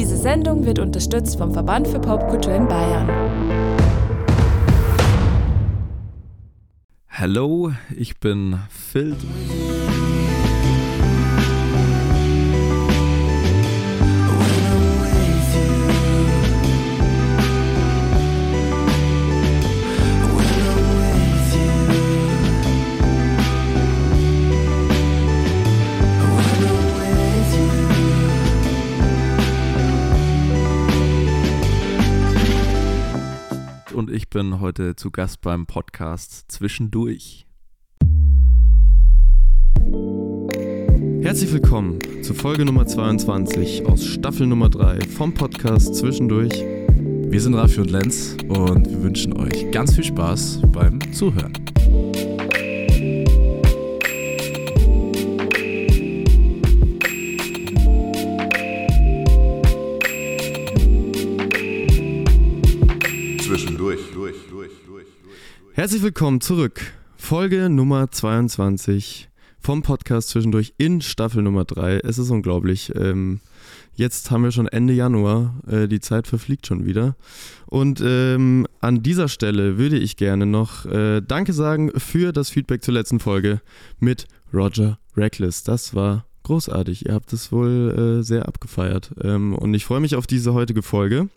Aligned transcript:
Diese 0.00 0.16
Sendung 0.16 0.64
wird 0.64 0.78
unterstützt 0.78 1.36
vom 1.36 1.52
Verband 1.52 1.86
für 1.86 1.98
Popkultur 1.98 2.54
in 2.54 2.66
Bayern. 2.66 3.06
Hallo, 7.10 7.72
ich 7.94 8.18
bin 8.18 8.60
Phil. 8.70 9.14
Bin 34.40 34.58
heute 34.58 34.96
zu 34.96 35.10
Gast 35.10 35.42
beim 35.42 35.66
Podcast 35.66 36.50
Zwischendurch. 36.50 37.46
Herzlich 41.20 41.52
willkommen 41.52 41.98
zu 42.22 42.32
Folge 42.32 42.64
Nummer 42.64 42.86
22 42.86 43.84
aus 43.84 44.02
Staffel 44.02 44.46
Nummer 44.46 44.70
3 44.70 45.00
vom 45.08 45.34
Podcast 45.34 45.94
Zwischendurch. 45.94 46.54
Wir 46.54 47.40
sind 47.42 47.52
Raffi 47.52 47.80
und 47.80 47.90
Lenz 47.90 48.38
und 48.48 48.88
wir 48.88 49.02
wünschen 49.02 49.36
euch 49.36 49.70
ganz 49.72 49.94
viel 49.94 50.04
Spaß 50.04 50.62
beim 50.72 51.12
Zuhören. 51.12 51.52
Herzlich 65.80 66.02
willkommen 66.02 66.42
zurück. 66.42 66.92
Folge 67.16 67.70
Nummer 67.70 68.10
22 68.10 69.30
vom 69.60 69.80
Podcast 69.80 70.28
Zwischendurch 70.28 70.74
in 70.76 71.00
Staffel 71.00 71.40
Nummer 71.40 71.64
3. 71.64 72.00
Es 72.00 72.18
ist 72.18 72.28
unglaublich. 72.28 72.92
Ähm, 72.94 73.40
jetzt 73.94 74.30
haben 74.30 74.44
wir 74.44 74.52
schon 74.52 74.68
Ende 74.68 74.92
Januar. 74.92 75.54
Äh, 75.66 75.88
die 75.88 76.00
Zeit 76.00 76.26
verfliegt 76.26 76.66
schon 76.66 76.84
wieder. 76.84 77.16
Und 77.64 78.02
ähm, 78.04 78.66
an 78.82 79.02
dieser 79.02 79.28
Stelle 79.28 79.78
würde 79.78 79.96
ich 79.96 80.18
gerne 80.18 80.44
noch 80.44 80.84
äh, 80.84 81.22
Danke 81.22 81.54
sagen 81.54 81.90
für 81.96 82.32
das 82.32 82.50
Feedback 82.50 82.84
zur 82.84 82.92
letzten 82.92 83.18
Folge 83.18 83.62
mit 84.00 84.26
Roger 84.52 84.98
Reckless. 85.16 85.62
Das 85.62 85.94
war 85.94 86.26
großartig. 86.42 87.06
Ihr 87.06 87.14
habt 87.14 87.32
es 87.32 87.52
wohl 87.52 88.18
äh, 88.20 88.22
sehr 88.22 88.46
abgefeiert. 88.46 89.12
Ähm, 89.22 89.54
und 89.54 89.72
ich 89.72 89.86
freue 89.86 90.00
mich 90.00 90.14
auf 90.14 90.26
diese 90.26 90.52
heutige 90.52 90.82
Folge. 90.82 91.30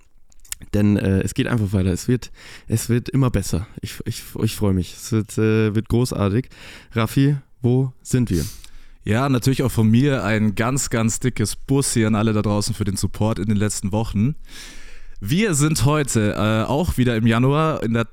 Denn 0.74 0.98
äh, 0.98 1.22
es 1.22 1.34
geht 1.34 1.48
einfach 1.48 1.74
weiter. 1.74 1.92
Es 1.92 2.08
wird, 2.08 2.32
es 2.68 2.90
wird 2.90 3.10
immer 3.10 3.30
besser. 3.30 3.68
Ich, 3.82 4.00
ich, 4.06 4.24
ich 4.42 4.56
freue 4.56 4.74
mich. 4.74 4.94
Es 4.96 5.12
wird, 5.12 5.38
äh, 5.38 5.76
wird 5.76 5.90
großartig. 5.90 6.50
Raffi, 6.94 7.38
wo 7.62 7.94
sind 8.02 8.30
wir? 8.30 8.46
Ja, 9.06 9.28
natürlich 9.28 9.64
auch 9.64 9.72
von 9.72 9.90
mir 9.90 10.24
ein 10.24 10.56
ganz, 10.56 10.90
ganz 10.90 11.20
dickes 11.20 11.56
Bussi 11.56 12.06
an 12.06 12.16
alle 12.16 12.32
da 12.34 12.42
draußen 12.42 12.74
für 12.74 12.86
den 12.86 12.96
Support 12.96 13.40
in 13.40 13.48
den 13.48 13.58
letzten 13.58 13.92
Wochen. 13.92 14.36
Wir 15.20 15.54
sind 15.56 15.86
heute 15.86 16.34
äh, 16.34 16.70
auch 16.70 16.98
wieder 16.98 17.16
im 17.16 17.28
Januar, 17.28 17.84
in 17.84 17.94
der 17.94 18.08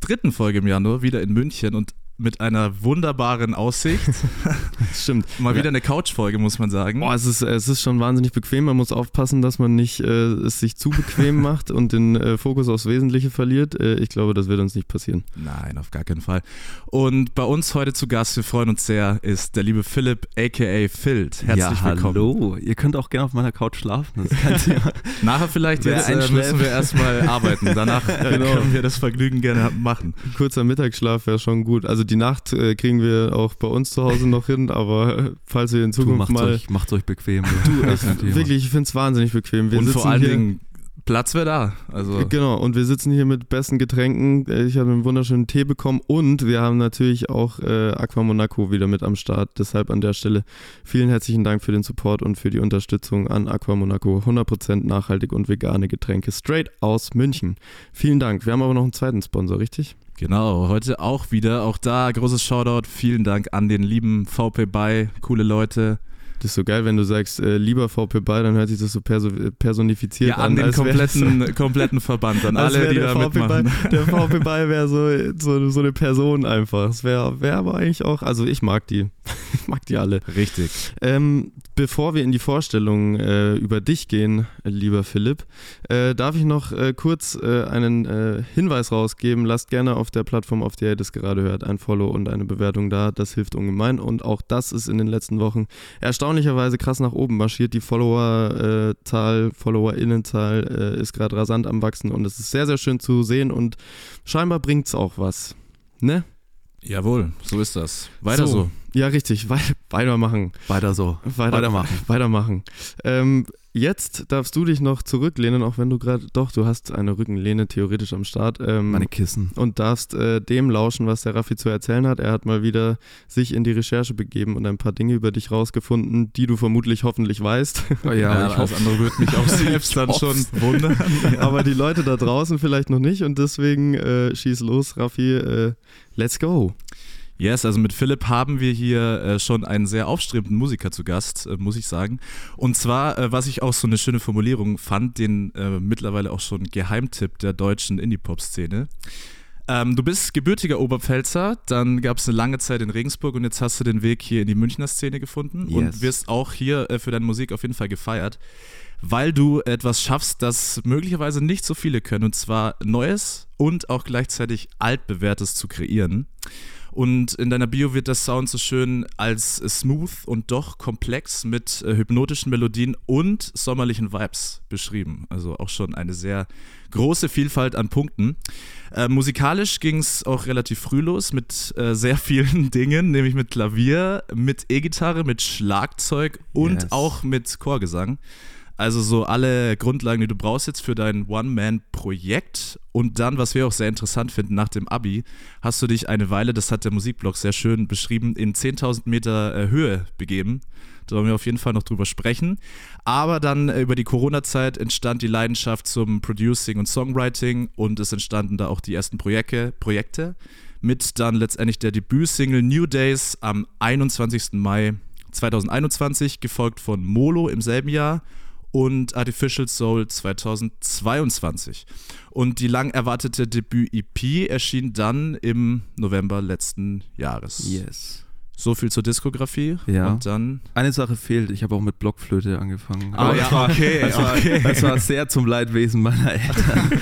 dritten 0.00 0.32
Folge 0.32 0.58
im 0.58 0.66
Januar, 0.66 1.02
wieder 1.02 1.22
in 1.22 1.32
München 1.32 1.74
und 1.74 1.94
mit 2.22 2.40
einer 2.40 2.82
wunderbaren 2.82 3.54
Aussicht. 3.54 4.02
Stimmt. 4.94 5.26
Mal 5.38 5.54
wieder 5.56 5.68
eine 5.68 5.80
Couch-Folge, 5.80 6.38
muss 6.38 6.58
man 6.58 6.70
sagen. 6.70 7.00
Boah, 7.00 7.14
es 7.14 7.26
ist, 7.26 7.42
es 7.42 7.68
ist 7.68 7.82
schon 7.82 8.00
wahnsinnig 8.00 8.32
bequem. 8.32 8.64
Man 8.64 8.76
muss 8.76 8.92
aufpassen, 8.92 9.42
dass 9.42 9.58
man 9.58 9.74
nicht 9.74 10.00
äh, 10.00 10.06
es 10.06 10.60
sich 10.60 10.76
zu 10.76 10.90
bequem 10.90 11.36
macht 11.42 11.70
und 11.70 11.92
den 11.92 12.16
äh, 12.16 12.38
Fokus 12.38 12.68
aufs 12.68 12.86
Wesentliche 12.86 13.30
verliert. 13.30 13.78
Äh, 13.78 13.94
ich 13.96 14.08
glaube, 14.08 14.34
das 14.34 14.48
wird 14.48 14.60
uns 14.60 14.74
nicht 14.74 14.88
passieren. 14.88 15.24
Nein, 15.34 15.78
auf 15.78 15.90
gar 15.90 16.04
keinen 16.04 16.20
Fall. 16.20 16.42
Und 16.86 17.34
bei 17.34 17.44
uns 17.44 17.74
heute 17.74 17.92
zu 17.92 18.06
Gast, 18.06 18.36
wir 18.36 18.44
freuen 18.44 18.68
uns 18.68 18.86
sehr, 18.86 19.18
ist 19.22 19.56
der 19.56 19.64
liebe 19.64 19.82
Philipp, 19.82 20.28
aka 20.36 20.88
Filt. 20.88 21.42
Herzlich 21.44 21.80
ja, 21.80 21.84
willkommen. 21.84 22.14
Hallo, 22.14 22.56
ihr 22.56 22.74
könnt 22.74 22.96
auch 22.96 23.10
gerne 23.10 23.24
auf 23.24 23.32
meiner 23.32 23.52
Couch 23.52 23.76
schlafen. 23.76 24.28
Das 24.28 24.40
kann 24.40 24.52
ja. 24.66 24.92
Nachher 25.22 25.48
vielleicht 25.48 25.84
Wer 25.84 25.96
jetzt 25.96 26.08
äh, 26.08 26.32
müssen 26.32 26.58
wir 26.60 26.68
erstmal 26.68 27.22
arbeiten. 27.22 27.70
Danach 27.74 28.06
genau. 28.06 28.54
können 28.54 28.72
wir 28.72 28.82
das 28.82 28.98
Vergnügen 28.98 29.40
gerne 29.40 29.70
machen. 29.76 30.14
Kurzer 30.36 30.64
Mittagsschlaf 30.64 31.26
wäre 31.26 31.38
schon 31.38 31.64
gut. 31.64 31.86
Also 31.86 32.04
die 32.04 32.11
Nacht 32.16 32.52
äh, 32.52 32.74
kriegen 32.74 33.00
wir 33.00 33.34
auch 33.34 33.54
bei 33.54 33.68
uns 33.68 33.90
zu 33.90 34.02
Hause 34.04 34.28
noch 34.28 34.46
hin, 34.46 34.70
aber 34.70 35.18
äh, 35.18 35.30
falls 35.46 35.72
wir 35.72 35.84
in 35.84 35.90
Du 35.92 35.98
Zukunft 36.02 36.18
macht's 36.18 36.32
mal. 36.32 36.52
euch, 36.52 36.70
macht's 36.70 36.92
euch 36.92 37.04
bequem. 37.04 37.44
Du, 37.64 37.82
ich, 37.90 38.02
wirklich, 38.34 38.64
ich 38.64 38.70
finde 38.70 38.84
es 38.88 38.94
wahnsinnig 38.94 39.32
bequem. 39.32 39.70
Wir 39.70 39.78
Und 39.78 39.86
sitzen 39.86 39.98
vor 40.00 40.10
allen 40.10 40.20
hier, 40.20 40.30
Dingen, 40.30 40.60
Platz 41.04 41.34
wäre 41.34 41.44
da. 41.46 41.72
Also 41.88 42.24
Genau, 42.28 42.56
und 42.58 42.76
wir 42.76 42.84
sitzen 42.84 43.10
hier 43.10 43.24
mit 43.24 43.48
besten 43.48 43.78
Getränken. 43.78 44.46
Äh, 44.46 44.66
Ich 44.66 44.76
habe 44.78 44.92
einen 44.92 45.04
wunderschönen 45.04 45.48
Tee 45.48 45.64
bekommen 45.64 46.00
und 46.06 46.46
wir 46.46 46.60
haben 46.60 46.76
natürlich 46.78 47.28
auch 47.28 47.58
äh, 47.58 47.90
Aqua 47.90 48.22
Monaco 48.22 48.70
wieder 48.70 48.86
mit 48.86 49.02
am 49.02 49.16
Start. 49.16 49.58
Deshalb 49.58 49.90
an 49.90 50.00
der 50.00 50.12
Stelle 50.12 50.44
vielen 50.84 51.08
herzlichen 51.08 51.42
Dank 51.42 51.62
für 51.64 51.72
den 51.72 51.82
Support 51.82 52.22
und 52.22 52.36
für 52.36 52.50
die 52.50 52.60
Unterstützung 52.60 53.26
an 53.26 53.48
Aqua 53.48 53.74
Monaco. 53.74 54.22
100% 54.24 54.86
nachhaltig 54.86 55.32
und 55.32 55.48
vegane 55.48 55.88
Getränke 55.88 56.30
straight 56.30 56.70
aus 56.80 57.14
München. 57.14 57.56
Vielen 57.92 58.20
Dank. 58.20 58.46
Wir 58.46 58.52
haben 58.52 58.62
aber 58.62 58.74
noch 58.74 58.84
einen 58.84 58.92
zweiten 58.92 59.22
Sponsor, 59.22 59.58
richtig? 59.58 59.96
Genau, 60.18 60.68
heute 60.68 61.00
auch 61.00 61.30
wieder. 61.30 61.62
Auch 61.62 61.78
da 61.78 62.10
großes 62.10 62.42
Shoutout. 62.42 62.86
Vielen 62.88 63.24
Dank 63.24 63.48
an 63.52 63.68
den 63.68 63.82
lieben 63.82 64.26
VP 64.26 64.66
Bay. 64.66 65.08
Coole 65.20 65.42
Leute. 65.42 65.98
Das 66.42 66.50
ist 66.50 66.54
so 66.56 66.64
geil, 66.64 66.84
wenn 66.84 66.96
du 66.96 67.04
sagst, 67.04 67.38
äh, 67.38 67.56
lieber 67.56 67.88
VP 67.88 68.18
bei, 68.18 68.42
dann 68.42 68.54
hört 68.54 68.68
sich 68.68 68.80
das 68.80 68.90
so 68.90 69.00
perso 69.00 69.28
personifiziert 69.60 70.30
Ja, 70.30 70.36
an 70.38 70.56
den 70.56 70.72
kompletten, 70.72 71.54
kompletten 71.54 72.00
Verband. 72.00 72.44
An 72.44 72.56
alle, 72.56 72.88
die 72.88 72.96
der 72.96 73.14
da 73.14 73.20
VP 73.20 73.38
mitmachen. 73.38 73.64
Bay, 73.64 73.90
der 73.92 74.02
VP 74.02 74.38
bei 74.44 74.68
wäre 74.68 74.88
so, 74.88 75.08
so, 75.38 75.70
so 75.70 75.78
eine 75.78 75.92
Person 75.92 76.44
einfach. 76.44 76.90
Es 76.90 77.04
wäre 77.04 77.40
wär 77.40 77.58
aber 77.58 77.76
eigentlich 77.76 78.04
auch, 78.04 78.22
also 78.22 78.44
ich 78.44 78.60
mag 78.60 78.86
die. 78.88 79.06
Ich 79.54 79.68
mag 79.68 79.84
die 79.86 79.98
alle. 79.98 80.20
Richtig. 80.34 80.70
Ähm, 81.02 81.52
bevor 81.82 82.14
wir 82.14 82.22
in 82.22 82.30
die 82.30 82.38
Vorstellung 82.38 83.16
äh, 83.16 83.56
über 83.56 83.80
dich 83.80 84.06
gehen, 84.06 84.46
lieber 84.62 85.02
Philipp, 85.02 85.44
äh, 85.88 86.14
darf 86.14 86.36
ich 86.36 86.44
noch 86.44 86.70
äh, 86.70 86.94
kurz 86.94 87.36
äh, 87.42 87.64
einen 87.64 88.04
äh, 88.04 88.44
Hinweis 88.54 88.92
rausgeben. 88.92 89.44
Lasst 89.44 89.68
gerne 89.68 89.96
auf 89.96 90.12
der 90.12 90.22
Plattform, 90.22 90.62
auf 90.62 90.76
der 90.76 90.90
ihr 90.90 90.96
das 90.96 91.10
gerade 91.10 91.42
hört, 91.42 91.64
ein 91.64 91.78
Follow 91.78 92.06
und 92.06 92.28
eine 92.28 92.44
Bewertung 92.44 92.88
da. 92.88 93.10
Das 93.10 93.34
hilft 93.34 93.56
ungemein. 93.56 93.98
Und 93.98 94.24
auch 94.24 94.42
das 94.42 94.70
ist 94.70 94.86
in 94.86 94.96
den 94.96 95.08
letzten 95.08 95.40
Wochen 95.40 95.66
erstaunlicherweise 96.00 96.78
krass 96.78 97.00
nach 97.00 97.14
oben 97.14 97.36
marschiert. 97.36 97.74
Die 97.74 97.80
Followerzahl, 97.80 99.50
FollowerInnenzahl 99.52 100.94
äh, 100.96 101.00
ist 101.00 101.12
gerade 101.12 101.34
rasant 101.34 101.66
am 101.66 101.82
Wachsen 101.82 102.12
und 102.12 102.24
es 102.24 102.38
ist 102.38 102.52
sehr, 102.52 102.66
sehr 102.66 102.78
schön 102.78 103.00
zu 103.00 103.24
sehen 103.24 103.50
und 103.50 103.76
scheinbar 104.24 104.60
bringt 104.60 104.86
es 104.86 104.94
auch 104.94 105.14
was. 105.16 105.56
Ne? 105.98 106.22
Jawohl, 106.82 107.32
so 107.42 107.60
ist 107.60 107.76
das. 107.76 108.10
Weiter 108.20 108.46
so. 108.46 108.70
Ja, 108.92 109.06
richtig. 109.06 109.48
Wei 109.48 109.60
weitermachen. 109.90 110.52
Weiter 110.68 110.94
so. 110.94 111.18
Weiter, 111.24 111.56
Weitermachen. 111.56 112.00
Weitermachen. 112.08 112.64
Ähm, 113.04 113.46
jetzt 113.72 114.24
darfst 114.28 114.54
du 114.56 114.64
dich 114.64 114.80
noch 114.80 115.02
zurücklehnen, 115.02 115.62
auch 115.62 115.78
wenn 115.78 115.88
du 115.90 115.98
gerade, 115.98 116.26
doch, 116.32 116.52
du 116.52 116.66
hast 116.66 116.92
eine 116.92 117.16
Rückenlehne 117.16 117.66
theoretisch 117.68 118.12
am 118.12 118.24
Start. 118.24 118.58
Ähm, 118.60 118.90
Meine 118.92 119.06
Kissen. 119.06 119.50
und 119.56 119.78
darfst 119.78 120.14
äh, 120.14 120.40
dem 120.40 120.70
lauschen, 120.70 121.06
was 121.06 121.22
der 121.22 121.34
Raffi 121.34 121.56
zu 121.56 121.68
erzählen 121.68 122.06
hat. 122.06 122.20
Er 122.20 122.32
hat 122.32 122.44
mal 122.46 122.62
wieder 122.62 122.98
sich 123.28 123.54
in 123.54 123.64
die 123.64 123.72
Recherche 123.72 124.14
begeben 124.14 124.56
und 124.56 124.66
ein 124.66 124.78
paar 124.78 124.92
Dinge 124.92 125.14
über 125.14 125.32
dich 125.32 125.50
rausgefunden, 125.50 126.32
die 126.34 126.46
du 126.46 126.56
vermutlich 126.56 127.04
hoffentlich 127.04 127.40
weißt. 127.40 127.84
Oh 128.04 128.08
ja, 128.08 128.12
Ja, 128.32 128.46
ich 128.48 128.56
hoffe. 128.56 128.76
andere 128.76 128.98
würde 128.98 129.14
mich 129.18 129.34
auch 129.36 129.48
selbst 129.48 129.96
dann 129.96 130.12
schon 130.12 130.36
wundern. 130.60 130.96
Aber 131.38 131.62
die 131.62 131.74
Leute 131.74 132.02
da 132.02 132.16
draußen 132.16 132.58
vielleicht 132.58 132.90
noch 132.90 132.98
nicht 133.00 133.22
und 133.22 133.38
deswegen 133.38 133.94
äh, 133.94 134.34
schieß 134.36 134.60
los, 134.60 134.96
Raffi. 134.96 135.32
Äh, 135.36 135.72
let's 136.16 136.38
go. 136.38 136.74
Yes, 137.42 137.64
also 137.64 137.80
mit 137.80 137.92
Philipp 137.92 138.28
haben 138.28 138.60
wir 138.60 138.72
hier 138.72 139.20
äh, 139.20 139.38
schon 139.40 139.64
einen 139.64 139.88
sehr 139.88 140.06
aufstrebenden 140.06 140.56
Musiker 140.56 140.92
zu 140.92 141.02
Gast, 141.02 141.46
äh, 141.46 141.56
muss 141.58 141.74
ich 141.76 141.88
sagen. 141.88 142.20
Und 142.56 142.76
zwar, 142.76 143.18
äh, 143.18 143.32
was 143.32 143.48
ich 143.48 143.62
auch 143.62 143.72
so 143.72 143.88
eine 143.88 143.98
schöne 143.98 144.20
Formulierung 144.20 144.78
fand, 144.78 145.18
den 145.18 145.52
äh, 145.56 145.80
mittlerweile 145.80 146.30
auch 146.30 146.38
schon 146.38 146.62
Geheimtipp 146.62 147.38
der 147.38 147.52
deutschen 147.52 147.98
Indie-Pop-Szene. 147.98 148.86
Ähm, 149.66 149.96
du 149.96 150.04
bist 150.04 150.34
gebürtiger 150.34 150.78
Oberpfälzer, 150.78 151.58
dann 151.66 152.00
gab 152.00 152.18
es 152.18 152.28
eine 152.28 152.36
lange 152.36 152.58
Zeit 152.58 152.80
in 152.80 152.90
Regensburg 152.90 153.34
und 153.34 153.42
jetzt 153.42 153.60
hast 153.60 153.80
du 153.80 153.84
den 153.84 154.02
Weg 154.02 154.22
hier 154.22 154.42
in 154.42 154.46
die 154.46 154.54
Münchner 154.54 154.86
Szene 154.86 155.18
gefunden 155.18 155.66
Yes. 155.66 155.76
und 155.76 156.00
wirst 156.00 156.28
auch 156.28 156.52
hier 156.52 156.88
äh, 156.92 157.00
für 157.00 157.10
deine 157.10 157.24
Musik 157.24 157.50
auf 157.50 157.62
jeden 157.62 157.74
Fall 157.74 157.88
gefeiert, 157.88 158.38
weil 159.00 159.32
du 159.32 159.62
etwas 159.62 160.00
schaffst, 160.00 160.42
das 160.42 160.80
möglicherweise 160.84 161.44
nicht 161.44 161.64
so 161.64 161.74
viele 161.74 162.00
können, 162.00 162.24
und 162.26 162.36
zwar 162.36 162.76
Neues 162.84 163.48
und 163.56 163.90
auch 163.90 164.04
gleichzeitig 164.04 164.68
altbewährtes 164.78 165.56
zu 165.56 165.66
kreieren. 165.66 166.28
Und 166.92 167.32
in 167.34 167.48
deiner 167.48 167.66
Bio 167.66 167.94
wird 167.94 168.06
der 168.06 168.14
Sound 168.14 168.50
so 168.50 168.58
schön 168.58 169.06
als 169.16 169.56
smooth 169.56 170.10
und 170.26 170.50
doch 170.50 170.76
komplex 170.76 171.42
mit 171.44 171.82
äh, 171.86 171.96
hypnotischen 171.96 172.50
Melodien 172.50 172.96
und 173.06 173.50
sommerlichen 173.54 174.12
Vibes 174.12 174.60
beschrieben. 174.68 175.24
Also 175.30 175.56
auch 175.56 175.70
schon 175.70 175.94
eine 175.94 176.12
sehr 176.12 176.46
große 176.90 177.30
Vielfalt 177.30 177.76
an 177.76 177.88
Punkten. 177.88 178.36
Äh, 178.94 179.08
musikalisch 179.08 179.80
ging 179.80 179.98
es 179.98 180.24
auch 180.26 180.44
relativ 180.44 180.80
früh 180.80 181.00
los 181.00 181.32
mit 181.32 181.72
äh, 181.78 181.94
sehr 181.94 182.18
vielen 182.18 182.70
Dingen, 182.74 183.10
nämlich 183.10 183.34
mit 183.34 183.50
Klavier, 183.50 184.22
mit 184.34 184.66
E-Gitarre, 184.68 185.24
mit 185.24 185.40
Schlagzeug 185.40 186.40
und 186.52 186.82
Yes. 186.82 186.92
auch 186.92 187.22
mit 187.22 187.58
Chorgesang. 187.58 188.18
Also 188.82 189.00
so 189.00 189.22
alle 189.22 189.76
Grundlagen, 189.76 190.22
die 190.22 190.26
du 190.26 190.34
brauchst 190.34 190.66
jetzt 190.66 190.80
für 190.80 190.96
dein 190.96 191.28
One-Man-Projekt. 191.28 192.80
Und 192.90 193.20
dann, 193.20 193.38
was 193.38 193.54
wir 193.54 193.64
auch 193.64 193.70
sehr 193.70 193.86
interessant 193.86 194.32
finden, 194.32 194.56
nach 194.56 194.68
dem 194.68 194.88
Abi 194.88 195.22
hast 195.60 195.80
du 195.82 195.86
dich 195.86 196.08
eine 196.08 196.30
Weile, 196.30 196.52
das 196.52 196.72
hat 196.72 196.84
der 196.84 196.92
Musikblog 196.92 197.36
sehr 197.36 197.52
schön 197.52 197.86
beschrieben, 197.86 198.34
in 198.34 198.54
10.000 198.54 199.02
Meter 199.04 199.54
äh, 199.54 199.68
Höhe 199.68 200.06
begeben. 200.18 200.62
Da 201.06 201.14
wollen 201.14 201.26
wir 201.26 201.36
auf 201.36 201.46
jeden 201.46 201.58
Fall 201.58 201.74
noch 201.74 201.84
drüber 201.84 202.06
sprechen. 202.06 202.58
Aber 203.04 203.38
dann 203.38 203.68
äh, 203.68 203.82
über 203.82 203.94
die 203.94 204.02
Corona-Zeit 204.02 204.78
entstand 204.78 205.22
die 205.22 205.28
Leidenschaft 205.28 205.86
zum 205.86 206.20
Producing 206.20 206.80
und 206.80 206.88
Songwriting 206.88 207.68
und 207.76 208.00
es 208.00 208.12
entstanden 208.12 208.56
da 208.56 208.66
auch 208.66 208.80
die 208.80 208.96
ersten 208.96 209.16
Projekte, 209.16 209.72
Projekte 209.78 210.34
mit 210.80 211.20
dann 211.20 211.36
letztendlich 211.36 211.78
der 211.78 211.92
Debütsingle 211.92 212.62
New 212.62 212.86
Days 212.86 213.38
am 213.42 213.64
21. 213.78 214.54
Mai 214.54 214.94
2021, 215.30 216.40
gefolgt 216.40 216.80
von 216.80 217.04
Molo 217.04 217.48
im 217.48 217.60
selben 217.60 217.88
Jahr 217.88 218.22
und 218.72 219.14
Artificial 219.14 219.68
Soul 219.68 220.08
2022. 220.08 221.86
Und 222.30 222.58
die 222.58 222.66
lang 222.66 222.90
erwartete 222.90 223.46
Debüt-EP 223.46 224.48
erschien 224.50 224.92
dann 224.92 225.34
im 225.36 225.82
November 225.96 226.42
letzten 226.42 227.04
Jahres. 227.16 227.62
Yes. 227.68 228.21
So 228.54 228.74
viel 228.74 228.92
zur 228.92 229.02
Diskografie. 229.02 229.78
Ja. 229.86 230.08
Und 230.08 230.26
dann. 230.26 230.60
Eine 230.74 230.92
Sache 230.92 231.16
fehlt, 231.16 231.50
ich 231.50 231.62
habe 231.62 231.74
auch 231.74 231.80
mit 231.80 231.98
Blockflöte 231.98 232.58
angefangen. 232.58 233.12
Ah, 233.16 233.28
Aber 233.30 233.36
ja, 233.36 233.42
das 233.44 233.52
war, 233.52 233.68
okay, 233.70 234.00
das 234.02 234.16
war, 234.18 234.32
okay. 234.36 234.60
Das 234.62 234.82
war 234.82 234.98
sehr 234.98 235.28
zum 235.28 235.46
Leidwesen 235.46 236.00
meiner 236.02 236.32
Eltern. 236.32 236.92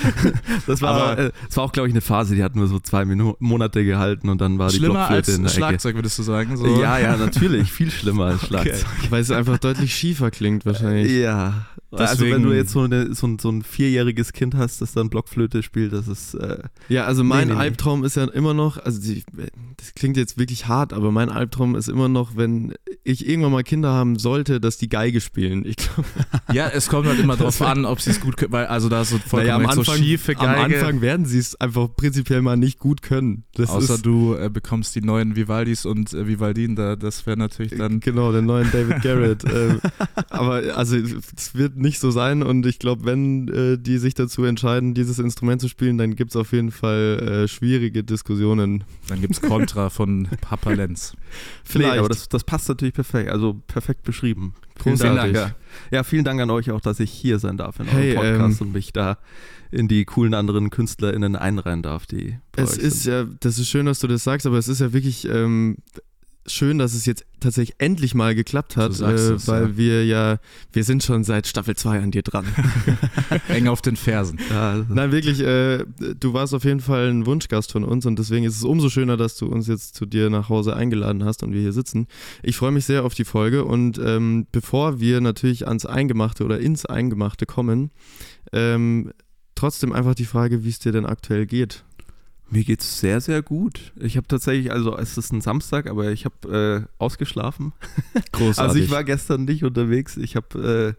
Das 0.66 0.80
war, 0.80 0.90
Aber- 0.94 1.18
äh, 1.18 1.30
das 1.46 1.56
war 1.56 1.64
auch, 1.64 1.72
glaube 1.72 1.88
ich, 1.88 1.92
eine 1.92 2.00
Phase, 2.00 2.34
die 2.34 2.42
hat 2.42 2.56
nur 2.56 2.66
so 2.68 2.78
zwei 2.80 3.04
Minu 3.04 3.34
Monate 3.40 3.84
gehalten 3.84 4.28
und 4.28 4.40
dann 4.40 4.58
war 4.58 4.70
die 4.70 4.78
Blockflöte 4.78 5.08
als 5.08 5.28
in 5.28 5.42
der 5.42 5.50
Schlagzeug, 5.50 5.96
würdest 5.96 6.18
du 6.18 6.22
sagen? 6.22 6.56
So. 6.56 6.64
Ecke. 6.66 6.80
Ja, 6.80 6.98
ja, 6.98 7.16
natürlich. 7.16 7.70
Viel 7.70 7.90
schlimmer 7.90 8.26
als 8.26 8.40
Schlagzeug. 8.46 8.86
Weil 9.10 9.20
es 9.20 9.30
einfach 9.30 9.58
deutlich 9.58 9.94
schiefer 9.94 10.30
klingt 10.30 10.64
wahrscheinlich. 10.64 11.10
Ja. 11.12 11.66
Also 11.92 12.14
Deswegen- 12.24 12.36
wenn 12.36 12.42
du 12.44 12.52
jetzt 12.52 12.72
so, 12.72 12.80
eine, 12.82 13.14
so, 13.14 13.26
ein, 13.26 13.38
so 13.38 13.50
ein 13.50 13.62
vierjähriges 13.62 14.32
Kind 14.32 14.54
hast, 14.54 14.80
das 14.80 14.92
dann 14.92 15.10
Blockflöte 15.10 15.62
spielt, 15.62 15.92
das 15.92 16.06
ist 16.08 16.34
äh, 16.34 16.58
Ja, 16.88 17.04
also 17.04 17.24
mein 17.24 17.48
Nee, 17.48 17.54
nee, 17.54 17.58
nee. 17.58 17.60
Albtraum 17.64 18.04
ist 18.04 18.16
ja 18.16 18.24
immer 18.24 18.54
noch, 18.54 18.78
also 18.78 19.00
die, 19.00 19.24
das 19.76 19.94
klingt 19.94 20.16
jetzt 20.16 20.38
wirklich 20.38 20.68
hart, 20.68 20.92
aber 20.92 21.10
mein 21.10 21.30
Albtraum 21.30 21.74
ist 21.74 21.88
immer 21.88 22.08
noch, 22.08 22.36
wenn 22.36 22.74
ich 23.02 23.28
irgendwann 23.28 23.52
mal 23.52 23.62
Kinder 23.64 23.90
haben 23.92 24.18
sollte, 24.18 24.60
dass 24.60 24.78
die 24.78 24.88
Geige 24.88 25.20
spielen. 25.20 25.64
Ich 25.64 25.76
glaube, 25.76 26.04
Ja, 26.52 26.68
es 26.68 26.88
kommt 26.88 27.06
halt 27.08 27.18
immer 27.18 27.36
drauf 27.36 27.60
an, 27.62 27.84
ob 27.84 28.00
sie 28.00 28.10
es 28.10 28.20
gut 28.20 28.36
können, 28.36 28.52
weil 28.52 28.66
also 28.66 28.88
da 28.88 29.02
ist 29.02 29.10
so 29.10 29.18
vollkommen 29.18 29.66
recht, 29.66 29.74
so 29.74 29.84
schiefe 29.84 30.34
Geige. 30.34 30.48
am 30.48 30.64
Anfang 30.64 31.00
werden 31.00 31.26
sie 31.26 31.38
es 31.38 31.60
einfach 31.60 31.88
prinzipiell 31.96 32.42
mal 32.42 32.56
nicht 32.56 32.78
gut 32.78 33.02
können. 33.02 33.44
Das 33.54 33.70
Außer 33.70 33.94
ist, 33.94 34.06
du 34.06 34.34
äh, 34.34 34.48
bekommst 34.48 34.94
die 34.94 35.02
neuen 35.02 35.34
Vivaldis 35.36 35.86
und 35.86 36.12
äh, 36.12 36.26
Vivaldin, 36.26 36.76
da, 36.76 36.96
das 36.96 37.26
wäre 37.26 37.36
natürlich 37.36 37.76
dann. 37.76 38.00
Genau, 38.00 38.32
den 38.32 38.46
neuen 38.46 38.70
David 38.70 39.02
Garrett. 39.02 39.44
ähm, 39.52 39.80
aber 40.28 40.76
also 40.76 40.96
es 40.96 41.54
wird 41.54 41.76
nicht 41.80 41.98
so 41.98 42.10
sein 42.10 42.42
und 42.42 42.66
ich 42.66 42.78
glaube, 42.78 43.04
wenn 43.04 43.48
äh, 43.48 43.78
die 43.78 43.98
sich 43.98 44.14
dazu 44.14 44.44
entscheiden, 44.44 44.94
dieses 44.94 45.18
Instrument 45.18 45.60
zu 45.60 45.68
spielen, 45.68 45.98
dann 45.98 46.14
gibt 46.14 46.30
es 46.30 46.36
auf 46.36 46.52
jeden 46.52 46.70
Fall 46.70 47.44
äh, 47.44 47.48
schwierige 47.48 48.04
Diskussionen. 48.04 48.84
Dann 49.08 49.20
gibt's 49.20 49.40
Contra 49.40 49.90
von 49.90 50.28
Papa 50.40 50.72
Lenz. 50.72 51.14
Vielleicht. 51.64 51.92
Nee, 51.92 51.98
aber 51.98 52.08
das, 52.08 52.28
das 52.28 52.44
passt 52.44 52.68
natürlich 52.68 52.94
perfekt, 52.94 53.30
also 53.30 53.54
perfekt 53.66 54.02
beschrieben. 54.02 54.54
Vielen 54.82 54.96
Großartig. 54.96 55.34
Dank. 55.34 55.56
Ja. 55.90 55.98
ja, 55.98 56.02
vielen 56.04 56.24
Dank 56.24 56.40
an 56.40 56.50
euch 56.50 56.70
auch, 56.70 56.80
dass 56.80 57.00
ich 57.00 57.10
hier 57.10 57.38
sein 57.38 57.56
darf 57.56 57.80
in 57.80 57.86
Hey, 57.86 58.16
eurem 58.16 58.38
Podcast 58.38 58.60
ähm, 58.60 58.66
und 58.68 58.72
mich 58.72 58.92
da 58.92 59.18
in 59.70 59.88
die 59.88 60.04
coolen 60.04 60.34
anderen 60.34 60.70
KünstlerInnen 60.70 61.36
einreihen 61.36 61.82
darf, 61.82 62.06
die 62.06 62.38
bei 62.52 62.62
Es 62.62 62.78
euch 62.78 62.84
ist 62.84 63.02
sind. 63.04 63.12
ja, 63.12 63.24
das 63.40 63.58
ist 63.58 63.68
schön, 63.68 63.86
dass 63.86 64.00
du 64.00 64.06
das 64.06 64.24
sagst, 64.24 64.46
aber 64.46 64.58
es 64.58 64.68
ist 64.68 64.80
ja 64.80 64.92
wirklich 64.92 65.28
ähm, 65.28 65.76
schön, 66.46 66.78
dass 66.78 66.94
es 66.94 67.06
jetzt 67.06 67.24
tatsächlich 67.38 67.76
endlich 67.78 68.14
mal 68.14 68.34
geklappt 68.34 68.76
hat, 68.76 68.98
äh, 69.00 69.12
es, 69.12 69.48
weil 69.48 69.62
ja. 69.62 69.76
wir 69.76 70.04
ja, 70.04 70.38
wir 70.72 70.84
sind 70.84 71.02
schon 71.02 71.24
seit 71.24 71.46
Staffel 71.46 71.76
2 71.76 72.00
an 72.00 72.10
dir 72.10 72.22
dran. 72.22 72.46
Eng 73.48 73.68
auf 73.68 73.82
den 73.82 73.96
Fersen. 73.96 74.38
Ja, 74.50 74.84
Nein, 74.88 75.12
wirklich, 75.12 75.40
äh, 75.40 75.84
du 76.18 76.32
warst 76.32 76.54
auf 76.54 76.64
jeden 76.64 76.80
Fall 76.80 77.08
ein 77.08 77.26
Wunschgast 77.26 77.72
von 77.72 77.84
uns 77.84 78.06
und 78.06 78.18
deswegen 78.18 78.44
ist 78.44 78.56
es 78.56 78.64
umso 78.64 78.88
schöner, 78.88 79.16
dass 79.16 79.36
du 79.36 79.46
uns 79.46 79.66
jetzt 79.66 79.94
zu 79.94 80.06
dir 80.06 80.30
nach 80.30 80.48
Hause 80.48 80.74
eingeladen 80.76 81.24
hast 81.24 81.42
und 81.42 81.52
wir 81.52 81.60
hier 81.60 81.72
sitzen. 81.72 82.06
Ich 82.42 82.56
freue 82.56 82.72
mich 82.72 82.84
sehr 82.84 83.04
auf 83.04 83.14
die 83.14 83.24
Folge 83.24 83.64
und 83.64 83.98
ähm, 83.98 84.46
bevor 84.52 85.00
wir 85.00 85.20
natürlich 85.20 85.66
ans 85.66 85.86
Eingemachte 85.86 86.44
oder 86.44 86.60
ins 86.60 86.86
Eingemachte 86.86 87.46
kommen, 87.46 87.90
ähm, 88.52 89.12
trotzdem 89.54 89.92
einfach 89.92 90.14
die 90.14 90.24
Frage, 90.24 90.64
wie 90.64 90.70
es 90.70 90.78
dir 90.78 90.92
denn 90.92 91.06
aktuell 91.06 91.46
geht. 91.46 91.84
Mir 92.50 92.64
geht's 92.64 92.98
sehr, 93.00 93.20
sehr 93.20 93.42
gut. 93.42 93.92
Ich 93.96 94.16
habe 94.16 94.26
tatsächlich, 94.26 94.72
also 94.72 94.96
es 94.96 95.16
ist 95.16 95.32
ein 95.32 95.40
Samstag, 95.40 95.88
aber 95.88 96.10
ich 96.10 96.24
habe 96.24 96.86
äh, 96.88 96.92
ausgeschlafen. 96.98 97.72
Großartig. 98.32 98.58
Also 98.58 98.78
ich 98.78 98.90
war 98.90 99.04
gestern 99.04 99.44
nicht 99.44 99.62
unterwegs. 99.64 100.16
Ich 100.16 100.34
habe 100.36 100.96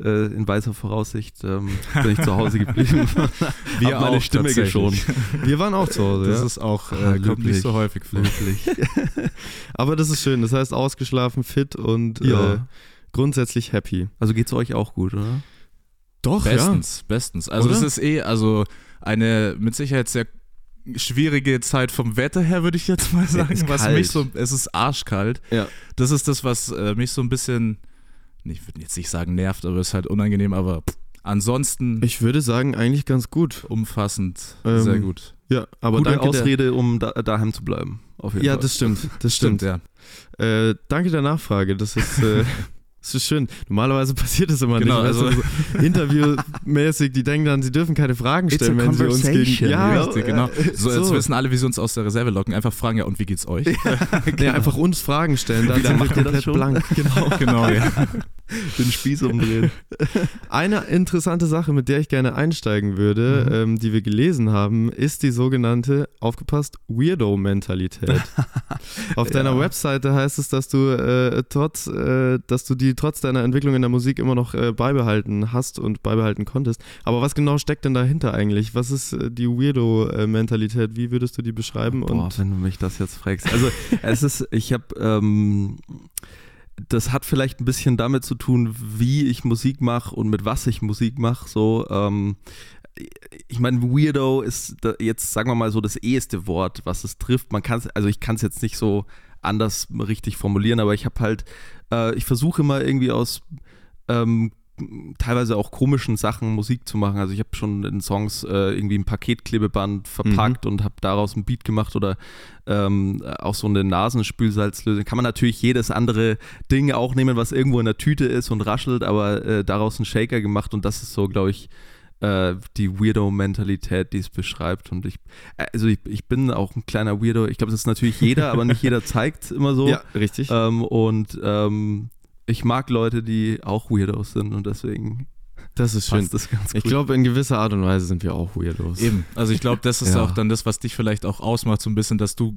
äh, 0.00 0.04
äh, 0.04 0.26
in 0.26 0.46
weiser 0.48 0.74
Voraussicht 0.74 1.42
ähm, 1.44 1.70
bin 2.02 2.12
ich 2.12 2.20
zu 2.22 2.34
Hause 2.36 2.58
geblieben. 2.60 3.06
Wir 3.78 3.94
hab 3.94 4.00
meine 4.02 4.16
auch 4.16 4.20
Stimme 4.22 4.52
geschont. 4.52 4.96
wir 5.44 5.58
waren 5.58 5.74
auch 5.74 5.88
zu 5.88 6.02
Hause, 6.02 6.30
Das 6.30 6.40
ja. 6.40 6.46
ist 6.46 6.58
auch, 6.58 6.92
Ah, 6.92 7.14
äh, 7.14 7.18
kommt 7.20 7.44
nicht 7.44 7.62
so 7.62 7.72
häufig 7.72 8.04
vor. 8.04 8.22
Wirklich. 8.22 8.68
Aber 9.74 9.94
das 9.96 10.10
ist 10.10 10.20
schön. 10.22 10.42
Das 10.42 10.52
heißt, 10.52 10.72
ausgeschlafen, 10.72 11.44
fit 11.44 11.76
und 11.76 12.20
Ja. 12.24 12.54
äh, 12.54 12.58
grundsätzlich 13.12 13.72
happy. 13.72 14.08
Also 14.18 14.34
geht's 14.34 14.52
euch 14.52 14.74
auch 14.74 14.94
gut, 14.94 15.14
oder? 15.14 15.42
Doch, 16.22 16.42
Bestens, 16.44 17.04
bestens. 17.06 17.48
Also 17.48 17.68
Oder? 17.68 17.78
es 17.78 17.82
ist 17.84 18.02
eh, 18.02 18.22
also 18.22 18.64
eine 19.00 19.54
mit 19.58 19.76
Sicherheit 19.76 20.08
sehr 20.08 20.26
schwierige 20.96 21.60
Zeit 21.60 21.92
vom 21.92 22.16
Wetter 22.16 22.40
her, 22.42 22.62
würde 22.62 22.76
ich 22.76 22.88
jetzt 22.88 23.12
mal 23.12 23.26
sagen. 23.28 23.52
ist 23.52 23.68
was 23.68 23.82
kalt. 23.82 23.96
mich 23.96 24.08
so, 24.10 24.26
es 24.34 24.52
ist 24.52 24.74
arschkalt. 24.74 25.40
Ja. 25.50 25.68
Das 25.96 26.10
ist 26.10 26.28
das, 26.28 26.44
was 26.44 26.70
äh, 26.70 26.94
mich 26.94 27.10
so 27.12 27.20
ein 27.22 27.28
bisschen, 27.28 27.78
ich 28.44 28.66
würde 28.66 28.80
jetzt 28.80 28.96
nicht 28.96 29.10
sagen 29.10 29.34
nervt, 29.34 29.64
aber 29.64 29.78
ist 29.80 29.94
halt 29.94 30.06
unangenehm, 30.06 30.52
aber 30.52 30.82
pff, 30.82 30.96
ansonsten 31.22 32.02
Ich 32.02 32.22
würde 32.22 32.40
sagen, 32.40 32.74
eigentlich 32.74 33.04
ganz 33.04 33.28
gut. 33.30 33.64
umfassend 33.68 34.56
Ähm, 34.64 34.82
sehr 34.82 34.98
gut. 35.00 35.34
Ja, 35.50 35.66
aber 35.80 35.98
Gute 35.98 36.10
danke 36.10 36.30
der- 36.30 36.40
Ausrede, 36.40 36.72
um 36.74 36.98
da, 36.98 37.10
daheim 37.12 37.52
zu 37.52 37.64
bleiben. 37.64 38.00
Auf 38.18 38.34
jeden 38.34 38.44
Ja, 38.46 38.52
Fall. 38.54 38.62
das 38.62 38.74
stimmt. 38.74 38.98
Das 39.20 39.34
stimmt. 39.36 39.62
ja. 39.62 39.80
Äh, 40.38 40.74
danke 40.88 41.10
der 41.10 41.22
Nachfrage. 41.22 41.76
Das 41.76 41.96
ist, 41.96 42.18
äh, 42.22 42.44
das 43.12 43.22
ist 43.22 43.28
schön. 43.28 43.48
Normalerweise 43.68 44.14
passiert 44.14 44.50
das 44.50 44.62
immer 44.62 44.78
Genau, 44.78 44.98
nicht. 45.02 45.06
also- 45.08 45.30
du, 45.30 45.36
so 45.36 45.78
interviewmäßig, 45.82 47.12
die 47.12 47.22
denken 47.22 47.46
dann, 47.46 47.62
sie 47.62 47.72
dürfen 47.72 47.94
keine 47.94 48.14
Fragen 48.14 48.50
stellen, 48.50 48.78
wenn 48.78 48.92
sie 48.92 49.06
uns 49.06 49.22
gegen. 49.22 49.68
Ja, 49.68 50.02
Richtig, 50.02 50.26
genau. 50.26 50.46
äh, 50.48 50.74
So, 50.74 50.90
jetzt 50.90 51.12
wissen 51.12 51.32
alle, 51.32 51.50
wie 51.50 51.56
sie 51.56 51.66
uns 51.66 51.78
aus 51.78 51.94
der 51.94 52.04
Reserve 52.04 52.30
locken. 52.30 52.54
Einfach 52.54 52.72
fragen, 52.72 52.98
ja, 52.98 53.04
und 53.04 53.18
wie 53.18 53.26
geht's 53.26 53.46
euch? 53.48 53.66
Nee, 54.38 54.48
einfach 54.48 54.76
uns 54.76 55.00
Fragen 55.00 55.36
stellen. 55.36 55.66
Dann 55.68 55.82
sind 55.82 55.90
wir 55.90 55.96
macht 56.06 56.16
ihr 56.16 56.22
das 56.24 56.24
komplett 56.24 56.44
schon? 56.44 56.52
blank. 56.54 56.84
Genau. 56.94 57.28
genau, 57.38 57.68
ja. 57.68 57.90
Den 58.78 58.90
Spieß 58.90 59.22
umdrehen. 59.24 59.70
Eine 60.48 60.84
interessante 60.84 61.46
Sache, 61.46 61.72
mit 61.72 61.88
der 61.88 61.98
ich 62.00 62.08
gerne 62.08 62.34
einsteigen 62.34 62.96
würde, 62.96 63.46
Mhm. 63.48 63.54
ähm, 63.54 63.78
die 63.78 63.92
wir 63.92 64.00
gelesen 64.02 64.50
haben, 64.50 64.90
ist 64.90 65.22
die 65.22 65.30
sogenannte, 65.30 66.08
aufgepasst, 66.20 66.76
Weirdo-Mentalität. 66.88 68.10
Auf 69.16 69.30
deiner 69.30 69.52
Ja. 69.54 69.60
Webseite 69.60 70.14
heißt 70.14 70.38
es, 70.38 70.48
dass 70.48 70.68
du 70.68 70.88
äh, 70.90 71.42
trotz, 71.48 71.86
äh, 71.88 72.38
dass 72.46 72.64
du 72.64 72.74
die 72.74 72.94
trotz 72.98 73.20
deiner 73.20 73.42
Entwicklung 73.42 73.74
in 73.74 73.82
der 73.82 73.88
Musik 73.88 74.18
immer 74.18 74.34
noch 74.34 74.54
äh, 74.54 74.72
beibehalten 74.72 75.52
hast 75.52 75.78
und 75.78 76.02
beibehalten 76.02 76.44
konntest. 76.44 76.82
Aber 77.04 77.20
was 77.20 77.34
genau 77.34 77.58
steckt 77.58 77.84
denn 77.84 77.94
dahinter 77.94 78.34
eigentlich? 78.34 78.74
Was 78.74 78.90
ist 78.90 79.12
äh, 79.12 79.30
die 79.30 79.48
Weirdo-Mentalität? 79.48 80.96
Wie 80.96 81.10
würdest 81.10 81.38
du 81.38 81.42
die 81.42 81.52
beschreiben? 81.52 82.00
Boah, 82.00 82.24
und 82.24 82.38
wenn 82.38 82.50
du 82.50 82.56
mich 82.56 82.78
das 82.78 82.98
jetzt 82.98 83.16
fragst. 83.16 83.50
Also 83.52 83.70
es 84.02 84.22
ist, 84.22 84.48
ich 84.50 84.72
habe, 84.72 84.84
ähm, 84.98 85.78
das 86.88 87.12
hat 87.12 87.24
vielleicht 87.24 87.60
ein 87.60 87.64
bisschen 87.64 87.96
damit 87.96 88.24
zu 88.24 88.34
tun, 88.34 88.74
wie 88.78 89.26
ich 89.26 89.44
Musik 89.44 89.80
mache 89.80 90.14
und 90.14 90.28
mit 90.28 90.44
was 90.44 90.66
ich 90.66 90.82
Musik 90.82 91.18
mache. 91.18 91.48
So, 91.48 91.86
ähm, 91.90 92.36
ich 93.48 93.60
meine, 93.60 93.82
Weirdo 93.82 94.42
ist 94.42 94.76
jetzt, 94.98 95.32
sagen 95.32 95.50
wir 95.50 95.54
mal 95.54 95.70
so, 95.70 95.80
das 95.80 95.96
eheste 95.96 96.46
Wort, 96.46 96.80
was 96.84 97.04
es 97.04 97.18
trifft. 97.18 97.52
Man 97.52 97.62
kann 97.62 97.82
also 97.94 98.08
ich 98.08 98.20
kann 98.20 98.36
es 98.36 98.42
jetzt 98.42 98.62
nicht 98.62 98.76
so 98.76 99.06
anders 99.40 99.86
richtig 99.92 100.36
formulieren, 100.36 100.80
aber 100.80 100.94
ich 100.94 101.04
habe 101.04 101.20
halt, 101.20 101.44
äh, 101.92 102.14
ich 102.14 102.24
versuche 102.24 102.62
immer 102.62 102.82
irgendwie 102.82 103.10
aus 103.10 103.40
ähm, 104.08 104.52
teilweise 105.18 105.56
auch 105.56 105.70
komischen 105.70 106.16
Sachen 106.16 106.54
Musik 106.54 106.86
zu 106.88 106.96
machen. 106.96 107.18
Also 107.18 107.32
ich 107.32 107.40
habe 107.40 107.50
schon 107.52 107.84
in 107.84 108.00
Songs 108.00 108.44
äh, 108.44 108.74
irgendwie 108.74 108.98
ein 108.98 109.04
Paketklebeband 109.04 110.08
verpackt 110.08 110.66
und 110.66 110.84
habe 110.84 110.94
daraus 111.00 111.36
ein 111.36 111.44
Beat 111.44 111.64
gemacht 111.64 111.96
oder 111.96 112.16
ähm, 112.66 113.22
auch 113.40 113.54
so 113.54 113.66
eine 113.66 113.84
Nasenspülsalzlösung. 113.84 115.04
Kann 115.04 115.16
man 115.16 115.24
natürlich 115.24 115.60
jedes 115.62 115.90
andere 115.90 116.38
Ding 116.70 116.92
auch 116.92 117.14
nehmen, 117.14 117.36
was 117.36 117.52
irgendwo 117.52 117.80
in 117.80 117.86
der 117.86 117.98
Tüte 117.98 118.26
ist 118.26 118.50
und 118.50 118.60
raschelt, 118.60 119.02
aber 119.02 119.44
äh, 119.44 119.64
daraus 119.64 119.98
einen 119.98 120.06
Shaker 120.06 120.40
gemacht 120.40 120.74
und 120.74 120.84
das 120.84 121.02
ist 121.02 121.12
so, 121.12 121.28
glaube 121.28 121.50
ich, 121.50 121.68
äh, 122.20 122.54
die 122.76 123.00
Weirdo-Mentalität, 123.00 124.12
die 124.12 124.18
es 124.18 124.30
beschreibt. 124.30 124.92
Und 124.92 125.06
ich, 125.06 125.16
also 125.72 125.86
ich, 125.86 126.00
ich 126.06 126.26
bin 126.26 126.50
auch 126.50 126.74
ein 126.76 126.86
kleiner 126.86 127.22
Weirdo. 127.22 127.46
Ich 127.46 127.58
glaube, 127.58 127.70
das 127.70 127.80
ist 127.80 127.86
natürlich 127.86 128.20
jeder, 128.20 128.52
aber 128.52 128.64
nicht 128.64 128.82
jeder 128.82 129.04
zeigt 129.04 129.50
immer 129.50 129.74
so. 129.74 129.88
ja, 129.88 130.02
richtig. 130.14 130.50
Ähm, 130.50 130.82
und 130.82 131.38
ähm, 131.42 132.10
ich 132.46 132.64
mag 132.64 132.90
Leute, 132.90 133.22
die 133.22 133.60
auch 133.62 133.90
Weirdos 133.90 134.32
sind 134.32 134.54
und 134.54 134.66
deswegen 134.66 135.26
Das 135.78 135.94
ist 135.94 136.08
schön. 136.08 136.28
das 136.30 136.50
ganz 136.50 136.74
Ich 136.74 136.82
glaube, 136.82 137.14
in 137.14 137.24
gewisser 137.24 137.58
Art 137.58 137.72
und 137.72 137.82
Weise 137.82 138.04
sind 138.06 138.22
wir 138.22 138.34
auch 138.34 138.54
Weirdos. 138.56 139.00
Eben. 139.00 139.24
Also 139.34 139.52
ich 139.52 139.60
glaube, 139.60 139.80
das 139.82 140.02
ist 140.02 140.14
Ja. 140.14 140.22
auch 140.22 140.32
dann 140.32 140.48
das, 140.48 140.66
was 140.66 140.78
dich 140.78 140.94
vielleicht 140.94 141.24
auch 141.24 141.40
ausmacht, 141.40 141.80
so 141.80 141.88
ein 141.88 141.94
bisschen, 141.94 142.18
dass 142.18 142.36
du, 142.36 142.56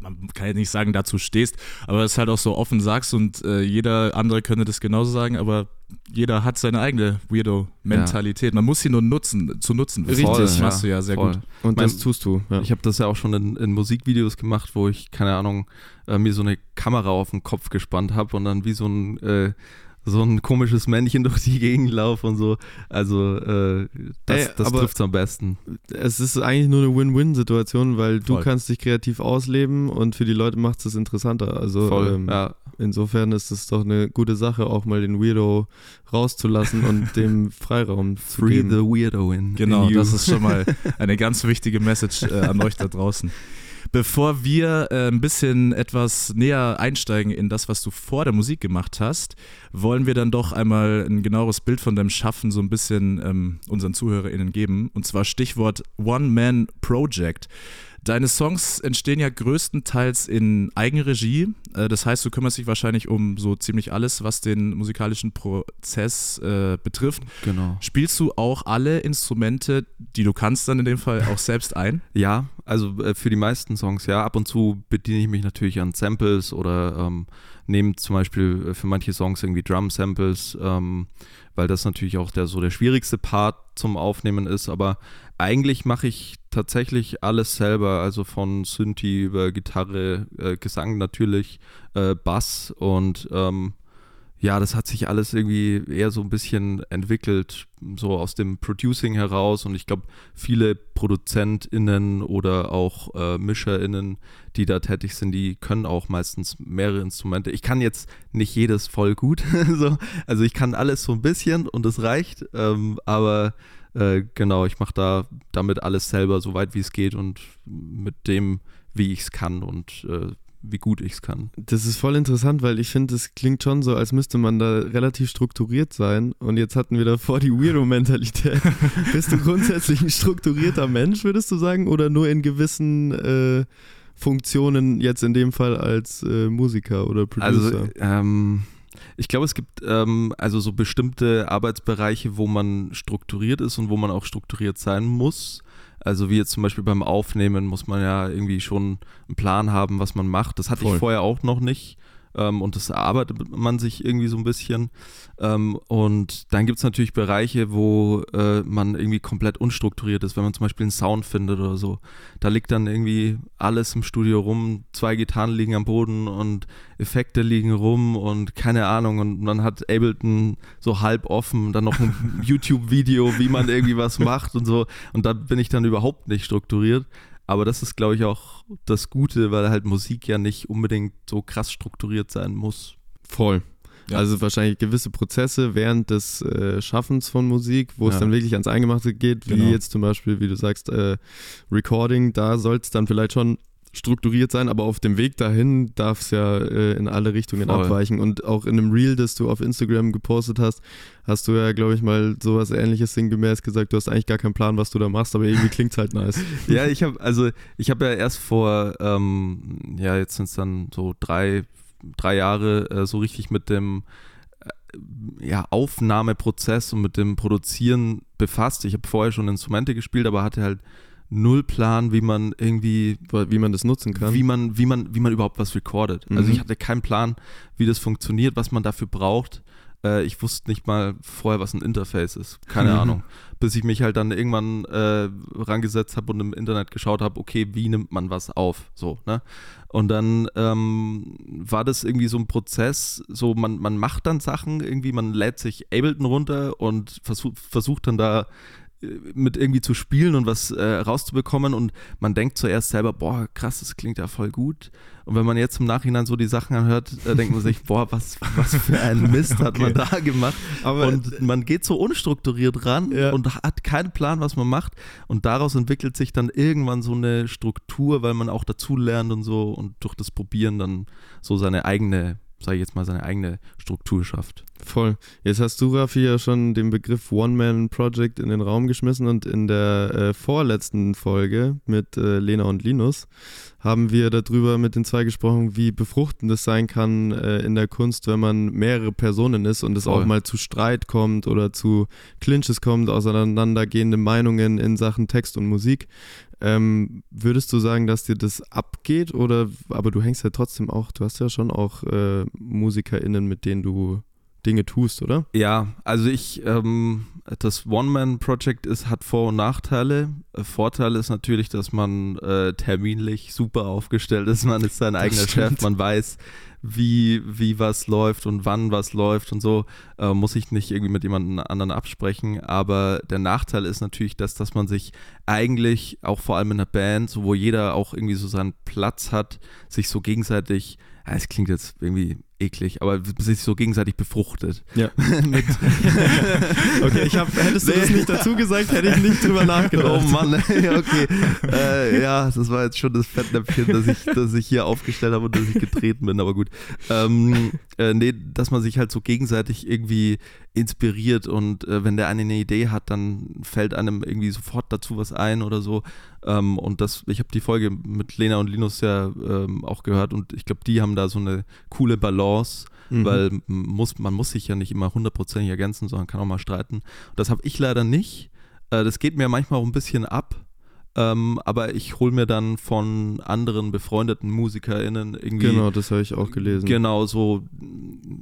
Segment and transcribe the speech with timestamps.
[0.00, 1.56] man kann ja nicht sagen, dazu stehst,
[1.86, 5.36] aber es halt auch so offen sagst und äh, jeder andere könnte das genauso sagen,
[5.36, 5.66] aber
[6.10, 8.54] jeder hat seine eigene Weirdo-Mentalität.
[8.54, 10.04] Man muss sie nur nutzen, zu nutzen.
[10.06, 11.32] Richtig, das machst du ja sehr voll.
[11.34, 11.42] gut.
[11.62, 12.40] Und Mein- das tust du.
[12.50, 12.60] Ja.
[12.60, 15.66] Ich habe das ja auch schon in, in Musikvideos gemacht, wo ich, keine Ahnung,
[16.06, 19.18] äh, mir so eine Kamera auf den Kopf gespannt habe und dann wie so ein,
[19.18, 19.52] äh,
[20.06, 22.56] so ein komisches Männchen durch die Gegend laufe und so.
[22.88, 23.88] Also äh,
[24.26, 25.58] das, Ey, das trifft es am besten.
[25.92, 28.42] es ist eigentlich nur eine Win-Win-Situation, weil du Voll.
[28.42, 31.58] kannst dich kreativ ausleben und für die Leute macht es interessanter.
[31.60, 32.54] Also ähm, ja.
[32.78, 35.66] insofern ist es doch eine gute Sache, auch mal den Weirdo
[36.12, 38.70] rauszulassen und dem Freiraum zu Free geben.
[38.70, 39.98] the weirdo in, Genau, in you.
[39.98, 40.64] das ist schon mal
[40.98, 43.30] eine ganz wichtige Message äh, an euch da draußen.
[43.94, 48.60] Bevor wir äh, ein bisschen etwas näher einsteigen in das, was du vor der Musik
[48.60, 49.36] gemacht hast,
[49.72, 53.60] wollen wir dann doch einmal ein genaueres Bild von deinem Schaffen so ein bisschen ähm,
[53.68, 54.90] unseren ZuhörerInnen geben.
[54.94, 57.46] Und zwar Stichwort One-Man-Project.
[58.04, 61.48] Deine Songs entstehen ja größtenteils in Eigenregie.
[61.74, 66.38] Äh, Das heißt, du kümmerst dich wahrscheinlich um so ziemlich alles, was den musikalischen Prozess
[66.38, 67.22] äh, betrifft.
[67.44, 67.78] Genau.
[67.80, 72.02] Spielst du auch alle Instrumente, die du kannst, dann in dem Fall auch selbst ein?
[72.14, 74.24] Ja, also äh, für die meisten Songs, ja.
[74.24, 77.26] Ab und zu bediene ich mich natürlich an Samples oder ähm,
[77.66, 81.08] nehme zum Beispiel äh, für manche Songs irgendwie Drum-Samples, ähm,
[81.54, 84.68] weil das natürlich auch der so der schwierigste Part zum Aufnehmen ist.
[84.68, 84.98] Aber
[85.38, 91.58] eigentlich mache ich tatsächlich alles selber, also von Synthi über Gitarre, äh, Gesang natürlich,
[91.94, 93.74] äh, Bass und ähm,
[94.44, 99.14] ja, das hat sich alles irgendwie eher so ein bisschen entwickelt, so aus dem Producing
[99.14, 99.64] heraus.
[99.64, 100.02] Und ich glaube,
[100.34, 104.18] viele ProduzentInnen oder auch äh, MischerInnen,
[104.56, 107.50] die da tätig sind, die können auch meistens mehrere Instrumente.
[107.52, 109.42] Ich kann jetzt nicht jedes voll gut.
[109.76, 109.96] so.
[110.26, 112.44] Also ich kann alles so ein bisschen und es reicht.
[112.52, 113.54] Ähm, aber
[113.94, 118.26] äh, genau, ich mache da damit alles selber, so weit wie es geht und mit
[118.26, 118.60] dem,
[118.92, 120.32] wie ich es kann und äh,
[120.66, 121.50] wie gut ich es kann.
[121.56, 124.78] Das ist voll interessant, weil ich finde, es klingt schon so, als müsste man da
[124.78, 126.32] relativ strukturiert sein.
[126.38, 128.60] Und jetzt hatten wir davor die Weirdo-Mentalität.
[129.12, 131.88] Bist du grundsätzlich ein strukturierter Mensch, würdest du sagen?
[131.88, 133.64] Oder nur in gewissen äh,
[134.14, 137.80] Funktionen, jetzt in dem Fall als äh, Musiker oder Producer?
[137.80, 138.62] Also, ähm,
[139.16, 143.96] ich glaube, es gibt ähm, also so bestimmte Arbeitsbereiche, wo man strukturiert ist und wo
[143.96, 145.63] man auch strukturiert sein muss.
[146.04, 149.98] Also wie jetzt zum Beispiel beim Aufnehmen muss man ja irgendwie schon einen Plan haben,
[149.98, 150.58] was man macht.
[150.58, 150.94] Das hatte Voll.
[150.94, 151.96] ich vorher auch noch nicht.
[152.36, 154.90] Ähm, und das erarbeitet man sich irgendwie so ein bisschen.
[155.38, 160.44] Ähm, und dann gibt es natürlich Bereiche, wo äh, man irgendwie komplett unstrukturiert ist, wenn
[160.44, 161.98] man zum Beispiel einen Sound findet oder so.
[162.40, 166.66] Da liegt dann irgendwie alles im Studio rum, zwei Gitarren liegen am Boden und
[166.98, 169.18] Effekte liegen rum und keine Ahnung.
[169.18, 174.18] Und man hat Ableton so halb offen, dann noch ein YouTube-Video, wie man irgendwie was
[174.18, 174.86] macht und so.
[175.12, 177.06] Und da bin ich dann überhaupt nicht strukturiert.
[177.46, 181.42] Aber das ist, glaube ich, auch das Gute, weil halt Musik ja nicht unbedingt so
[181.42, 182.94] krass strukturiert sein muss.
[183.28, 183.62] Voll.
[184.10, 184.18] Ja.
[184.18, 188.20] Also wahrscheinlich gewisse Prozesse während des äh, Schaffens von Musik, wo es Ja.
[188.20, 189.70] dann wirklich ans Eingemachte geht, wie Genau.
[189.70, 191.16] jetzt zum Beispiel, wie du sagst, äh,
[191.72, 193.58] Recording, da soll es dann vielleicht schon
[193.96, 197.84] strukturiert sein, aber auf dem Weg dahin darf es ja äh, in alle Richtungen Voll.
[197.84, 198.20] abweichen.
[198.20, 200.80] Und auch in einem Reel, das du auf Instagram gepostet hast,
[201.24, 204.54] hast du ja, glaube ich, mal sowas ähnliches sinngemäß gesagt, du hast eigentlich gar keinen
[204.54, 206.40] Plan, was du da machst, aber irgendwie klingt halt nice.
[206.66, 210.88] ja, ich habe also ich habe ja erst vor, ähm, ja, jetzt sind es dann
[210.94, 211.62] so drei,
[212.16, 214.02] drei Jahre äh, so richtig mit dem
[214.60, 218.84] äh, ja, Aufnahmeprozess und mit dem Produzieren befasst.
[218.84, 220.80] Ich habe vorher schon Instrumente gespielt, aber hatte halt
[221.34, 224.32] null Plan, wie man irgendwie Wie man das nutzen kann.
[224.34, 226.26] wie man, wie man, wie man überhaupt was recordet.
[226.30, 226.50] Also Mhm.
[226.52, 227.36] ich hatte keinen Plan,
[227.76, 229.62] wie das funktioniert, was man dafür braucht.
[230.04, 232.58] Äh, ich wusste nicht mal vorher, was ein Interface ist.
[232.68, 232.98] Keine Mhm.
[232.98, 233.22] Ahnung.
[233.60, 237.66] Bis ich mich halt dann irgendwann äh, rangesetzt habe und im Internet geschaut habe, okay,
[237.72, 238.90] wie nimmt man was auf?
[238.94, 239.40] So, ne?
[239.88, 244.80] Und dann ähm, war das irgendwie so ein Prozess, so man, man macht dann Sachen
[244.82, 248.46] irgendwie, man lädt sich Ableton runter und versuch, versucht dann da
[249.34, 253.80] mit irgendwie zu spielen und was äh, rauszubekommen und man denkt zuerst selber, boah, krass,
[253.80, 254.90] das klingt ja voll gut.
[255.26, 258.10] Und wenn man jetzt im Nachhinein so die Sachen anhört, äh, denkt man sich, boah,
[258.12, 260.54] was, was für ein Mist hat man da gemacht.
[260.82, 263.32] Aber und man geht so unstrukturiert ran Ja.
[263.32, 264.92] und hat keinen Plan, was man macht.
[265.26, 269.44] Und daraus entwickelt sich dann irgendwann so eine Struktur, weil man auch dazu lernt und
[269.44, 271.06] so und durch das Probieren dann
[271.40, 274.64] so seine eigene sage ich jetzt mal, seine eigene Struktur schafft.
[274.82, 275.16] Voll.
[275.42, 279.66] Jetzt hast du, Raffi, ja schon den Begriff One-Man-Project in den Raum geschmissen und in
[279.66, 283.26] der äh, vorletzten Folge mit äh, Lena und Linus
[283.84, 287.86] haben wir darüber mit den zwei gesprochen, wie befruchtend es sein kann äh, in der
[287.86, 290.22] Kunst, wenn man mehrere Personen ist und es Voll.
[290.22, 292.06] auch mal zu Streit kommt oder zu
[292.40, 296.08] Clinches kommt, auseinandergehende Meinungen in Sachen Text und Musik.
[296.62, 301.12] Ähm, würdest du sagen, dass dir das abgeht oder, aber du hängst ja trotzdem auch,
[301.12, 304.22] du hast ja schon auch äh, MusikerInnen, mit denen du
[304.64, 305.46] Dinge tust, oder?
[305.54, 307.26] Ja, also ich, ähm,
[307.58, 310.30] das One-Man-Project ist, hat Vor- und Nachteile.
[310.54, 314.64] Vorteil ist natürlich, dass man äh, terminlich super aufgestellt ist.
[314.64, 316.38] Man ist sein eigener Chef, man weiß,
[316.80, 319.84] wie, wie was läuft und wann was läuft und so.
[320.18, 322.60] Äh, muss ich nicht irgendwie mit jemandem anderen absprechen.
[322.60, 325.12] Aber der Nachteil ist natürlich, dass, dass man sich
[325.46, 329.32] eigentlich, auch vor allem in einer Band, so wo jeder auch irgendwie so seinen Platz
[329.32, 334.84] hat, sich so gegenseitig, es klingt jetzt irgendwie eklig, aber sich so gegenseitig befruchtet.
[334.94, 335.10] Ja.
[337.02, 340.22] Okay, ich hab, hättest du das nicht dazu gesagt, hätte ich nicht drüber nachgedacht.
[340.24, 341.26] Oh Mann, ja, okay.
[341.70, 345.46] Äh, ja, das war jetzt schon das Fettnäpfchen, das ich, das ich hier aufgestellt habe
[345.46, 346.68] und dass ich getreten bin, aber gut.
[347.10, 350.38] Ähm, äh, nee, dass man sich halt so gegenseitig irgendwie
[350.72, 355.16] inspiriert und äh, wenn der eine eine Idee hat, dann fällt einem irgendwie sofort dazu
[355.16, 356.02] was ein oder so.
[356.44, 360.32] Ähm, und das, ich habe die Folge mit Lena und Linus ja ähm, auch gehört
[360.34, 363.24] und ich glaube, die haben da so eine coole Balance, Mhm.
[363.26, 367.02] weil muss, man muss sich ja nicht immer hundertprozentig ergänzen, sondern kann auch mal streiten.
[367.36, 368.50] Das habe ich leider nicht.
[368.88, 370.56] Äh, das geht mir manchmal auch ein bisschen ab.
[371.16, 376.34] Ähm, aber ich hole mir dann von anderen befreundeten MusikerInnen irgendwie Genau, das habe ich
[376.34, 376.86] auch gelesen.
[376.86, 377.62] Genau, so,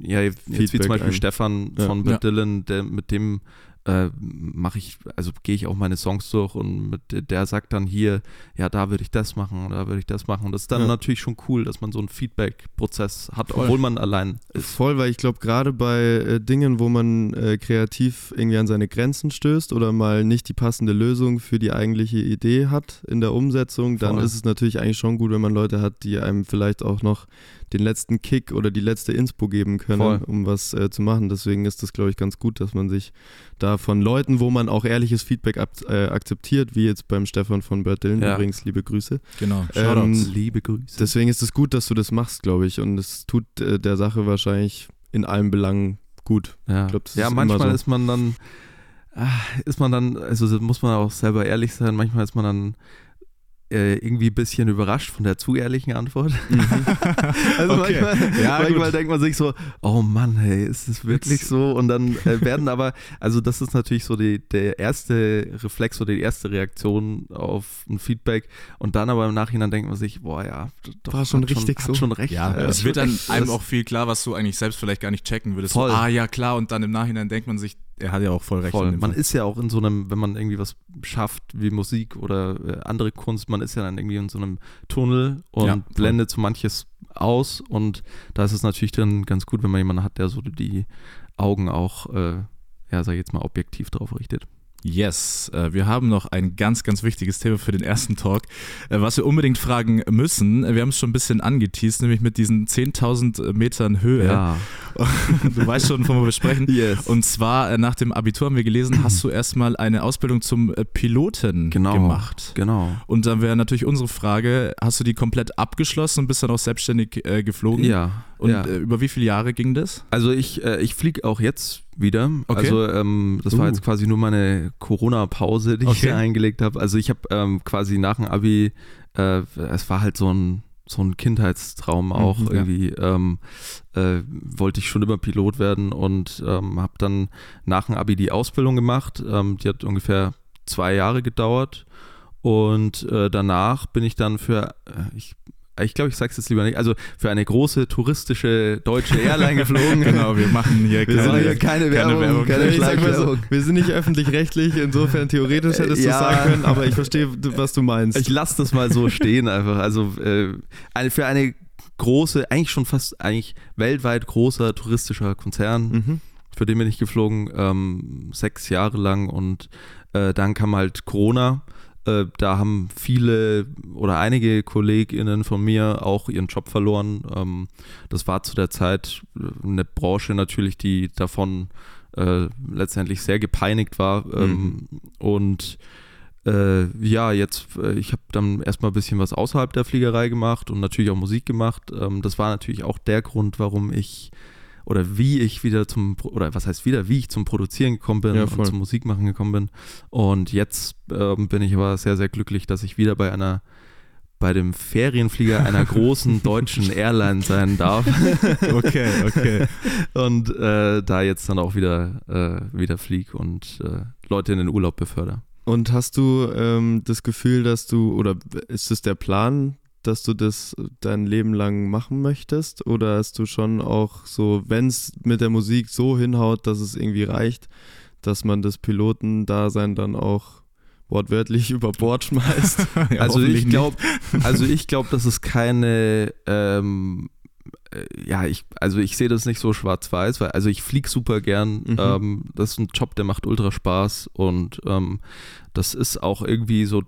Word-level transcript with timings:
ja, 0.01 0.21
jetzt 0.21 0.41
wie 0.47 0.65
zum 0.65 0.87
Beispiel 0.87 1.09
ein. 1.09 1.13
Stefan 1.13 1.75
Ja. 1.77 1.85
von 1.85 1.97
Ja. 2.05 2.11
Bad 2.13 2.23
Dylan, 2.23 2.63
der, 2.65 2.83
mit 2.83 3.11
dem 3.11 3.41
äh, 3.85 4.09
mache 4.17 4.77
ich, 4.77 4.97
also 5.17 5.31
gehe 5.43 5.55
ich 5.55 5.67
auch 5.67 5.75
meine 5.75 5.97
Songs 5.97 6.29
durch 6.31 6.55
und 6.55 6.89
mit, 6.89 7.01
der- 7.29 7.45
sagt 7.45 7.73
dann 7.73 7.85
hier, 7.85 8.21
ja, 8.57 8.69
da 8.69 8.89
würde 8.89 9.01
ich 9.03 9.11
das 9.11 9.35
machen, 9.35 9.67
da 9.69 9.87
würde 9.87 9.99
ich 9.99 10.05
das 10.05 10.27
machen. 10.27 10.45
Und 10.45 10.51
das 10.53 10.61
ist 10.63 10.71
dann 10.71 10.81
Ja. 10.83 10.87
natürlich 10.87 11.19
schon 11.19 11.35
cool, 11.49 11.65
dass 11.65 11.81
man 11.81 11.91
so 11.91 11.99
einen 11.99 12.07
Feedback-Prozess 12.07 13.31
hat, 13.35 13.49
Voll. 13.51 13.63
obwohl 13.65 13.77
man 13.79 13.97
allein 13.97 14.39
ist. 14.53 14.67
Voll, 14.71 14.97
weil 14.97 15.09
ich 15.09 15.17
glaube, 15.17 15.39
gerade 15.39 15.73
bei 15.73 15.99
äh, 16.01 16.39
Dingen, 16.39 16.79
wo 16.79 16.89
man 16.89 17.33
äh, 17.33 17.57
kreativ 17.57 18.33
irgendwie 18.37 18.57
an 18.57 18.67
seine 18.67 18.87
Grenzen 18.87 19.31
stößt 19.31 19.73
oder 19.73 19.91
mal 19.91 20.23
nicht 20.23 20.47
die 20.49 20.53
passende 20.53 20.93
Lösung 20.93 21.39
für 21.39 21.59
die 21.59 21.71
eigentliche 21.71 22.19
Idee 22.19 22.67
hat 22.67 23.03
in 23.07 23.19
der 23.21 23.33
Umsetzung, 23.33 23.97
dann 23.97 24.15
Voll. 24.15 24.23
ist 24.23 24.35
es 24.35 24.45
natürlich 24.45 24.79
eigentlich 24.79 24.97
schon 24.97 25.17
gut, 25.17 25.31
wenn 25.31 25.41
man 25.41 25.53
Leute 25.53 25.81
hat, 25.81 26.03
die 26.03 26.19
einem 26.19 26.45
vielleicht 26.45 26.83
auch 26.83 27.01
noch 27.01 27.25
den 27.73 27.81
letzten 27.81 28.21
Kick 28.21 28.51
oder 28.51 28.71
die 28.71 28.79
letzte 28.79 29.11
Inspo 29.11 29.47
geben 29.47 29.77
können, 29.79 29.99
Voll. 30.01 30.21
um 30.25 30.45
was 30.45 30.73
äh, 30.73 30.89
zu 30.89 31.01
machen. 31.01 31.27
Deswegen 31.29 31.65
ist 31.65 31.83
das, 31.83 31.91
glaube 31.93 32.09
ich, 32.09 32.15
ganz 32.15 32.39
gut, 32.39 32.59
dass 32.61 32.73
man 32.73 32.87
sich 32.89 33.11
da 33.59 33.77
von 33.77 34.01
Leuten, 34.01 34.39
wo 34.39 34.49
man 34.49 34.69
auch 34.69 34.85
ehrliches 34.85 35.23
Feedback 35.23 35.57
ab, 35.57 35.71
äh, 35.89 36.05
akzeptiert, 36.05 36.75
wie 36.75 36.85
jetzt 36.85 37.07
beim 37.07 37.25
Stefan 37.25 37.61
von 37.61 37.83
Bert 37.83 38.03
Dylan, 38.03 38.21
Ja. 38.21 38.35
übrigens, 38.35 38.63
liebe 38.65 38.83
Grüße. 38.83 39.19
Genau. 39.39 39.65
Ähm. 39.75 40.13
Liebe 40.33 40.61
Grüße. 40.61 40.97
Deswegen 40.99 41.29
ist 41.29 41.41
es 41.41 41.51
gut, 41.53 41.73
dass 41.73 41.87
du 41.87 41.93
das 41.93 42.11
machst, 42.11 42.43
glaube 42.43 42.65
ich. 42.67 42.79
Und 42.79 42.97
es 42.97 43.25
tut 43.25 43.45
äh, 43.59 43.79
der 43.79 43.97
Sache 43.97 44.25
wahrscheinlich 44.25 44.87
in 45.11 45.25
allen 45.25 45.51
Belangen 45.51 45.97
gut. 46.23 46.57
Ja, 46.67 46.85
Ich 46.85 46.91
glaub, 46.91 47.05
das 47.05 47.15
ja 47.15 47.25
ist 47.25 47.31
immer 47.31 47.45
manchmal 47.45 47.69
so. 47.69 47.75
ist 47.75 47.87
man 47.87 48.07
dann, 48.07 48.35
ah, 49.15 49.27
ist 49.65 49.79
man 49.79 49.91
dann, 49.91 50.17
also 50.17 50.47
das 50.47 50.61
muss 50.61 50.81
man 50.81 50.93
auch 50.95 51.11
selber 51.11 51.45
ehrlich 51.45 51.73
sein, 51.73 51.95
manchmal 51.95 52.23
ist 52.23 52.35
man 52.35 52.45
dann 52.45 52.75
äh, 53.73 53.95
irgendwie 53.95 54.27
ein 54.27 54.33
bisschen 54.33 54.67
überrascht 54.69 55.09
von 55.11 55.23
der 55.23 55.37
zu 55.37 55.55
ehrlichen 55.55 55.93
Antwort. 55.93 56.31
also 57.57 57.73
Okay. 57.81 57.99
manchmal, 58.01 58.41
Ja, 58.43 58.59
manchmal 58.61 58.91
denkt 58.91 59.09
man 59.09 59.19
sich 59.19 59.35
so, 59.35 59.53
oh 59.81 60.01
Mann, 60.01 60.37
hey, 60.37 60.65
ist 60.65 60.87
es 60.87 61.05
wirklich 61.05 61.39
Jetzt- 61.41 61.49
so? 61.49 61.71
Und 61.73 61.87
dann 61.87 62.15
äh, 62.25 62.41
werden 62.41 62.67
aber, 62.67 62.93
also 63.19 63.41
das 63.41 63.61
ist 63.61 63.73
natürlich 63.73 64.05
so 64.05 64.15
die, 64.15 64.39
der 64.49 64.79
erste 64.79 65.47
Reflex 65.63 65.99
oder 66.01 66.13
die 66.13 66.21
erste 66.21 66.51
Reaktion 66.51 67.27
auf 67.31 67.85
ein 67.89 67.99
Feedback 67.99 68.47
und 68.79 68.95
dann 68.95 69.09
aber 69.09 69.27
im 69.27 69.33
Nachhinein 69.33 69.71
denkt 69.71 69.87
man 69.89 69.97
sich, 69.97 70.21
boah 70.21 70.45
ja, 70.45 70.69
doch, 71.03 71.13
War 71.13 71.25
schon 71.25 71.41
hat 71.43 71.49
richtig 71.49 71.77
hat 71.79 71.85
so. 71.87 71.93
schon 71.93 72.11
recht. 72.11 72.33
Ja, 72.33 72.53
äh, 72.53 72.65
es 72.65 72.83
wird 72.83 72.97
dann 72.97 73.17
einem 73.27 73.45
das- 73.47 73.49
auch 73.49 73.61
viel 73.61 73.83
klar, 73.83 74.07
was 74.07 74.23
du 74.23 74.33
eigentlich 74.35 74.57
selbst 74.57 74.79
vielleicht 74.79 75.01
gar 75.01 75.11
nicht 75.11 75.25
checken 75.25 75.55
würdest. 75.55 75.73
Voll. 75.73 75.89
So, 75.89 75.95
ah 75.95 76.07
ja, 76.07 76.27
klar, 76.27 76.55
und 76.55 76.71
dann 76.71 76.83
im 76.83 76.91
Nachhinein 76.91 77.29
denkt 77.29 77.47
man 77.47 77.57
sich, 77.57 77.77
er 77.99 78.11
hat 78.11 78.21
ja 78.21 78.31
auch 78.31 78.41
voll 78.41 78.61
recht. 78.61 78.71
Voll. 78.71 78.91
Man 78.91 79.11
Fall. 79.11 79.19
ist 79.19 79.33
ja 79.33 79.43
auch 79.43 79.57
in 79.57 79.69
so 79.69 79.77
einem, 79.77 80.09
wenn 80.09 80.17
man 80.17 80.35
irgendwie 80.35 80.59
was 80.59 80.75
schafft, 81.03 81.43
wie 81.53 81.69
Musik 81.69 82.15
oder 82.15 82.59
äh, 82.65 82.79
andere 82.83 83.11
Kunst, 83.11 83.49
man 83.49 83.61
ist 83.61 83.75
ja 83.75 83.83
dann 83.83 83.97
irgendwie 83.97 84.17
in 84.17 84.29
so 84.29 84.37
einem 84.37 84.59
Tunnel 84.87 85.43
und 85.51 85.67
Ja, 85.67 85.75
blendet 85.95 86.29
so 86.29 86.41
manches 86.41 86.87
aus 87.15 87.61
und 87.61 88.03
da 88.33 88.43
ist 88.43 88.51
es 88.53 88.63
natürlich 88.63 88.91
dann 88.91 89.23
ganz 89.25 89.45
gut, 89.45 89.63
wenn 89.63 89.71
man 89.71 89.79
jemanden 89.79 90.03
hat, 90.03 90.17
der 90.17 90.29
so 90.29 90.41
die 90.41 90.85
Augen 91.37 91.69
auch, 91.69 92.13
äh, 92.13 92.37
ja, 92.91 93.03
sag 93.03 93.13
ich 93.13 93.19
jetzt 93.19 93.33
mal, 93.33 93.41
objektiv 93.41 93.89
drauf 93.89 94.17
richtet. 94.19 94.47
Yes, 94.83 95.49
äh, 95.53 95.71
wir 95.73 95.85
haben 95.87 96.09
noch 96.09 96.25
ein 96.27 96.55
ganz, 96.55 96.83
ganz 96.83 97.03
wichtiges 97.03 97.39
Thema 97.39 97.57
für 97.57 97.71
den 97.71 97.81
ersten 97.83 98.15
Talk, 98.15 98.43
äh, 98.89 98.99
was 98.99 99.17
wir 99.17 99.25
unbedingt 99.25 99.57
fragen 99.57 100.03
müssen. 100.09 100.63
Wir 100.63 100.81
haben 100.81 100.89
es 100.89 100.99
schon 100.99 101.09
ein 101.09 101.13
bisschen 101.13 101.41
angeteased, 101.41 102.01
nämlich 102.01 102.19
mit 102.21 102.37
diesen 102.37 102.67
10.000 102.67 103.53
Metern 103.53 104.01
Höhe. 104.01 104.25
Ja. 104.25 104.57
Du 105.43 105.65
weißt 105.65 105.87
schon, 105.87 106.01
wovon 106.07 106.23
wir 106.23 106.31
sprechen. 106.31 106.67
Yes. 106.69 107.07
Und 107.07 107.25
zwar 107.25 107.71
äh, 107.71 107.77
nach 107.79 107.95
dem 107.95 108.11
Abitur 108.11 108.45
haben 108.45 108.55
wir 108.55 108.63
gelesen, 108.63 109.03
hast 109.03 109.23
du 109.23 109.29
erstmal 109.29 109.75
eine 109.75 110.03
Ausbildung 110.03 110.41
zum 110.41 110.71
äh, 110.75 110.85
Piloten 110.85 111.71
Genau. 111.71 111.93
gemacht. 111.93 112.51
genau. 112.53 112.91
Und 113.07 113.25
dann 113.25 113.41
wäre 113.41 113.55
natürlich 113.55 113.85
unsere 113.85 114.07
Frage, 114.07 114.75
hast 114.79 114.99
du 114.99 115.03
die 115.03 115.15
komplett 115.15 115.57
abgeschlossen 115.57 116.19
und 116.19 116.27
bist 116.27 116.43
dann 116.43 116.51
auch 116.51 116.59
selbstständig 116.59 117.25
äh, 117.25 117.41
geflogen? 117.41 117.83
Ja. 117.83 118.23
Und 118.37 118.51
ja. 118.51 118.63
äh, 118.65 118.77
über 118.77 119.01
wie 119.01 119.07
viele 119.07 119.25
Jahre 119.25 119.53
ging 119.53 119.73
das? 119.73 120.05
Also 120.11 120.31
ich, 120.31 120.63
äh, 120.63 120.79
ich 120.81 120.93
fliege 120.93 121.23
auch 121.23 121.39
jetzt 121.39 121.81
wieder. 121.97 122.29
Okay. 122.47 122.59
Also 122.59 122.87
ähm, 122.89 123.41
das 123.43 123.57
war 123.57 123.65
Uh. 123.65 123.67
jetzt 123.69 123.81
quasi 123.81 124.07
nur 124.07 124.17
meine 124.17 124.71
Corona-Pause, 124.79 125.77
die 125.77 125.85
ich 125.85 125.89
Okay. 125.91 125.99
hier 126.01 126.17
eingelegt 126.17 126.61
habe. 126.61 126.79
Also 126.79 126.97
ich 126.97 127.09
habe 127.09 127.19
ähm, 127.29 127.63
quasi 127.63 127.97
nach 127.97 128.15
dem 128.17 128.25
Abi, 128.25 128.71
äh, 129.17 129.41
es 129.69 129.89
war 129.89 130.01
halt 130.01 130.17
so 130.17 130.33
ein 130.33 130.63
so 130.85 131.01
ein 131.01 131.15
Kindheitstraum 131.15 132.11
auch 132.11 132.39
Mhm, 132.39 132.45
ja. 132.47 132.51
irgendwie. 132.53 132.89
Ähm, 132.89 133.39
äh, 133.95 134.21
wollte 134.27 134.81
ich 134.81 134.89
schon 134.89 135.01
immer 135.01 135.17
Pilot 135.17 135.57
werden 135.57 135.93
und 135.93 136.43
ähm, 136.45 136.79
habe 136.81 136.93
dann 136.97 137.29
nach 137.65 137.85
dem 137.85 137.95
Abi 137.95 138.17
die 138.17 138.31
Ausbildung 138.31 138.75
gemacht. 138.75 139.23
Ähm, 139.25 139.57
die 139.57 139.69
hat 139.69 139.85
ungefähr 139.85 140.33
zwei 140.65 140.93
Jahre 140.93 141.21
gedauert. 141.23 141.85
Und 142.41 143.03
äh, 143.09 143.29
danach 143.29 143.85
bin 143.85 144.03
ich 144.03 144.15
dann 144.15 144.37
für, 144.37 144.75
äh, 144.85 145.15
ich 145.15 145.35
ich 145.81 145.93
glaube, 145.95 146.09
ich 146.09 146.15
sage 146.15 146.29
es 146.31 146.37
jetzt 146.37 146.49
lieber 146.49 146.63
nicht, 146.63 146.77
also 146.77 146.93
für 147.17 147.29
eine 147.31 147.43
große 147.43 147.87
touristische 147.87 148.79
deutsche 148.83 149.17
Airline 149.19 149.55
geflogen. 149.55 150.01
Genau, 150.03 150.37
wir 150.37 150.47
machen 150.47 150.85
hier 150.85 151.07
Wir 151.07 151.15
keine, 151.17 151.39
hier 151.39 151.55
keine 151.55 151.91
Werbung, 151.91 152.19
Werbung. 152.21 152.45
keine 152.45 152.65
mal 152.65 152.71
so, 152.71 152.77
Schleichwerbung. 152.77 153.39
wir 153.49 153.61
sind 153.61 153.73
nicht 153.75 153.89
öffentlich-rechtlich, 153.89 154.77
insofern 154.77 155.29
theoretisch 155.29 155.79
hättest 155.79 156.03
du 156.03 156.07
Ja. 156.07 156.19
sagen 156.19 156.51
können, 156.51 156.65
aber 156.65 156.85
ich 156.85 156.93
verstehe, 156.93 157.27
du- 157.27 157.57
was 157.57 157.73
du 157.73 157.81
meinst. 157.81 158.17
Ich 158.19 158.29
lasse 158.29 158.57
das 158.57 158.71
mal 158.73 158.91
so 158.91 159.09
stehen 159.09 159.47
einfach. 159.47 159.77
Also 159.77 160.13
äh, 160.23 160.53
für 161.09 161.25
eine 161.25 161.55
große, 161.97 162.49
eigentlich 162.51 162.71
schon 162.71 162.85
fast 162.85 163.19
eigentlich 163.21 163.55
weltweit 163.75 164.25
großer 164.27 164.75
touristischer 164.75 165.35
Konzern, 165.35 165.89
mhm. 165.89 166.21
für 166.55 166.65
den 166.65 166.77
bin 166.77 166.87
ich 166.87 166.97
geflogen, 166.97 167.49
ähm, 167.55 168.29
sechs 168.33 168.69
Jahre 168.69 168.97
lang 168.97 169.29
und 169.29 169.69
äh, 170.13 170.33
dann 170.33 170.53
kam 170.53 170.75
halt 170.75 171.05
Corona. 171.05 171.63
Äh, 172.05 172.25
da 172.37 172.57
haben 172.57 172.89
viele 172.95 173.65
oder 173.93 174.19
einige 174.19 174.63
KollegInnen 174.63 175.43
von 175.43 175.61
mir 175.61 176.05
auch 176.05 176.29
ihren 176.29 176.47
Job 176.47 176.69
verloren. 176.69 177.21
Ähm, 177.35 177.67
das 178.09 178.27
war 178.27 178.43
zu 178.43 178.55
der 178.55 178.69
Zeit 178.69 179.21
äh, 179.39 179.43
eine 179.63 179.85
Branche 179.85 180.33
natürlich, 180.33 180.77
die 180.77 181.09
davon 181.15 181.69
äh, 182.15 182.47
letztendlich 182.71 183.21
sehr 183.21 183.39
gepeinigt 183.39 183.99
war. 183.99 184.25
Ähm, 184.33 184.87
Und 185.19 185.77
äh, 186.45 186.85
ja, 187.05 187.31
jetzt, 187.31 187.67
äh, 187.77 187.93
ich 187.93 188.11
habe 188.11 188.21
dann 188.31 188.61
erstmal 188.61 188.91
ein 188.91 188.95
bisschen 188.95 189.19
was 189.19 189.33
außerhalb 189.33 189.71
der 189.71 189.85
Fliegerei 189.85 190.29
gemacht 190.29 190.69
und 190.69 190.79
natürlich 190.79 191.09
auch 191.09 191.15
Musik 191.15 191.45
gemacht. 191.45 191.91
Ähm, 191.97 192.21
das 192.21 192.37
war 192.37 192.49
natürlich 192.49 192.83
auch 192.83 192.97
der 192.97 193.21
Grund, 193.21 193.59
warum 193.59 193.93
ich 193.93 194.31
oder 194.85 195.17
wie 195.17 195.39
ich 195.39 195.63
wieder 195.63 195.87
zum, 195.87 196.15
oder 196.23 196.53
was 196.53 196.67
heißt 196.67 196.85
wieder, 196.85 197.07
wie 197.07 197.19
ich 197.19 197.29
zum 197.29 197.45
Produzieren 197.45 197.93
gekommen 197.93 198.21
bin 198.21 198.35
Ja, 198.35 198.43
und 198.43 198.65
zum 198.65 198.77
Musikmachen 198.77 199.25
gekommen 199.25 199.51
bin. 199.51 199.69
Und 200.09 200.51
jetzt 200.51 200.95
ähm, 201.11 201.47
bin 201.47 201.61
ich 201.61 201.73
aber 201.73 201.97
sehr, 201.97 202.17
sehr 202.17 202.29
glücklich, 202.29 202.67
dass 202.67 202.83
ich 202.83 202.97
wieder 202.97 203.15
bei 203.15 203.31
einer, 203.31 203.61
bei 204.39 204.53
dem 204.53 204.73
Ferienflieger 204.73 205.65
einer 205.65 205.85
großen 205.85 206.43
deutschen 206.43 206.91
Airline 206.91 207.41
sein 207.41 207.77
darf 207.77 208.05
Okay, 208.73 209.07
okay. 209.25 209.67
und 210.13 210.49
äh, 210.55 211.01
da 211.01 211.21
jetzt 211.21 211.47
dann 211.47 211.59
auch 211.59 211.75
wieder, 211.75 212.21
äh, 212.27 212.77
wieder 212.77 212.97
flieg 212.97 213.33
und 213.33 213.79
äh, 213.83 214.01
Leute 214.29 214.51
in 214.51 214.59
den 214.59 214.69
Urlaub 214.69 214.95
befördere. 214.95 215.41
Und 215.65 215.93
hast 215.93 216.17
du 216.17 216.51
ähm, 216.53 217.03
das 217.05 217.23
Gefühl, 217.23 217.63
dass 217.63 217.87
du, 217.87 218.13
oder 218.13 218.35
ist 218.67 218.91
es 218.91 219.01
der 219.01 219.15
Plan, 219.15 219.77
dass 220.07 220.23
du 220.23 220.33
das 220.33 220.75
dein 220.99 221.25
Leben 221.25 221.53
lang 221.53 221.89
machen 221.89 222.21
möchtest? 222.21 222.85
Oder 222.85 223.17
hast 223.17 223.39
du 223.39 223.45
schon 223.45 223.81
auch 223.81 224.25
so, 224.25 224.63
wenn 224.65 224.87
es 224.87 225.13
mit 225.23 225.41
der 225.41 225.49
Musik 225.49 225.89
so 225.89 226.17
hinhaut, 226.17 226.67
dass 226.67 226.79
es 226.79 226.95
irgendwie 226.95 227.23
reicht, 227.23 227.67
dass 228.21 228.43
man 228.43 228.61
das 228.61 228.77
Pilotendasein 228.77 229.95
dann 229.95 230.15
auch 230.15 230.63
wortwörtlich 231.09 231.71
über 231.71 231.91
Bord 231.91 232.23
schmeißt? 232.25 232.87
Ja, 233.11 233.21
also 233.21 233.41
ich 233.41 233.69
glaube, 233.69 233.97
also 234.43 234.65
ich 234.65 234.87
glaube, 234.87 235.09
dass 235.11 235.25
es 235.25 235.41
keine, 235.41 236.33
ähm, 236.45 237.29
äh, 237.91 238.05
ja, 238.25 238.45
ich, 238.45 238.65
also 238.79 238.99
ich 238.99 239.17
sehe 239.17 239.29
das 239.29 239.45
nicht 239.45 239.59
so 239.59 239.73
schwarz-weiß, 239.73 240.41
weil 240.41 240.51
also 240.51 240.69
ich 240.69 240.81
fliege 240.81 241.09
super 241.09 241.41
gern. 241.41 241.83
Mhm. 241.85 241.95
Ähm, 241.99 242.43
das 242.55 242.71
ist 242.71 242.79
ein 242.79 242.87
Job, 242.93 243.15
der 243.15 243.25
macht 243.25 243.45
ultra 243.45 243.71
Spaß 243.71 244.29
und 244.33 244.81
ähm, 244.85 245.19
das 245.73 245.93
ist 245.93 246.21
auch 246.21 246.41
irgendwie 246.41 246.85
so, 246.85 247.03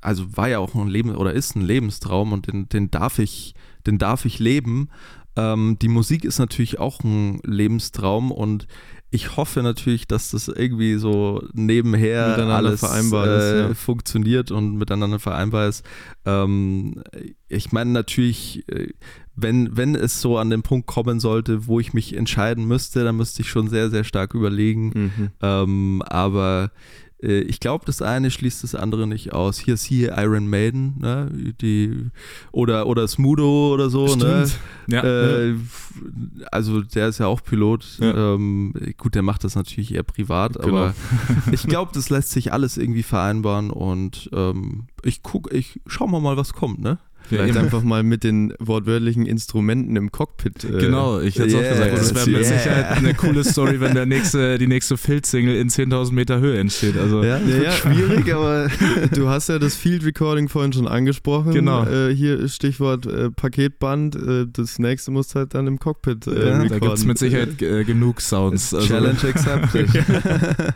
also 0.00 0.36
war 0.36 0.48
ja 0.48 0.58
auch 0.58 0.74
ein 0.74 0.88
Leben 0.88 1.14
oder 1.14 1.32
ist 1.32 1.56
ein 1.56 1.62
Lebenstraum 1.62 2.32
und 2.32 2.46
den, 2.46 2.68
den 2.68 2.90
darf 2.90 3.18
ich, 3.18 3.54
den 3.86 3.98
darf 3.98 4.24
ich 4.24 4.38
leben. 4.38 4.88
Ähm, 5.36 5.78
die 5.80 5.88
Musik 5.88 6.24
ist 6.24 6.38
natürlich 6.38 6.80
auch 6.80 7.04
ein 7.04 7.40
Lebenstraum 7.44 8.32
und 8.32 8.66
ich 9.10 9.36
hoffe 9.36 9.62
natürlich, 9.62 10.06
dass 10.06 10.32
das 10.32 10.48
irgendwie 10.48 10.96
so 10.96 11.42
nebenher 11.54 12.36
alles 12.36 12.80
vereinbar 12.80 13.26
äh, 13.26 13.70
ist, 13.70 13.78
funktioniert 13.78 14.50
und 14.50 14.76
miteinander 14.76 15.18
vereinbar 15.18 15.68
ist. 15.68 15.84
Ähm, 16.26 17.02
ich 17.48 17.72
meine 17.72 17.90
natürlich, 17.90 18.68
äh, 18.68 18.88
wenn, 19.34 19.76
wenn 19.76 19.94
es 19.94 20.20
so 20.20 20.36
an 20.36 20.50
den 20.50 20.62
Punkt 20.62 20.86
kommen 20.86 21.20
sollte, 21.20 21.66
wo 21.66 21.80
ich 21.80 21.94
mich 21.94 22.14
entscheiden 22.16 22.66
müsste, 22.66 23.04
dann 23.04 23.16
müsste 23.16 23.42
ich 23.42 23.48
schon 23.48 23.68
sehr, 23.68 23.88
sehr 23.88 24.04
stark 24.04 24.34
überlegen. 24.34 24.92
Mhm. 24.94 25.30
Ähm, 25.40 26.02
aber 26.06 26.70
ich 27.20 27.58
glaube, 27.60 27.84
das 27.84 28.00
eine 28.00 28.30
schließt 28.30 28.62
das 28.62 28.74
andere 28.74 29.06
nicht 29.06 29.32
aus. 29.32 29.58
Hier 29.58 29.76
siehe 29.76 30.14
Iron 30.16 30.48
Maiden, 30.48 30.94
ne? 31.00 31.30
Die, 31.60 32.10
oder, 32.52 32.86
oder 32.86 33.08
Smudo 33.08 33.72
oder 33.74 33.90
so, 33.90 34.06
ne? 34.14 34.46
Stimmt. 34.46 34.58
Ja, 34.86 35.02
Äh, 35.04 35.54
also 36.52 36.80
der 36.82 37.08
ist 37.08 37.18
ja 37.18 37.26
auch 37.26 37.42
Pilot. 37.42 37.98
Ja. 38.00 38.34
Ähm, 38.34 38.72
gut, 38.96 39.14
der 39.16 39.22
macht 39.22 39.42
das 39.44 39.54
natürlich 39.56 39.94
eher 39.94 40.02
privat, 40.04 40.54
Genau. 40.54 40.68
aber 40.68 40.94
ich 41.52 41.64
glaube, 41.64 41.90
das 41.92 42.08
lässt 42.10 42.30
sich 42.30 42.52
alles 42.52 42.76
irgendwie 42.76 43.02
vereinbaren 43.02 43.70
und 43.70 44.30
ähm, 44.32 44.86
ich 45.02 45.22
guck, 45.22 45.52
ich 45.52 45.80
schau 45.86 46.06
mal 46.06 46.20
mal, 46.20 46.36
was 46.36 46.52
kommt, 46.52 46.78
ne? 46.80 46.98
Vielleicht 47.28 47.54
eben. 47.56 47.64
einfach 47.64 47.82
mal 47.82 48.02
mit 48.02 48.24
den 48.24 48.54
wortwörtlichen 48.58 49.26
Instrumenten 49.26 49.96
im 49.96 50.10
Cockpit. 50.10 50.64
Äh, 50.64 50.78
Genau, 50.78 51.20
ich 51.20 51.38
hätte 51.38 51.48
es 51.48 51.52
yes, 51.52 51.64
auch 51.66 51.70
gesagt, 51.70 51.92
das 51.92 52.14
wäre 52.14 52.26
mit 52.26 52.40
yeah. 52.46 52.58
Sicherheit 52.58 52.86
eine 52.96 53.14
coole 53.14 53.44
Story, 53.44 53.80
wenn 53.80 53.94
der 53.94 54.06
nächste, 54.06 54.58
die 54.58 54.66
nächste 54.66 54.96
Filz-Single 54.96 55.56
in 55.56 55.68
10.000 55.68 56.12
Meter 56.12 56.40
Höhe 56.40 56.58
entsteht. 56.58 56.96
Also, 56.96 57.22
Ja, 57.22 57.38
Ja, 57.38 57.62
ja. 57.64 57.72
schwierig, 57.72 58.32
aber 58.32 58.68
Du 59.14 59.28
hast 59.28 59.48
ja 59.48 59.58
das 59.58 59.74
Field 59.76 60.04
Recording 60.04 60.48
vorhin 60.48 60.72
schon 60.72 60.88
angesprochen. 60.88 61.52
Genau. 61.52 61.84
Äh, 61.84 62.14
hier 62.14 62.48
Stichwort 62.48 63.06
äh, 63.06 63.30
Paketband. 63.30 64.16
Äh, 64.16 64.46
das 64.52 64.78
nächste 64.78 65.10
musst 65.10 65.34
du 65.34 65.40
halt 65.40 65.54
dann 65.54 65.66
im 65.66 65.78
Cockpit 65.78 66.26
äh, 66.26 66.48
Ja, 66.48 66.64
da 66.64 66.78
gibt 66.78 66.94
es 66.94 67.04
mit 67.04 67.18
Sicherheit 67.18 67.60
äh, 67.60 67.84
genug 67.84 68.20
Sounds. 68.20 68.72
Also, 68.72 68.86
Challenge 68.86 69.18
accepted. 69.22 69.88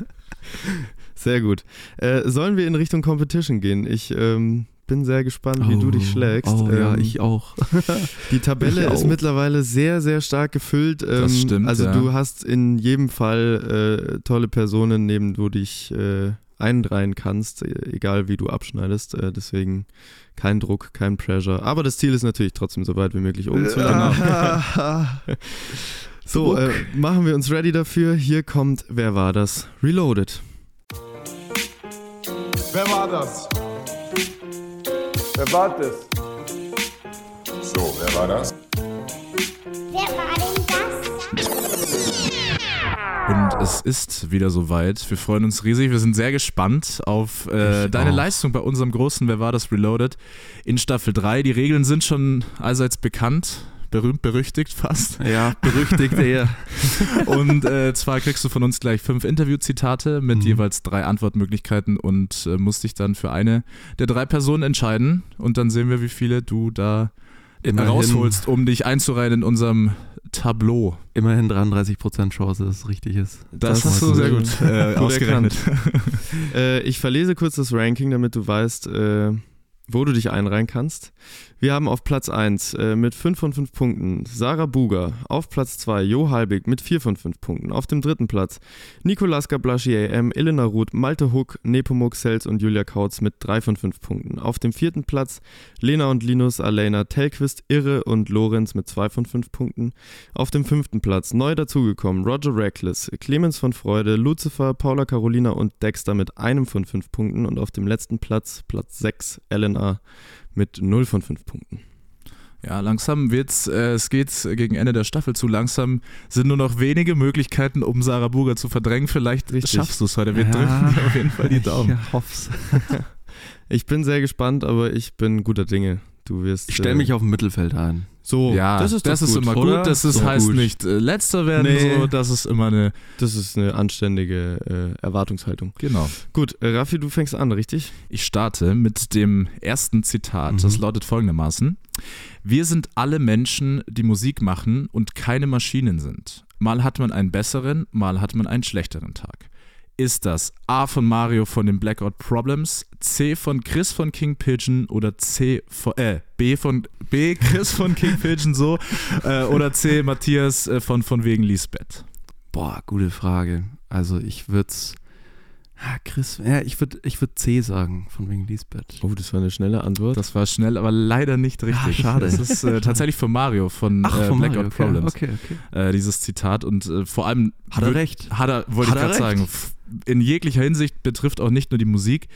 Sehr 1.14 1.40
gut. 1.40 1.64
Äh, 1.98 2.28
sollen 2.28 2.56
wir 2.56 2.66
in 2.66 2.74
Richtung 2.74 3.02
Competition 3.02 3.60
gehen? 3.60 3.86
Ich 3.86 4.12
ähm, 4.16 4.66
bin 4.92 5.04
sehr 5.06 5.24
gespannt, 5.24 5.66
wie 5.70 5.78
du 5.78 5.90
dich 5.90 6.10
schlägst. 6.10 6.52
Oh 6.52 6.68
ja, 6.70 6.92
Ähm, 6.94 7.00
ich 7.00 7.18
auch. 7.18 7.54
Die 8.30 8.40
Tabelle 8.40 8.86
Ich 8.86 8.92
ist 8.92 9.04
auch. 9.04 9.08
mittlerweile 9.08 9.62
sehr, 9.62 10.02
sehr 10.02 10.20
stark 10.20 10.52
gefüllt. 10.52 11.02
Ähm, 11.02 11.08
Das 11.22 11.40
stimmt, 11.40 11.66
Also 11.66 11.84
ja. 11.84 11.92
du 11.92 12.12
hast 12.12 12.44
in 12.44 12.76
jedem 12.78 13.08
Fall 13.08 14.16
äh, 14.16 14.18
tolle 14.24 14.48
Personen, 14.48 15.06
neben 15.06 15.32
du 15.32 15.48
dich 15.48 15.92
äh, 15.92 16.32
einreihen 16.58 17.14
kannst, 17.14 17.62
äh, 17.62 17.72
egal 17.90 18.28
wie 18.28 18.36
du 18.36 18.48
abschneidest. 18.48 19.14
Äh, 19.14 19.32
deswegen 19.32 19.86
kein 20.36 20.60
Druck, 20.60 20.90
kein 20.92 21.16
Pressure. 21.16 21.62
Aber 21.62 21.82
das 21.82 21.96
Ziel 21.96 22.12
ist 22.12 22.22
natürlich 22.22 22.52
trotzdem 22.52 22.84
so 22.84 22.94
weit 22.94 23.14
wie 23.14 23.20
möglich 23.20 23.48
oben 23.50 23.66
zu 23.68 23.80
landen. 23.80 24.20
So, 26.24 26.56
äh, 26.56 26.70
machen 26.94 27.26
wir 27.26 27.34
uns 27.34 27.50
ready 27.50 27.72
dafür. 27.72 28.14
Hier 28.14 28.42
kommt 28.42 28.84
Wer 28.88 29.14
war 29.14 29.32
das? 29.32 29.66
Reloaded. 29.82 30.40
Wer 32.72 32.86
war 32.88 33.08
das? 33.10 33.48
Wer 35.44 35.52
war 35.52 35.76
das? 35.76 36.06
So, 37.74 37.96
wer 37.98 38.14
war 38.14 38.28
das? 38.28 38.54
Wer 38.76 40.08
war 40.16 40.34
denn 40.36 40.66
das? 40.68 41.48
Und 43.28 43.60
es 43.60 43.80
ist 43.80 44.30
wieder 44.30 44.50
soweit. 44.50 45.04
Wir 45.10 45.16
freuen 45.16 45.42
uns 45.42 45.64
riesig. 45.64 45.90
Wir 45.90 45.98
sind 45.98 46.14
sehr 46.14 46.30
gespannt 46.30 47.00
auf 47.06 47.48
äh, 47.48 47.88
deine 47.88 48.10
auch. 48.10 48.14
Leistung 48.14 48.52
bei 48.52 48.60
unserem 48.60 48.92
großen 48.92 49.26
Wer 49.26 49.40
war 49.40 49.50
das 49.50 49.72
Reloaded 49.72 50.16
in 50.64 50.78
Staffel 50.78 51.12
3. 51.12 51.42
Die 51.42 51.50
Regeln 51.50 51.82
sind 51.82 52.04
schon 52.04 52.44
allseits 52.60 52.96
bekannt. 52.96 53.64
Berühmt, 53.92 54.22
berüchtigt 54.22 54.72
fast. 54.72 55.20
Ja, 55.24 55.52
berüchtigt 55.60 56.14
eher. 56.14 56.48
Und 57.26 57.64
äh, 57.64 57.94
zwar 57.94 58.18
kriegst 58.20 58.42
du 58.44 58.48
von 58.48 58.62
uns 58.64 58.80
gleich 58.80 59.00
fünf 59.00 59.22
Interviewzitate 59.24 60.20
mit 60.20 60.38
Mhm. 60.38 60.42
jeweils 60.46 60.82
drei 60.82 61.04
Antwortmöglichkeiten 61.04 61.96
und 61.98 62.46
äh, 62.50 62.56
musst 62.56 62.82
dich 62.84 62.94
dann 62.94 63.14
für 63.14 63.30
eine 63.30 63.62
der 64.00 64.06
drei 64.08 64.26
Personen 64.26 64.62
entscheiden. 64.64 65.22
Und 65.38 65.58
dann 65.58 65.70
sehen 65.70 65.88
wir, 65.90 66.02
wie 66.02 66.08
viele 66.08 66.42
du 66.42 66.70
da 66.72 67.12
rausholst, 67.64 68.48
um 68.48 68.66
dich 68.66 68.84
einzureihen 68.86 69.34
in 69.34 69.42
unserem 69.44 69.92
Tableau. 70.32 70.96
Immerhin 71.14 71.50
33% 71.50 72.30
Chance, 72.30 72.64
dass 72.64 72.76
es 72.78 72.88
richtig 72.88 73.16
ist. 73.16 73.40
Das, 73.52 73.82
Das 73.82 73.84
hast 73.92 74.02
du 74.02 74.14
sehr 74.14 74.30
gut. 74.30 74.40
gut, 74.58 74.68
äh, 74.68 74.94
Gut 74.94 75.02
ausgerechnet. 75.02 75.54
Äh, 76.54 76.80
ich 76.80 76.98
verlese 76.98 77.34
kurz 77.34 77.56
das 77.56 77.72
Ranking, 77.72 78.10
damit 78.10 78.34
du 78.34 78.46
weißt, 78.46 78.86
äh, 78.86 79.32
wo 79.88 80.04
du 80.04 80.12
dich 80.12 80.30
einreihen 80.30 80.66
kannst. 80.66 81.12
Wir 81.62 81.74
haben 81.74 81.86
auf 81.86 82.02
Platz 82.02 82.28
1 82.28 82.74
äh, 82.74 82.96
mit 82.96 83.14
5 83.14 83.38
von 83.38 83.52
5 83.52 83.70
Punkten 83.70 84.26
Sarah 84.26 84.66
Buger. 84.66 85.12
Auf 85.28 85.48
Platz 85.48 85.78
2 85.78 86.02
Jo 86.02 86.28
Halbig 86.28 86.66
mit 86.66 86.80
4 86.80 87.00
von 87.00 87.14
5 87.14 87.40
Punkten. 87.40 87.70
Auf 87.70 87.86
dem 87.86 88.00
dritten 88.00 88.26
Platz 88.26 88.58
Nikolaska 89.04 89.58
Blaschier 89.58 90.10
M, 90.10 90.32
Elena 90.32 90.64
Ruth, 90.64 90.92
Malte 90.92 91.32
Huck, 91.32 91.60
Nepomuk 91.62 92.16
Sels 92.16 92.46
und 92.46 92.60
Julia 92.62 92.82
Kautz 92.82 93.20
mit 93.20 93.34
3 93.38 93.60
von 93.60 93.76
5 93.76 94.00
Punkten. 94.00 94.40
Auf 94.40 94.58
dem 94.58 94.72
vierten 94.72 95.04
Platz 95.04 95.40
Lena 95.80 96.10
und 96.10 96.24
Linus, 96.24 96.58
Alena 96.58 97.04
Telquist, 97.04 97.62
Irre 97.68 98.02
und 98.02 98.28
Lorenz 98.28 98.74
mit 98.74 98.88
2 98.88 99.10
von 99.10 99.24
5 99.24 99.52
Punkten. 99.52 99.92
Auf 100.34 100.50
dem 100.50 100.64
fünften 100.64 101.00
Platz 101.00 101.32
neu 101.32 101.54
dazugekommen 101.54 102.24
Roger 102.24 102.56
Reckless, 102.56 103.08
Clemens 103.20 103.60
von 103.60 103.72
Freude, 103.72 104.16
Lucifer, 104.16 104.74
Paula 104.74 105.04
Carolina 105.04 105.50
und 105.50 105.80
Dexter 105.80 106.14
mit 106.14 106.38
einem 106.38 106.66
von 106.66 106.84
5 106.84 107.12
Punkten. 107.12 107.46
Und 107.46 107.60
auf 107.60 107.70
dem 107.70 107.86
letzten 107.86 108.18
Platz, 108.18 108.64
Platz 108.66 108.98
6, 108.98 109.40
Elena 109.48 110.00
mit 110.54 110.80
0 110.80 111.04
von 111.06 111.22
5 111.22 111.44
Punkten. 111.44 111.80
Ja, 112.64 112.78
langsam 112.78 113.32
wird's, 113.32 113.66
äh, 113.66 113.94
es 113.94 114.08
geht 114.08 114.30
gegen 114.56 114.76
Ende 114.76 114.92
der 114.92 115.02
Staffel 115.02 115.34
zu. 115.34 115.48
Langsam 115.48 116.00
sind 116.28 116.46
nur 116.46 116.56
noch 116.56 116.78
wenige 116.78 117.16
Möglichkeiten, 117.16 117.82
um 117.82 118.02
Sarah 118.02 118.28
Burger 118.28 118.54
zu 118.54 118.68
verdrängen. 118.68 119.08
Vielleicht 119.08 119.52
Richtig. 119.52 119.72
schaffst 119.72 120.00
du 120.00 120.04
es 120.04 120.16
heute. 120.16 120.36
Wir 120.36 120.44
Ja. 120.44 120.50
drücken 120.52 120.94
dir 120.94 121.06
auf 121.06 121.14
jeden 121.16 121.30
Fall 121.30 121.48
die 121.48 121.60
Daumen. 121.62 121.98
Ich 122.06 122.12
hoff's. 122.12 122.48
Ich 123.68 123.86
bin 123.86 124.04
sehr 124.04 124.20
gespannt, 124.20 124.64
aber 124.64 124.92
ich 124.92 125.16
bin 125.16 125.44
guter 125.44 125.64
Dinge. 125.64 126.00
Du 126.26 126.42
wirst. 126.44 126.68
Ich 126.68 126.76
stelle 126.76 126.90
äh, 126.90 126.94
mich 126.94 127.12
auf 127.14 127.22
dem 127.22 127.30
Mittelfeld 127.30 127.72
ein. 127.74 128.06
So, 128.22 128.52
Ja, 128.54 128.78
das 128.78 128.92
ist, 128.92 129.04
doch 129.06 129.18
gut, 129.18 129.36
immer 129.42 129.56
oder? 129.56 129.76
gut. 129.78 129.86
Das 129.86 130.04
ist, 130.04 130.14
So 130.18 130.24
heißt 130.24 130.46
gut. 130.46 130.54
nicht 130.56 130.84
äh, 130.84 130.98
letzter 130.98 131.46
werden, 131.46 131.64
Nee. 131.72 131.96
so, 131.98 132.06
das 132.06 132.30
ist 132.30 132.44
immer 132.46 132.68
eine. 132.68 132.92
Das 133.18 133.34
ist 133.34 133.58
eine 133.58 133.74
anständige 133.74 134.94
äh, 135.00 135.04
Erwartungshaltung. 135.04 135.72
Genau. 135.78 136.08
Gut, 136.32 136.56
äh, 136.60 136.68
Raffi, 136.76 136.98
du 136.98 137.08
fängst 137.08 137.34
an, 137.34 137.50
richtig? 137.52 137.92
Ich 138.08 138.24
starte 138.24 138.74
mit 138.74 139.14
dem 139.14 139.48
ersten 139.60 140.02
Zitat. 140.04 140.52
Mhm. 140.54 140.58
Das 140.58 140.78
lautet 140.78 141.04
folgendermaßen: 141.04 141.76
Wir 142.44 142.64
sind 142.64 142.88
alle 142.94 143.18
Menschen, 143.18 143.82
die 143.88 144.02
Musik 144.04 144.40
machen 144.40 144.86
und 144.92 145.14
keine 145.14 145.46
Maschinen 145.46 145.98
sind. 145.98 146.44
Mal 146.58 146.84
hat 146.84 147.00
man 147.00 147.10
einen 147.10 147.32
besseren, 147.32 147.86
mal 147.90 148.20
hat 148.20 148.34
man 148.36 148.46
einen 148.46 148.62
schlechteren 148.62 149.14
Tag. 149.14 149.50
Ist 150.02 150.26
das 150.26 150.52
A 150.66 150.88
von 150.88 151.04
Mario 151.04 151.44
von 151.44 151.64
den 151.66 151.78
Blackout 151.78 152.18
Problems, 152.18 152.84
C 152.98 153.36
von 153.36 153.62
Chris 153.62 153.92
von 153.92 154.10
King 154.10 154.34
Pigeon 154.34 154.86
oder 154.86 155.16
C 155.16 155.62
von 155.68 155.96
äh, 155.96 156.18
B 156.36 156.56
von 156.56 156.88
B 157.08 157.36
Chris 157.36 157.70
von 157.70 157.94
King 157.94 158.18
Pigeon 158.18 158.52
so 158.52 158.80
äh, 159.22 159.44
oder 159.44 159.72
C 159.72 160.02
Matthias 160.02 160.66
äh, 160.66 160.80
von 160.80 161.04
von 161.04 161.22
wegen 161.22 161.44
Lisbeth? 161.44 162.04
Boah, 162.50 162.82
gute 162.84 163.10
Frage. 163.10 163.62
Also 163.90 164.18
ich 164.18 164.48
würde 164.48 164.70
es. 164.70 164.96
Ah, 165.84 165.98
Chris, 166.04 166.40
ja, 166.44 166.60
ich 166.60 166.78
würde 166.78 167.00
ich 167.02 167.20
würd 167.20 167.36
C 167.36 167.60
sagen, 167.60 168.06
von 168.08 168.30
wegen 168.30 168.46
Lisbeth. 168.46 169.00
Oh, 169.02 169.14
das 169.16 169.32
war 169.32 169.40
eine 169.40 169.50
schnelle 169.50 169.82
Antwort. 169.82 170.16
Das 170.16 170.32
war 170.32 170.46
schnell, 170.46 170.76
aber 170.76 170.92
leider 170.92 171.36
nicht 171.36 171.64
richtig. 171.64 171.98
Ah, 171.98 172.02
schade. 172.02 172.26
Das 172.26 172.38
ist 172.38 172.62
äh, 172.62 172.80
tatsächlich 172.80 173.16
von 173.16 173.32
Mario, 173.32 173.68
von, 173.68 174.04
Ach, 174.06 174.16
äh, 174.16 174.28
von 174.28 174.38
Blackout 174.38 174.56
Mario, 174.56 174.66
okay, 174.68 174.84
Problems. 174.84 175.16
Okay, 175.16 175.30
okay. 175.72 175.88
Äh, 175.88 175.90
dieses 175.90 176.20
Zitat 176.20 176.62
und 176.64 176.86
äh, 176.86 177.04
vor 177.04 177.26
allem 177.26 177.52
Hat 177.72 177.82
er 177.82 177.96
recht. 177.96 178.30
Hat 178.30 178.48
er, 178.48 178.64
wollte 178.68 178.92
Hat 178.92 178.98
ich 178.98 179.02
er 179.02 179.08
gerade 179.18 179.40
recht. 179.40 179.50
sagen. 179.50 179.72
In 180.06 180.20
jeglicher 180.20 180.62
Hinsicht 180.62 181.02
betrifft 181.02 181.40
auch 181.40 181.50
nicht 181.50 181.70
nur 181.70 181.78
die 181.78 181.84
Musik, 181.84 182.28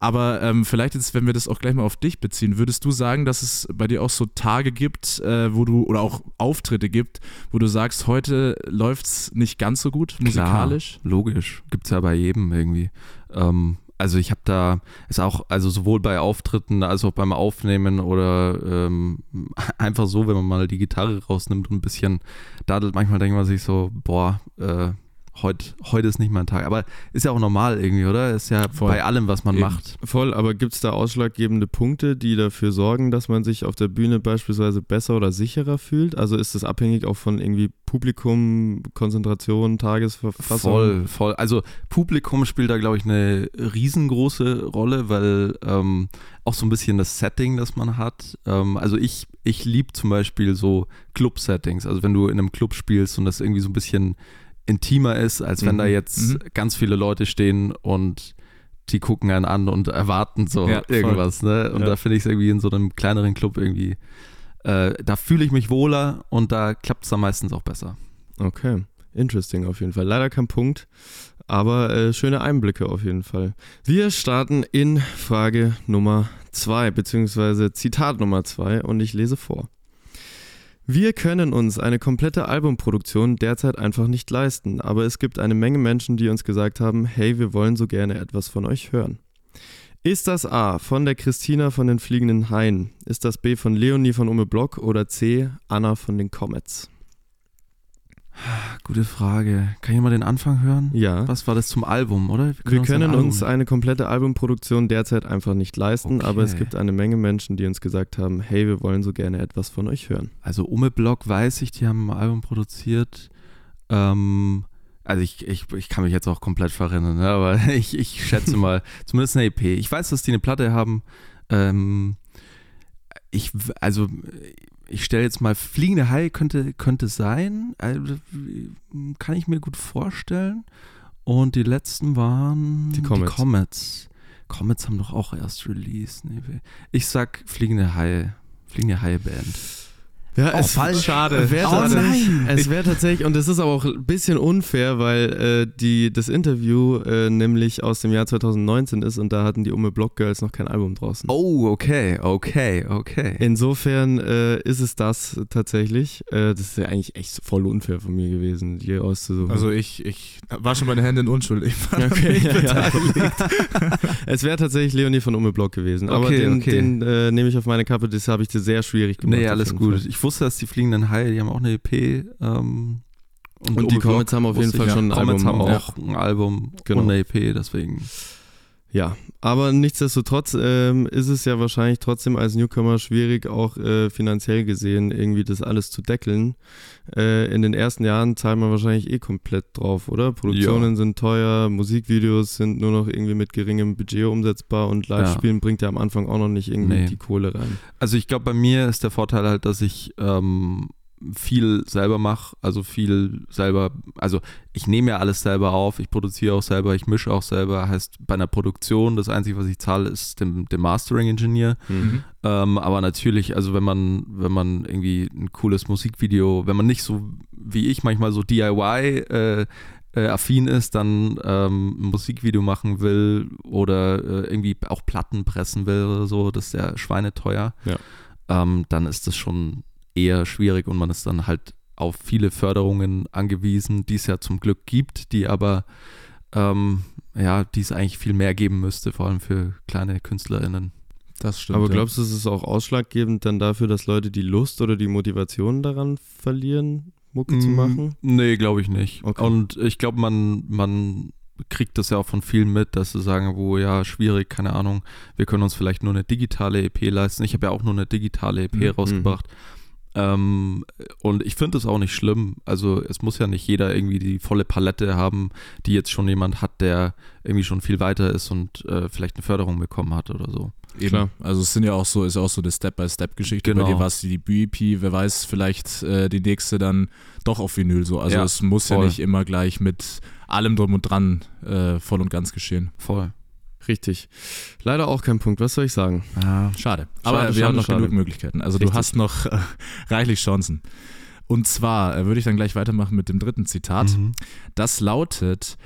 aber 0.00 0.42
ähm, 0.42 0.64
vielleicht 0.64 0.94
jetzt, 0.94 1.14
wenn 1.14 1.26
wir 1.26 1.32
das 1.32 1.48
auch 1.48 1.58
gleich 1.58 1.74
mal 1.74 1.82
auf 1.82 1.96
dich 1.96 2.20
beziehen, 2.20 2.58
würdest 2.58 2.84
du 2.84 2.90
sagen, 2.90 3.24
dass 3.24 3.42
es 3.42 3.68
bei 3.72 3.86
dir 3.86 4.02
auch 4.02 4.10
so 4.10 4.26
Tage 4.26 4.72
gibt, 4.72 5.20
äh, 5.20 5.54
wo 5.54 5.64
du 5.64 5.84
oder 5.84 6.00
auch 6.00 6.22
Auftritte 6.38 6.88
gibt, 6.88 7.20
wo 7.50 7.58
du 7.58 7.66
sagst, 7.66 8.06
heute 8.06 8.56
läuft's 8.66 9.32
nicht 9.34 9.58
ganz 9.58 9.82
so 9.82 9.90
gut 9.90 10.16
musikalisch? 10.20 10.98
Klar, 11.00 11.10
logisch. 11.10 11.62
Gibt 11.70 11.86
es 11.86 11.90
ja 11.90 12.00
bei 12.00 12.14
jedem 12.14 12.52
irgendwie. 12.52 12.90
Ähm, 13.32 13.78
also 13.98 14.18
ich 14.18 14.30
habe 14.30 14.40
da, 14.44 14.80
ist 15.08 15.20
auch, 15.20 15.46
also 15.48 15.70
sowohl 15.70 16.00
bei 16.00 16.18
Auftritten 16.18 16.82
als 16.82 17.04
auch 17.04 17.12
beim 17.12 17.32
Aufnehmen 17.32 18.00
oder 18.00 18.58
ähm, 18.64 19.20
einfach 19.78 20.06
so, 20.06 20.26
wenn 20.26 20.34
man 20.34 20.46
mal 20.46 20.68
die 20.68 20.78
Gitarre 20.78 21.24
rausnimmt 21.24 21.70
und 21.70 21.78
ein 21.78 21.80
bisschen 21.80 22.20
daddelt, 22.66 22.94
manchmal 22.94 23.18
denkt 23.18 23.36
man 23.36 23.44
sich 23.44 23.62
so, 23.62 23.90
boah, 23.92 24.40
äh, 24.58 24.90
heute, 25.42 25.74
heute 25.90 26.08
ist 26.08 26.18
nicht 26.18 26.30
mein 26.30 26.46
Tag. 26.46 26.64
Aber 26.64 26.84
ist 27.12 27.24
ja 27.24 27.30
auch 27.30 27.38
normal 27.38 27.82
irgendwie, 27.82 28.04
oder? 28.04 28.34
Ist 28.34 28.50
ja 28.50 28.68
Voll. 28.70 28.88
bei 28.88 29.02
allem, 29.02 29.28
was 29.28 29.44
man 29.44 29.56
Eben. 29.56 29.62
macht. 29.62 29.96
Voll, 30.04 30.32
aber 30.34 30.54
gibt 30.54 30.74
es 30.74 30.80
da 30.80 30.90
ausschlaggebende 30.90 31.66
Punkte, 31.66 32.16
die 32.16 32.36
dafür 32.36 32.72
sorgen, 32.72 33.10
dass 33.10 33.28
man 33.28 33.44
sich 33.44 33.64
auf 33.64 33.74
der 33.74 33.88
Bühne 33.88 34.20
beispielsweise 34.20 34.82
besser 34.82 35.16
oder 35.16 35.32
sicherer 35.32 35.78
fühlt? 35.78 36.16
Also 36.16 36.36
ist 36.36 36.54
das 36.54 36.64
abhängig 36.64 37.04
auch 37.04 37.16
von 37.16 37.38
irgendwie 37.38 37.70
Publikum, 37.86 38.82
Konzentration, 38.94 39.78
Tagesverfassung? 39.78 40.72
Voll, 40.72 41.06
voll. 41.06 41.34
Also 41.34 41.62
Publikum 41.88 42.44
spielt 42.44 42.70
da, 42.70 42.78
glaube 42.78 42.96
ich, 42.96 43.04
eine 43.04 43.48
riesengroße 43.56 44.64
Rolle, 44.66 45.08
weil 45.08 45.56
ähm, 45.64 46.08
auch 46.44 46.54
so 46.54 46.66
ein 46.66 46.70
bisschen 46.70 46.98
das 46.98 47.18
Setting, 47.18 47.56
das 47.56 47.76
man 47.76 47.96
hat. 47.96 48.38
Ähm, 48.46 48.76
also 48.76 48.96
ich, 48.96 49.26
ich 49.42 49.64
liebe 49.64 49.92
zum 49.92 50.10
Beispiel 50.10 50.54
so 50.54 50.86
Club-Settings. 51.14 51.86
Also 51.86 52.02
wenn 52.02 52.14
du 52.14 52.28
in 52.28 52.38
einem 52.38 52.52
Club 52.52 52.74
spielst 52.74 53.18
und 53.18 53.24
das 53.24 53.40
irgendwie 53.40 53.60
so 53.60 53.68
ein 53.68 53.72
bisschen 53.72 54.16
intimer 54.66 55.16
ist, 55.16 55.42
als 55.42 55.64
wenn 55.64 55.74
Mhm, 55.76 55.78
da 55.78 55.86
jetzt 55.86 56.34
mhm. 56.34 56.38
ganz 56.54 56.74
viele 56.74 56.96
Leute 56.96 57.26
stehen 57.26 57.72
und 57.82 58.34
die 58.90 59.00
gucken 59.00 59.30
einen 59.30 59.44
an 59.44 59.68
und 59.68 59.88
erwarten 59.88 60.46
so 60.46 60.68
Ja, 60.68 60.82
irgendwas. 60.88 61.42
Ne? 61.42 61.72
Und 61.72 61.80
Ja. 61.80 61.86
da 61.86 61.96
finde 61.96 62.16
ich 62.16 62.22
es 62.22 62.26
irgendwie 62.26 62.50
in 62.50 62.60
so 62.60 62.70
einem 62.70 62.94
kleineren 62.94 63.34
Club 63.34 63.56
irgendwie, 63.56 63.96
äh, 64.64 64.92
da 65.02 65.16
fühle 65.16 65.44
ich 65.44 65.52
mich 65.52 65.70
wohler 65.70 66.24
und 66.28 66.52
da 66.52 66.74
klappt 66.74 67.04
es 67.04 67.10
dann 67.10 67.20
meistens 67.20 67.52
auch 67.52 67.62
besser. 67.62 67.96
Okay, 68.38 68.84
interesting 69.14 69.66
auf 69.66 69.80
jeden 69.80 69.92
Fall. 69.92 70.04
Leider 70.04 70.28
kein 70.28 70.48
Punkt, 70.48 70.86
aber 71.46 71.94
äh, 71.94 72.12
schöne 72.12 72.40
Einblicke 72.40 72.86
auf 72.86 73.04
jeden 73.04 73.22
Fall. 73.22 73.54
Wir 73.84 74.10
starten 74.10 74.64
in 74.72 74.98
Frage 74.98 75.76
Nummer 75.86 76.28
zwei, 76.52 76.90
beziehungsweise 76.90 77.72
Zitat 77.72 78.20
Nummer 78.20 78.44
zwei 78.44 78.82
und 78.82 79.00
ich 79.00 79.12
lese 79.12 79.36
vor. 79.36 79.68
Wir 80.86 81.14
können 81.14 81.54
uns 81.54 81.78
eine 81.78 81.98
komplette 81.98 82.46
Albumproduktion 82.46 83.36
derzeit 83.36 83.78
einfach 83.78 84.06
nicht 84.06 84.30
leisten, 84.30 84.82
aber 84.82 85.04
es 85.04 85.18
gibt 85.18 85.38
eine 85.38 85.54
Menge 85.54 85.78
Menschen, 85.78 86.18
die 86.18 86.28
uns 86.28 86.44
gesagt 86.44 86.78
haben, 86.78 87.06
hey, 87.06 87.38
wir 87.38 87.54
wollen 87.54 87.76
so 87.76 87.86
gerne 87.86 88.18
etwas 88.18 88.48
von 88.48 88.66
euch 88.66 88.92
hören. 88.92 89.18
Ist 90.02 90.28
das 90.28 90.44
A 90.44 90.78
von 90.78 91.06
der 91.06 91.14
Christina 91.14 91.70
von 91.70 91.86
den 91.86 92.00
Fliegenden 92.00 92.50
Haien? 92.50 92.90
Ist 93.06 93.24
das 93.24 93.38
B 93.38 93.56
von 93.56 93.74
Leonie 93.74 94.12
von 94.12 94.28
Ume 94.28 94.44
Block 94.44 94.76
oder 94.76 95.08
C 95.08 95.48
Anna 95.68 95.94
von 95.94 96.18
den 96.18 96.30
Comets? 96.30 96.90
Gute 98.82 99.04
Frage. 99.04 99.68
Kann 99.80 99.94
ich 99.94 100.00
mal 100.00 100.10
den 100.10 100.22
Anfang 100.22 100.60
hören? 100.62 100.90
Ja. 100.92 101.26
Was 101.28 101.46
war 101.46 101.54
das 101.54 101.68
zum 101.68 101.84
Album, 101.84 102.30
oder? 102.30 102.54
Wir 102.66 102.80
ein 102.80 102.84
können 102.84 103.10
Album- 103.10 103.26
uns 103.26 103.42
eine 103.42 103.64
komplette 103.64 104.08
Albumproduktion 104.08 104.88
derzeit 104.88 105.24
einfach 105.24 105.54
nicht 105.54 105.76
leisten, 105.76 106.16
Okay. 106.16 106.26
aber 106.26 106.42
es 106.42 106.56
gibt 106.56 106.74
eine 106.74 106.92
Menge 106.92 107.16
Menschen, 107.16 107.56
die 107.56 107.64
uns 107.66 107.80
gesagt 107.80 108.18
haben, 108.18 108.40
hey, 108.40 108.66
wir 108.66 108.80
wollen 108.82 109.02
so 109.02 109.12
gerne 109.12 109.38
etwas 109.38 109.68
von 109.70 109.88
euch 109.88 110.08
hören. 110.10 110.30
Also 110.42 110.64
Ume 110.66 110.90
Block 110.90 111.26
weiß 111.28 111.62
ich, 111.62 111.70
die 111.70 111.86
haben 111.86 112.10
ein 112.10 112.16
Album 112.16 112.40
produziert. 112.40 113.30
Ähm, 113.88 114.64
also 115.04 115.22
ich, 115.22 115.46
ich, 115.46 115.70
ich 115.72 115.88
kann 115.88 116.04
mich 116.04 116.12
jetzt 116.12 116.26
auch 116.28 116.40
komplett 116.40 116.72
verrennen, 116.72 117.16
ne? 117.18 117.28
aber 117.28 117.58
ich, 117.68 117.96
ich 117.96 118.26
schätze 118.26 118.56
mal, 118.56 118.82
zumindest 119.06 119.36
eine 119.36 119.46
EP. 119.46 119.62
Ich 119.62 119.90
weiß, 119.90 120.10
dass 120.10 120.22
die 120.22 120.32
eine 120.32 120.40
Platte 120.40 120.72
haben. 120.72 121.02
Ähm, 121.50 122.16
ich, 123.30 123.52
also 123.80 124.08
ich 124.88 125.04
stelle 125.04 125.22
jetzt 125.22 125.40
mal, 125.40 125.54
Fliegende 125.54 126.10
Hai 126.10 126.30
könnte, 126.30 126.72
könnte 126.74 127.08
sein. 127.08 127.74
Also, 127.78 128.16
kann 129.18 129.36
ich 129.36 129.48
mir 129.48 129.60
gut 129.60 129.76
vorstellen. 129.76 130.64
Und 131.24 131.54
die 131.54 131.62
letzten 131.62 132.16
waren 132.16 132.92
Die 132.92 133.02
Comets. 133.02 133.30
Die 133.30 133.36
Comets, 133.36 134.08
Comets 134.48 134.86
haben 134.86 134.98
doch 134.98 135.12
auch 135.12 135.32
erst 135.32 135.66
released. 135.66 136.24
Nee, 136.26 136.40
ich 136.92 137.06
sag 137.06 137.42
Fliegende 137.46 137.94
Haie. 137.94 138.34
Fliegende 138.66 139.00
Haie 139.00 139.18
Band. 139.18 139.83
Ja, 140.36 140.52
Oh, 140.58 140.62
falsch. 140.62 141.04
Schade. 141.04 141.50
Wär 141.50 141.68
Oh, 141.70 141.86
nein. 141.88 142.46
Es 142.48 142.68
wäre 142.68 142.82
tatsächlich, 142.84 143.26
und 143.26 143.34
das 143.36 143.48
ist 143.48 143.58
aber 143.60 143.70
auch 143.70 143.84
ein 143.84 144.04
bisschen 144.04 144.36
unfair, 144.38 144.98
weil 144.98 145.32
äh, 145.32 145.72
die, 145.80 146.12
das 146.12 146.28
Interview 146.28 146.96
äh, 146.98 147.30
nämlich 147.30 147.82
aus 147.82 148.00
dem 148.00 148.12
Jahr 148.12 148.26
2019 148.26 149.02
ist 149.02 149.18
und 149.18 149.32
da 149.32 149.44
hatten 149.44 149.64
die 149.64 149.70
Ume 149.72 149.92
Block 149.92 150.16
Girls 150.16 150.42
noch 150.42 150.52
kein 150.52 150.66
Album 150.68 150.94
draußen. 150.94 151.28
Oh, 151.30 151.68
okay, 151.68 152.18
okay, 152.20 152.84
okay. 152.88 153.36
Insofern 153.38 154.18
äh, 154.18 154.60
ist 154.62 154.80
es 154.80 154.96
das 154.96 155.40
tatsächlich. 155.50 156.22
Äh, 156.32 156.50
das 156.54 156.60
ist 156.60 156.78
ja 156.78 156.86
eigentlich 156.86 157.14
echt 157.16 157.40
voll 157.44 157.66
unfair 157.66 158.00
von 158.00 158.14
mir 158.14 158.30
gewesen, 158.30 158.78
die 158.78 158.98
auszusuchen. 158.98 159.50
Also 159.50 159.70
ich, 159.70 160.04
ich 160.04 160.40
war 160.48 160.74
schon 160.74 160.88
meine 160.88 161.02
Hände 161.02 161.20
in 161.22 161.28
Unschuld. 161.28 161.64
Ich 161.64 161.74
war 161.92 162.04
Okay, 162.06 162.32
nicht 162.34 162.44
ja, 162.44 162.52
ja. 162.52 162.60
beteiligt. 162.60 163.32
es 164.26 164.42
wäre 164.42 164.56
tatsächlich 164.56 164.92
Leonie 164.94 165.20
von 165.20 165.34
Ume 165.34 165.52
Block 165.52 165.72
gewesen. 165.72 166.08
Aber 166.10 166.26
Okay, 166.26 166.40
den, 166.40 166.54
okay. 166.56 166.70
den 166.72 167.02
äh, 167.02 167.30
nehme 167.30 167.48
ich 167.48 167.56
auf 167.56 167.66
meine 167.66 167.84
Kappe, 167.84 168.08
das 168.08 168.28
habe 168.28 168.42
ich 168.42 168.48
dir 168.48 168.60
sehr 168.60 168.82
schwierig 168.82 169.18
gemacht. 169.18 169.38
Nee, 169.38 169.48
alles 169.48 169.74
gut. 169.74 169.94
Fall. 169.98 170.08
Ich 170.08 170.16
wusste, 170.24 170.44
dass 170.44 170.56
die 170.56 170.66
fliegenden 170.66 171.10
Haie, 171.10 171.30
die 171.32 171.38
haben 171.40 171.48
auch 171.48 171.58
eine 171.58 171.72
EP. 171.74 171.92
Ähm, 172.40 173.02
Und 173.60 173.76
Ume 173.78 173.86
die 173.86 173.98
Comets 173.98 174.32
haben 174.32 174.46
auf 174.46 174.56
jeden 174.56 174.72
Fall 174.72 174.90
schon 174.90 175.12
ein 175.12 175.16
Comets 175.16 175.44
Album. 175.44 175.62
haben 175.62 175.70
ja. 175.70 175.76
auch 175.76 175.96
ein 175.96 176.16
Album 176.16 176.72
Genau. 176.84 177.02
und 177.02 177.10
eine 177.10 177.20
EP, 177.20 177.54
deswegen. 177.54 178.02
Ja, 178.94 179.16
aber 179.40 179.72
nichtsdestotrotz 179.72 180.56
ähm, 180.58 181.08
ist 181.08 181.26
es 181.26 181.44
ja 181.44 181.58
wahrscheinlich 181.58 181.98
trotzdem 181.98 182.36
als 182.36 182.54
Newcomer 182.54 183.00
schwierig, 183.00 183.48
auch 183.48 183.76
äh, 183.76 184.08
finanziell 184.08 184.64
gesehen, 184.64 185.10
irgendwie 185.10 185.42
das 185.42 185.62
alles 185.62 185.90
zu 185.90 186.00
deckeln. 186.00 186.54
Äh, 187.16 187.52
in 187.52 187.62
den 187.62 187.74
ersten 187.74 188.04
Jahren 188.04 188.36
zahlt 188.36 188.56
man 188.56 188.70
wahrscheinlich 188.70 189.10
eh 189.10 189.18
komplett 189.18 189.64
drauf, 189.74 190.06
oder? 190.08 190.30
Produktionen 190.32 190.94
sind 190.94 191.18
teuer, 191.18 191.68
Musikvideos 191.70 192.54
sind 192.54 192.80
nur 192.80 192.92
noch 192.92 193.08
irgendwie 193.08 193.34
mit 193.34 193.52
geringem 193.52 193.96
Budget 193.96 194.26
umsetzbar 194.26 194.88
und 194.88 195.08
Live-Spielen 195.08 195.58
bringt 195.58 195.82
ja 195.82 195.88
am 195.88 195.98
Anfang 195.98 196.28
auch 196.28 196.38
noch 196.38 196.48
nicht 196.48 196.70
irgendwie 196.70 196.94
Nee. 196.94 197.06
die 197.06 197.16
Kohle 197.16 197.52
rein. 197.52 197.78
Also 197.98 198.16
ich 198.16 198.28
glaube, 198.28 198.44
bei 198.44 198.54
mir 198.54 198.88
ist 198.88 199.02
der 199.02 199.10
Vorteil 199.10 199.42
halt, 199.44 199.64
dass 199.64 199.80
ich 199.80 200.12
ähm, 200.18 200.90
viel 201.32 201.82
selber 201.86 202.18
mache, 202.18 202.56
also 202.60 202.82
viel 202.82 203.44
selber, 203.48 203.90
also 204.16 204.40
ich 204.72 204.86
nehme 204.86 205.10
ja 205.12 205.18
alles 205.18 205.40
selber 205.40 205.72
auf, 205.72 205.98
ich 205.98 206.10
produziere 206.10 206.54
auch 206.54 206.62
selber, 206.62 206.94
ich 206.94 207.06
mische 207.06 207.32
auch 207.32 207.42
selber, 207.42 207.88
heißt 207.88 208.16
bei 208.26 208.34
einer 208.34 208.46
Produktion, 208.46 209.16
das 209.16 209.28
Einzige, 209.28 209.56
was 209.56 209.66
ich 209.66 209.78
zahle, 209.78 210.08
ist 210.10 210.40
dem, 210.40 210.66
dem 210.68 210.80
Mastering-Engineer. 210.80 211.76
Mhm. 211.88 212.24
Ähm, 212.42 212.78
aber 212.78 213.00
natürlich, 213.00 213.56
also 213.56 213.72
wenn 213.74 213.84
man, 213.84 214.24
wenn 214.28 214.52
man 214.52 214.84
irgendwie 214.84 215.28
ein 215.34 215.52
cooles 215.52 215.88
Musikvideo, 215.88 216.64
wenn 216.66 216.76
man 216.76 216.86
nicht 216.86 217.02
so 217.02 217.22
wie 217.52 217.86
ich 217.86 218.02
manchmal 218.02 218.32
so 218.32 218.42
DIY 218.42 219.24
äh, 219.30 219.66
äh, 220.16 220.26
affin 220.28 220.68
ist, 220.68 220.94
dann 220.94 221.38
ähm, 221.42 221.96
ein 221.98 222.10
Musikvideo 222.10 222.62
machen 222.62 223.00
will 223.00 223.48
oder 223.64 224.18
äh, 224.22 224.46
irgendwie 224.50 224.76
auch 224.88 225.04
Platten 225.04 225.44
pressen 225.44 225.86
will 225.86 226.04
oder 226.04 226.26
so, 226.26 226.50
das 226.50 226.66
ist 226.68 226.72
ja 226.74 226.96
schweineteuer, 226.96 227.74
Ja. 227.84 227.96
ähm, 228.48 228.84
dann 228.90 229.06
ist 229.06 229.26
das 229.26 229.34
schon 229.36 229.82
eher 230.14 230.46
schwierig 230.46 230.86
und 230.86 230.96
man 230.96 231.10
ist 231.10 231.26
dann 231.26 231.46
halt 231.46 231.74
auf 231.96 232.16
viele 232.22 232.50
Förderungen 232.50 233.26
angewiesen, 233.32 234.04
die 234.06 234.16
es 234.16 234.26
ja 234.26 234.38
zum 234.40 234.60
Glück 234.60 234.86
gibt, 234.86 235.32
die 235.32 235.46
aber 235.46 235.84
ähm, 236.52 237.02
ja, 237.36 237.64
die 237.64 237.80
es 237.80 237.92
eigentlich 237.92 238.18
viel 238.18 238.32
mehr 238.32 238.54
geben 238.54 238.80
müsste, 238.80 239.12
vor 239.12 239.26
allem 239.26 239.40
für 239.40 239.74
kleine 239.88 240.20
KünstlerInnen. 240.20 240.92
Das 241.40 241.60
stimmt. 241.60 241.76
Aber 241.76 241.88
glaubst 241.88 242.16
du, 242.16 242.22
es 242.22 242.30
ist 242.30 242.46
auch 242.46 242.62
ausschlaggebend 242.62 243.44
dann 243.44 243.58
dafür, 243.58 243.88
dass 243.88 244.06
Leute 244.06 244.30
die 244.30 244.42
Lust 244.42 244.80
oder 244.80 244.96
die 244.96 245.08
Motivation 245.08 245.82
daran 245.82 246.16
verlieren, 246.18 247.12
Mucke 247.32 247.58
zu 247.58 247.68
Mm, 247.68 247.74
machen? 247.74 248.14
Nee, 248.22 248.56
glaube 248.56 248.80
ich 248.80 248.88
nicht. 248.88 249.24
Okay. 249.24 249.42
Und 249.44 249.76
ich 249.76 249.98
glaube, 249.98 250.20
man, 250.20 250.64
man 250.68 251.32
kriegt 251.68 251.98
das 251.98 252.10
ja 252.10 252.18
auch 252.18 252.26
von 252.26 252.40
vielen 252.42 252.72
mit, 252.72 252.94
dass 252.96 253.12
sie 253.12 253.20
sagen, 253.20 253.56
wo 253.56 253.78
ja, 253.78 254.04
schwierig, 254.04 254.48
keine 254.48 254.72
Ahnung, 254.74 255.02
wir 255.36 255.46
können 255.46 255.64
uns 255.64 255.74
vielleicht 255.74 256.04
nur 256.04 256.12
eine 256.12 256.22
digitale 256.24 256.82
EP 256.84 257.10
leisten. 257.10 257.42
Ich 257.42 257.54
habe 257.54 257.66
ja 257.66 257.72
auch 257.72 257.82
nur 257.82 257.92
eine 257.94 258.06
digitale 258.06 258.62
EP 258.64 258.74
Mhm. 258.76 258.88
rausgebracht. 258.90 259.46
Ähm, 260.14 260.84
und 261.22 261.42
ich 261.44 261.56
finde 261.56 261.78
es 261.78 261.86
auch 261.86 261.98
nicht 261.98 262.14
schlimm. 262.14 262.56
Also 262.64 263.02
es 263.02 263.22
muss 263.22 263.38
ja 263.38 263.46
nicht 263.46 263.66
jeder 263.66 263.94
irgendwie 263.94 264.18
die 264.18 264.38
volle 264.38 264.64
Palette 264.64 265.16
haben, 265.16 265.50
die 265.86 265.92
jetzt 265.92 266.10
schon 266.10 266.28
jemand 266.28 266.62
hat, 266.62 266.80
der 266.80 267.14
irgendwie 267.42 267.64
schon 267.64 267.80
viel 267.80 268.00
weiter 268.00 268.30
ist 268.30 268.50
und 268.50 268.84
äh, 268.86 269.08
vielleicht 269.08 269.36
eine 269.36 269.42
Förderung 269.42 269.78
bekommen 269.78 270.14
hat 270.14 270.30
oder 270.30 270.50
so. 270.50 270.72
Eben. 270.98 271.08
Klar. 271.08 271.30
Also 271.40 271.62
es 271.62 271.72
sind 271.72 271.82
ja 271.82 271.92
auch 271.92 272.04
so, 272.06 272.24
ist 272.24 272.36
auch 272.36 272.48
so 272.48 272.62
eine 272.62 272.70
Step-by-Step-Geschichte. 272.70 273.72
Genau. 273.72 273.84
Bei 273.84 273.92
dir 273.92 273.98
war 273.98 274.06
es 274.06 274.20
die 274.20 274.28
Debüt-EP, 274.28 275.02
wer 275.02 275.10
weiß, 275.12 275.44
vielleicht 275.44 276.04
äh, 276.04 276.28
die 276.28 276.40
nächste 276.40 276.78
dann 276.78 277.08
doch 277.42 277.58
auf 277.58 277.76
Vinyl 277.76 278.06
so. 278.06 278.20
Also 278.20 278.36
Ja, 278.36 278.44
es 278.44 278.62
muss 278.62 278.88
ja 278.88 278.96
voll. 278.96 279.06
nicht 279.06 279.18
immer 279.18 279.44
gleich 279.44 279.80
mit 279.80 280.20
allem 280.46 280.76
drum 280.76 280.94
und 280.94 281.02
dran 281.02 281.44
äh, 281.66 281.98
voll 281.98 282.20
und 282.20 282.30
ganz 282.30 282.52
geschehen. 282.52 282.92
Voll. 282.98 283.32
Richtig. 283.88 284.28
Leider 284.82 285.08
auch 285.08 285.22
kein 285.22 285.38
Punkt, 285.38 285.60
was 285.60 285.74
soll 285.74 285.84
ich 285.84 285.92
sagen? 285.92 286.24
Ja. 286.42 286.72
Schade. 286.78 287.08
Aber 287.22 287.38
Schade, 287.38 287.48
wir 287.48 287.54
schade, 287.54 287.66
haben 287.66 287.76
noch 287.76 287.86
schade. 287.86 287.98
genug 288.00 288.12
Möglichkeiten. 288.12 288.60
Also 288.62 288.78
du 288.78 288.84
Richtig. 288.84 288.98
hast 288.98 289.16
noch 289.16 289.46
äh, 289.46 289.58
reichlich 290.08 290.40
Chancen. 290.40 290.82
Und 291.46 291.66
zwar 291.66 292.16
äh, 292.16 292.26
würde 292.26 292.38
ich 292.38 292.44
dann 292.44 292.56
gleich 292.56 292.74
weitermachen 292.74 293.16
mit 293.16 293.28
dem 293.28 293.38
dritten 293.38 293.66
Zitat. 293.66 294.16
Mhm. 294.16 294.32
Das 294.74 295.00
lautet, 295.00 295.76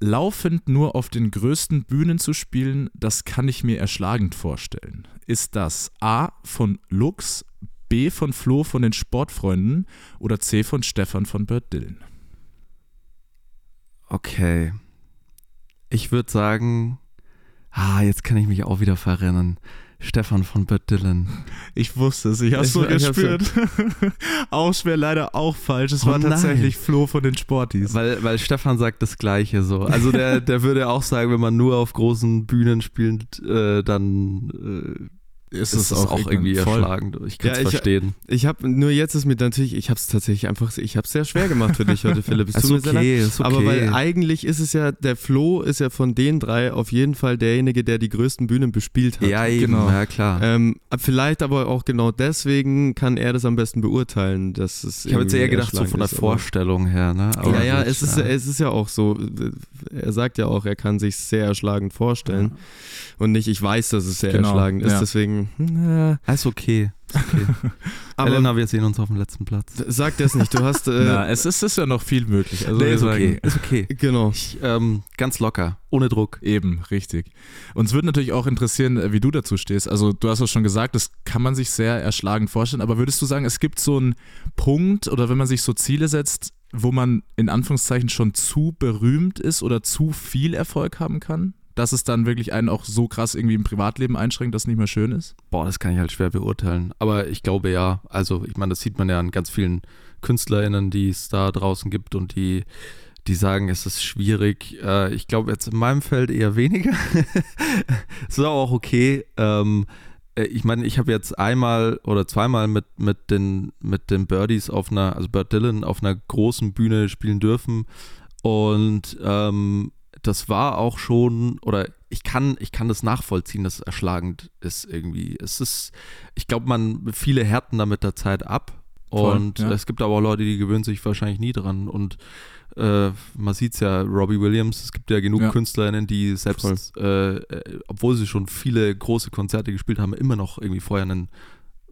laufend 0.00 0.68
nur 0.68 0.96
auf 0.96 1.08
den 1.08 1.30
größten 1.30 1.84
Bühnen 1.84 2.18
zu 2.18 2.32
spielen, 2.32 2.90
das 2.94 3.24
kann 3.24 3.48
ich 3.48 3.62
mir 3.64 3.78
erschlagend 3.78 4.34
vorstellen. 4.34 5.06
Ist 5.26 5.54
das 5.54 5.92
A 6.00 6.30
von 6.44 6.78
Lux, 6.88 7.44
B 7.88 8.10
von 8.10 8.32
Flo 8.32 8.64
von 8.64 8.82
den 8.82 8.92
Sportfreunden 8.94 9.86
oder 10.18 10.40
C 10.40 10.64
von 10.64 10.82
Stefan 10.82 11.26
von 11.26 11.46
Bert 11.46 11.72
Dylan? 11.72 11.98
Okay. 14.08 14.72
Ich 15.88 16.10
würde 16.10 16.30
sagen, 16.30 16.98
ah, 17.72 18.02
jetzt 18.02 18.24
kann 18.24 18.36
ich 18.36 18.46
mich 18.46 18.64
auch 18.64 18.80
wieder 18.80 18.96
verrennen. 18.96 19.58
Stefan 20.04 20.42
von 20.42 20.66
Bert 20.66 20.90
Dylan. 20.90 21.28
Ich 21.76 21.96
wusste 21.96 22.30
es, 22.30 22.40
ich 22.40 22.54
hab's 22.54 22.74
hab's 22.74 22.90
so 22.90 23.08
gespürt. 23.08 23.52
auch 24.50 24.74
schwer, 24.74 24.96
leider 24.96 25.34
auch 25.36 25.54
falsch. 25.54 25.92
Es 25.92 26.02
Oh 26.04 26.08
war 26.08 26.18
nein. 26.18 26.30
tatsächlich 26.32 26.76
Flo 26.76 27.06
von 27.06 27.22
den 27.22 27.36
Sportis. 27.36 27.94
Weil, 27.94 28.20
weil 28.24 28.38
Stefan 28.38 28.78
sagt 28.78 29.00
das 29.00 29.16
Gleiche 29.16 29.62
so. 29.62 29.82
Also 29.82 30.10
der, 30.10 30.40
der 30.40 30.62
würde 30.62 30.88
auch 30.88 31.02
sagen, 31.04 31.30
wenn 31.30 31.40
man 31.40 31.56
nur 31.56 31.76
auf 31.76 31.92
großen 31.92 32.46
Bühnen 32.46 32.82
spielt, 32.82 33.38
äh, 33.44 33.84
dann 33.84 35.10
äh, 35.52 35.58
ist 35.58 35.72
es 35.74 35.92
auch, 35.92 36.26
irgendwie 36.30 36.54
voll. 36.56 36.78
erschlagend. 36.80 37.18
Ich 37.26 37.38
kann 37.38 37.52
es 37.52 37.58
Ja, 37.62 37.68
verstehen. 37.70 38.14
Ich 38.26 38.46
habe 38.46 38.68
nur 38.68 38.90
jetzt 38.90 39.14
ist 39.14 39.24
mir 39.24 39.36
natürlich, 39.38 39.74
ich 39.74 39.90
habe 39.90 39.98
es 39.98 40.06
tatsächlich 40.06 40.48
einfach, 40.48 40.76
ich 40.78 40.96
habe 40.96 41.04
es 41.04 41.12
sehr 41.12 41.24
schwer 41.24 41.48
gemacht 41.48 41.76
für 41.76 41.84
dich 41.84 42.04
heute, 42.04 42.22
Philipp. 42.22 42.48
Es 42.48 42.54
tut 42.54 42.64
Ist 42.64 42.70
mir 42.70 42.80
sehr 42.80 42.92
leid. 42.94 43.02
okay, 43.02 43.18
ist 43.20 43.40
okay. 43.40 43.48
Aber 43.54 43.64
weil 43.66 43.92
eigentlich 43.92 44.46
ist 44.46 44.58
es 44.58 44.72
ja, 44.72 44.92
der 44.92 45.16
Flo 45.16 45.62
ist 45.62 45.80
ja 45.80 45.90
von 45.90 46.14
den 46.14 46.40
drei 46.40 46.72
auf 46.72 46.92
jeden 46.92 47.14
Fall 47.14 47.38
derjenige, 47.38 47.84
der 47.84 47.98
die 47.98 48.08
größten 48.08 48.46
Bühnen 48.46 48.72
bespielt 48.72 49.20
hat. 49.20 49.28
ja, 49.28 49.46
eben, 49.46 49.72
genau. 49.72 49.88
ja 49.88 50.06
klar. 50.06 50.40
Ähm, 50.42 50.76
vielleicht 50.98 51.42
aber 51.42 51.66
auch 51.68 51.84
genau 51.84 52.10
deswegen 52.12 52.94
kann 52.94 53.16
er 53.16 53.32
das 53.32 53.44
am 53.44 53.56
besten 53.56 53.80
beurteilen. 53.80 54.52
Dass 54.52 54.84
es 54.84 55.04
ich 55.06 55.12
habe 55.12 55.22
jetzt 55.24 55.34
eher 55.34 55.48
gedacht, 55.48 55.74
so 55.74 55.84
von 55.84 56.00
der 56.00 56.06
ist, 56.06 56.16
Vorstellung 56.16 56.86
her. 56.86 57.14
Ne? 57.14 57.30
Aber 57.36 57.58
ja, 57.58 57.64
ja, 57.64 57.78
gut, 57.78 57.88
es 57.88 58.02
ist, 58.02 58.16
ja. 58.18 58.24
es 58.24 58.46
ist 58.46 58.60
ja 58.60 58.68
auch 58.68 58.88
so. 58.88 59.18
Er 59.90 60.12
sagt 60.12 60.38
ja 60.38 60.46
auch, 60.46 60.64
er 60.66 60.76
kann 60.76 60.98
sich 60.98 61.16
sehr 61.16 61.44
erschlagend 61.46 61.92
vorstellen. 61.92 62.52
Und 63.18 63.32
nicht, 63.32 63.48
ich 63.48 63.60
weiß, 63.60 63.90
dass 63.90 64.04
es 64.04 64.20
sehr 64.20 64.32
Genau, 64.32 64.48
erschlagend 64.48 64.82
ist. 64.82 64.92
ja. 64.92 64.98
Ah, 66.26 66.32
Ist 66.32 66.46
okay. 66.46 66.90
Ist 67.08 67.16
okay. 67.16 67.46
aber 68.16 68.30
Elena, 68.30 68.56
wir 68.56 68.66
sehen 68.66 68.84
uns 68.84 68.98
auf 68.98 69.08
dem 69.08 69.16
letzten 69.16 69.44
Platz. 69.44 69.72
sag 69.86 70.16
das 70.16 70.34
nicht. 70.34 70.54
Du 70.54 70.62
hast, 70.64 70.88
äh, 70.88 71.04
Na, 71.04 71.28
es 71.28 71.44
ist, 71.44 71.62
ist 71.62 71.76
ja 71.76 71.86
noch 71.86 72.02
viel 72.02 72.26
möglich. 72.26 72.66
Also 72.66 72.80
Nee, 72.80 72.94
ist 72.94 73.00
sagen, 73.00 73.14
okay. 73.22 73.38
Ist 73.42 73.56
okay. 73.56 73.86
genau. 73.98 74.30
Ich, 74.30 74.58
ähm, 74.62 75.02
ganz 75.16 75.38
locker, 75.38 75.78
ohne 75.90 76.08
Druck. 76.08 76.38
Eben, 76.42 76.80
richtig. 76.90 77.30
Uns 77.74 77.92
würde 77.92 78.06
natürlich 78.06 78.32
auch 78.32 78.46
interessieren, 78.46 78.96
äh, 78.96 79.12
wie 79.12 79.20
du 79.20 79.30
dazu 79.30 79.56
stehst. 79.56 79.88
Also 79.88 80.12
du 80.12 80.28
hast 80.28 80.40
es 80.40 80.50
schon 80.50 80.62
gesagt, 80.62 80.94
das 80.94 81.10
kann 81.24 81.42
man 81.42 81.54
sich 81.54 81.70
sehr 81.70 82.02
erschlagend 82.02 82.50
vorstellen, 82.50 82.82
aber 82.82 82.98
würdest 82.98 83.20
du 83.20 83.26
sagen, 83.26 83.44
es 83.44 83.60
gibt 83.60 83.78
so 83.80 83.96
einen 83.98 84.14
Punkt 84.56 85.08
oder 85.08 85.28
wenn 85.28 85.38
man 85.38 85.46
sich 85.46 85.62
so 85.62 85.72
Ziele 85.72 86.08
setzt, 86.08 86.52
wo 86.72 86.90
man 86.90 87.22
in 87.36 87.48
Anführungszeichen 87.50 88.08
schon 88.08 88.32
zu 88.34 88.74
berühmt 88.78 89.38
ist 89.38 89.62
oder 89.62 89.82
zu 89.82 90.12
viel 90.12 90.54
Erfolg 90.54 91.00
haben 91.00 91.20
kann? 91.20 91.54
Dass 91.74 91.92
es 91.92 92.04
dann 92.04 92.26
wirklich 92.26 92.52
einen 92.52 92.68
auch 92.68 92.84
so 92.84 93.08
krass 93.08 93.34
irgendwie 93.34 93.54
im 93.54 93.64
Privatleben 93.64 94.16
einschränkt, 94.16 94.54
dass 94.54 94.62
es 94.62 94.66
nicht 94.66 94.76
mehr 94.76 94.86
schön 94.86 95.12
ist? 95.12 95.34
Boah, 95.50 95.64
das 95.64 95.78
kann 95.78 95.92
ich 95.92 95.98
halt 95.98 96.12
schwer 96.12 96.30
beurteilen. 96.30 96.92
Aber 96.98 97.28
ich 97.28 97.42
glaube 97.42 97.70
ja. 97.70 98.02
Also, 98.08 98.44
ich 98.44 98.56
meine, 98.56 98.70
das 98.70 98.80
sieht 98.80 98.98
man 98.98 99.08
ja 99.08 99.18
an 99.18 99.30
ganz 99.30 99.50
vielen 99.50 99.82
KünstlerInnen, 100.20 100.90
die 100.90 101.08
es 101.08 101.28
da 101.28 101.50
draußen 101.50 101.90
gibt 101.90 102.14
und 102.14 102.34
die, 102.34 102.64
die 103.26 103.34
sagen, 103.34 103.68
es 103.68 103.86
ist 103.86 104.02
schwierig. 104.02 104.78
Äh, 104.82 105.14
ich 105.14 105.28
glaube 105.28 105.50
jetzt 105.50 105.66
in 105.66 105.76
meinem 105.76 106.02
Feld 106.02 106.30
eher 106.30 106.56
weniger. 106.56 106.92
Es 108.28 108.38
ist 108.38 108.44
auch 108.44 108.72
okay. 108.72 109.24
Ähm, 109.36 109.86
äh, 110.34 110.44
ich 110.44 110.64
meine, 110.64 110.84
ich 110.84 110.98
habe 110.98 111.12
jetzt 111.12 111.38
einmal 111.38 112.00
oder 112.04 112.26
zweimal 112.26 112.68
mit, 112.68 112.86
mit, 112.98 113.30
den, 113.30 113.72
mit 113.80 114.10
den 114.10 114.26
Birdies 114.26 114.70
auf 114.70 114.90
einer, 114.90 115.16
also 115.16 115.28
Bird 115.28 115.52
Dylan 115.52 115.84
auf 115.84 116.02
einer 116.02 116.14
großen 116.14 116.72
Bühne 116.72 117.08
spielen 117.08 117.40
dürfen. 117.40 117.86
Und 118.42 119.16
ähm, 119.22 119.92
das 120.22 120.48
war 120.48 120.78
auch 120.78 120.98
schon, 120.98 121.58
oder 121.62 121.88
ich 122.08 122.22
kann, 122.22 122.56
ich 122.60 122.72
kann 122.72 122.88
das 122.88 123.02
nachvollziehen, 123.02 123.64
dass 123.64 123.74
es 123.76 123.80
erschlagend 123.80 124.50
ist 124.60 124.84
irgendwie. 124.84 125.36
Es 125.40 125.60
ist, 125.60 125.92
ich 126.34 126.46
glaube, 126.46 126.68
man, 126.68 127.12
viele 127.12 127.44
härten 127.44 127.78
da 127.78 127.86
mit 127.86 128.02
der 128.02 128.14
Zeit 128.16 128.46
ab. 128.46 128.72
Voll, 129.10 129.36
Und 129.36 129.58
ja. 129.58 129.70
es 129.72 129.84
gibt 129.86 130.00
aber 130.00 130.14
auch 130.14 130.20
Leute, 130.20 130.42
die 130.44 130.56
gewöhnen 130.58 130.84
sich 130.84 131.04
wahrscheinlich 131.04 131.38
nie 131.38 131.52
dran. 131.52 131.88
Und 131.88 132.16
äh, 132.76 133.10
man 133.36 133.52
sieht 133.54 133.74
es 133.74 133.80
ja, 133.80 134.00
Robbie 134.02 134.40
Williams, 134.40 134.82
es 134.82 134.92
gibt 134.92 135.10
ja 135.10 135.20
genug 135.20 135.42
Ja. 135.42 135.50
KünstlerInnen, 135.50 136.06
die 136.06 136.36
selbst, 136.36 136.96
äh, 136.96 137.36
äh, 137.36 137.80
obwohl 137.88 138.16
sie 138.16 138.26
schon 138.26 138.46
viele 138.46 138.94
große 138.96 139.30
Konzerte 139.30 139.72
gespielt 139.72 139.98
haben, 139.98 140.14
immer 140.14 140.36
noch 140.36 140.58
irgendwie 140.58 140.80
vorher 140.80 141.02
einen 141.02 141.28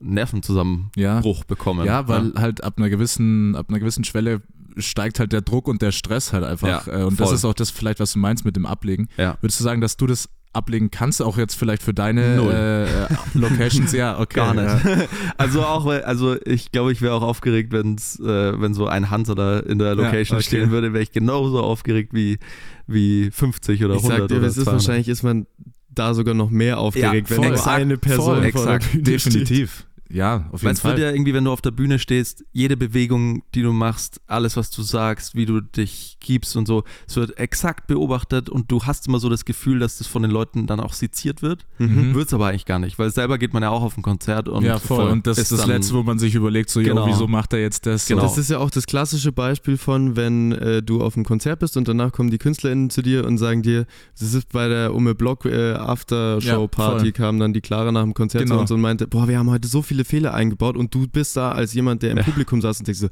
Nervenzusammenbruch 0.01 1.39
Ja. 1.39 1.45
bekommen. 1.47 1.87
Ja, 1.87 2.09
weil 2.09 2.33
halt 2.37 2.63
ab 2.65 2.75
einer 2.79 2.91
gewissen, 2.91 3.55
ab 3.57 3.67
einer 3.69 3.81
gewissen 3.81 4.05
Schwelle 4.05 4.43
steigt 4.77 5.21
halt 5.21 5.33
der 5.33 5.41
Druck 5.43 5.69
und 5.69 5.83
der 5.83 5.93
Stress 5.93 6.33
halt 6.33 6.45
einfach. 6.45 6.87
Ja, 6.87 7.01
äh, 7.01 7.05
und 7.05 7.19
das 7.19 7.29
voll. 7.29 7.37
ist 7.37 7.45
auch 7.45 7.55
das 7.55 7.71
vielleicht, 7.71 8.01
was 8.01 8.13
du 8.13 8.19
meinst 8.19 8.45
mit 8.45 8.57
dem 8.57 8.67
Ablegen. 8.67 9.09
Ja. 9.17 9.37
Würdest 9.41 9.61
du 9.61 9.65
sagen, 9.65 9.81
dass 9.81 9.97
du 9.97 10.07
das 10.07 10.29
ablegen 10.53 10.91
kannst, 10.91 11.23
auch 11.23 11.39
jetzt 11.39 11.55
vielleicht 11.55 11.83
für 11.83 11.95
deine 11.95 12.21
äh, 12.23 13.05
äh, 13.05 13.17
Locations? 13.35 13.93
Ja, 13.93 14.19
okay. 14.19 14.37
Gar 14.41 14.55
nicht. 14.55 14.85
Ja. 14.85 15.05
Also 15.39 15.63
auch, 15.63 15.85
weil- 15.85 16.03
also 16.03 16.37
ich 16.45 16.73
glaube, 16.73 16.93
ich 16.93 17.01
wäre 17.03 17.15
auch 17.15 17.23
aufgeregt, 17.23 17.73
wenn's, 17.73 18.19
äh, 18.19 18.61
wenn 18.61 18.75
so 18.75 18.87
ein 18.87 19.11
Hansa 19.11 19.35
da 19.35 19.61
in 19.61 19.79
der 19.79 19.95
Location 19.95 20.39
okay. 20.39 20.47
stehen 20.47 20.71
würde, 20.71 20.93
wäre 20.93 21.03
ich 21.03 21.13
genauso 21.13 21.61
aufgeregt 21.61 22.13
wie, 22.13 22.39
wie 22.87 23.31
50 23.31 23.85
oder 23.85 23.95
Ich 23.95 24.01
100 24.01 24.19
sag 24.21 24.29
dir, 24.29 24.37
oder 24.39 24.47
es 24.49 24.57
ist 24.57 24.65
200. 24.65 24.73
wahrscheinlich 24.83 25.09
ist 25.09 25.23
man 25.23 25.47
da 25.93 26.15
sogar 26.15 26.35
noch 26.35 26.51
mehr 26.51 26.79
aufgeregt, 26.79 27.31
Ja, 27.31 27.37
wenn 27.37 27.43
nur 27.43 27.53
exakt, 27.53 27.81
eine 27.81 27.99
Person 27.99 28.25
voll, 28.25 28.35
vor 28.53 28.65
der 28.67 28.75
exakt. 28.75 28.89
Definitiv. 29.07 29.87
Ja, 30.13 30.49
auf 30.53 30.63
Weil 30.65 30.71
jeden 30.71 30.77
es 30.79 30.85
wird 30.85 30.95
Fall. 30.95 31.01
ja 31.03 31.11
irgendwie, 31.13 31.33
wenn 31.35 31.45
du 31.45 31.53
auf 31.53 31.61
der 31.63 31.71
Bühne 31.71 31.99
stehst, 31.99 32.45
jede 32.53 32.77
Bewegung, 32.77 33.43
die 33.55 33.63
du 33.63 33.73
machst, 33.73 34.21
alles, 34.27 34.57
was 34.57 34.71
du 34.71 34.83
sagst, 34.83 35.35
wie 35.37 35.47
du 35.47 35.61
dich 35.61 36.17
gibst 36.21 36.57
und 36.57 36.67
so, 36.67 36.83
es 37.07 37.15
wird 37.17 37.39
exakt 37.39 37.87
beobachtet 37.87 38.49
und 38.49 38.71
du 38.73 38.83
hast 38.83 39.07
immer 39.07 39.21
so 39.21 39.29
das 39.29 39.45
Gefühl, 39.45 39.79
dass 39.79 39.99
das 39.99 40.07
von 40.09 40.23
den 40.23 40.31
Leuten 40.31 40.67
dann 40.67 40.81
auch 40.81 40.93
seziert 40.95 41.43
wird. 41.43 41.65
Mhm. 41.79 42.15
Wird 42.15 42.27
es 42.27 42.35
aber 42.35 42.49
eigentlich 42.49 42.67
gar 42.67 42.79
nicht, 42.81 42.99
weil 42.99 43.11
selber 43.13 43.39
geht 43.39 43.53
man 43.55 43.63
ja 43.63 43.71
auch 43.71 43.83
auf 43.83 43.97
ein 43.97 44.03
Konzert 44.03 44.49
und 44.49 44.65
ja, 44.65 44.79
voll. 44.79 45.09
Und 45.09 45.27
das 45.27 45.39
ist 45.39 45.53
das 45.53 45.61
dann- 45.61 45.69
Letzte, 45.71 45.95
wo 45.95 46.03
man 46.03 46.19
sich 46.19 46.35
überlegt, 46.35 46.71
so, 46.71 46.81
Genau. 46.81 47.07
jo, 47.07 47.13
wieso 47.13 47.29
macht 47.29 47.53
er 47.53 47.61
jetzt 47.61 47.87
das? 47.87 48.07
Genau. 48.07 48.23
Das 48.23 48.37
ist 48.37 48.51
ja 48.51 48.59
auch 48.59 48.71
das 48.71 48.87
klassische 48.87 49.31
Beispiel 49.33 49.77
von, 49.77 50.17
wenn 50.17 50.53
äh, 50.53 50.83
du 50.83 51.03
auf 51.03 51.15
einem 51.17 51.25
Konzert 51.25 51.61
bist 51.61 51.77
und 51.77 51.87
danach 51.87 52.11
kommen 52.13 52.31
die 52.31 52.39
KünstlerInnen 52.39 52.91
zu 52.91 53.03
dir 53.03 53.25
und 53.27 53.39
sagen 53.39 53.63
dir, 53.63 53.87
das 54.19 54.35
ist 54.35 54.49
bei 54.53 54.67
der 54.69 54.93
Umme 54.95 55.15
Block 55.15 55.45
äh, 55.45 55.75
Aftershow 55.75 56.69
Ja, 56.75 57.11
kam 57.13 57.39
dann 57.39 57.53
die 57.53 57.61
Clara 57.61 57.93
nach 57.93 58.03
dem 58.03 58.15
Konzert 58.15 58.43
Genau. 58.45 58.57
zu 58.57 58.61
uns 58.63 58.71
und 58.73 58.81
meinte, 58.81 59.07
boah, 59.07 59.29
wir 59.29 59.39
haben 59.39 59.51
heute 59.51 59.69
so 59.69 59.83
viele 59.83 60.00
Fehler 60.05 60.35
eingebaut 60.35 60.77
und 60.77 60.95
du 60.95 61.07
bist 61.07 61.37
da 61.37 61.53
als 61.53 61.75
jemand, 61.75 62.03
der 62.03 62.11
im 62.13 62.19
Ja. 62.19 62.23
Publikum 62.25 62.61
saß 62.61 62.79
und 62.81 62.87
denkst 62.87 63.01
so, 63.01 63.09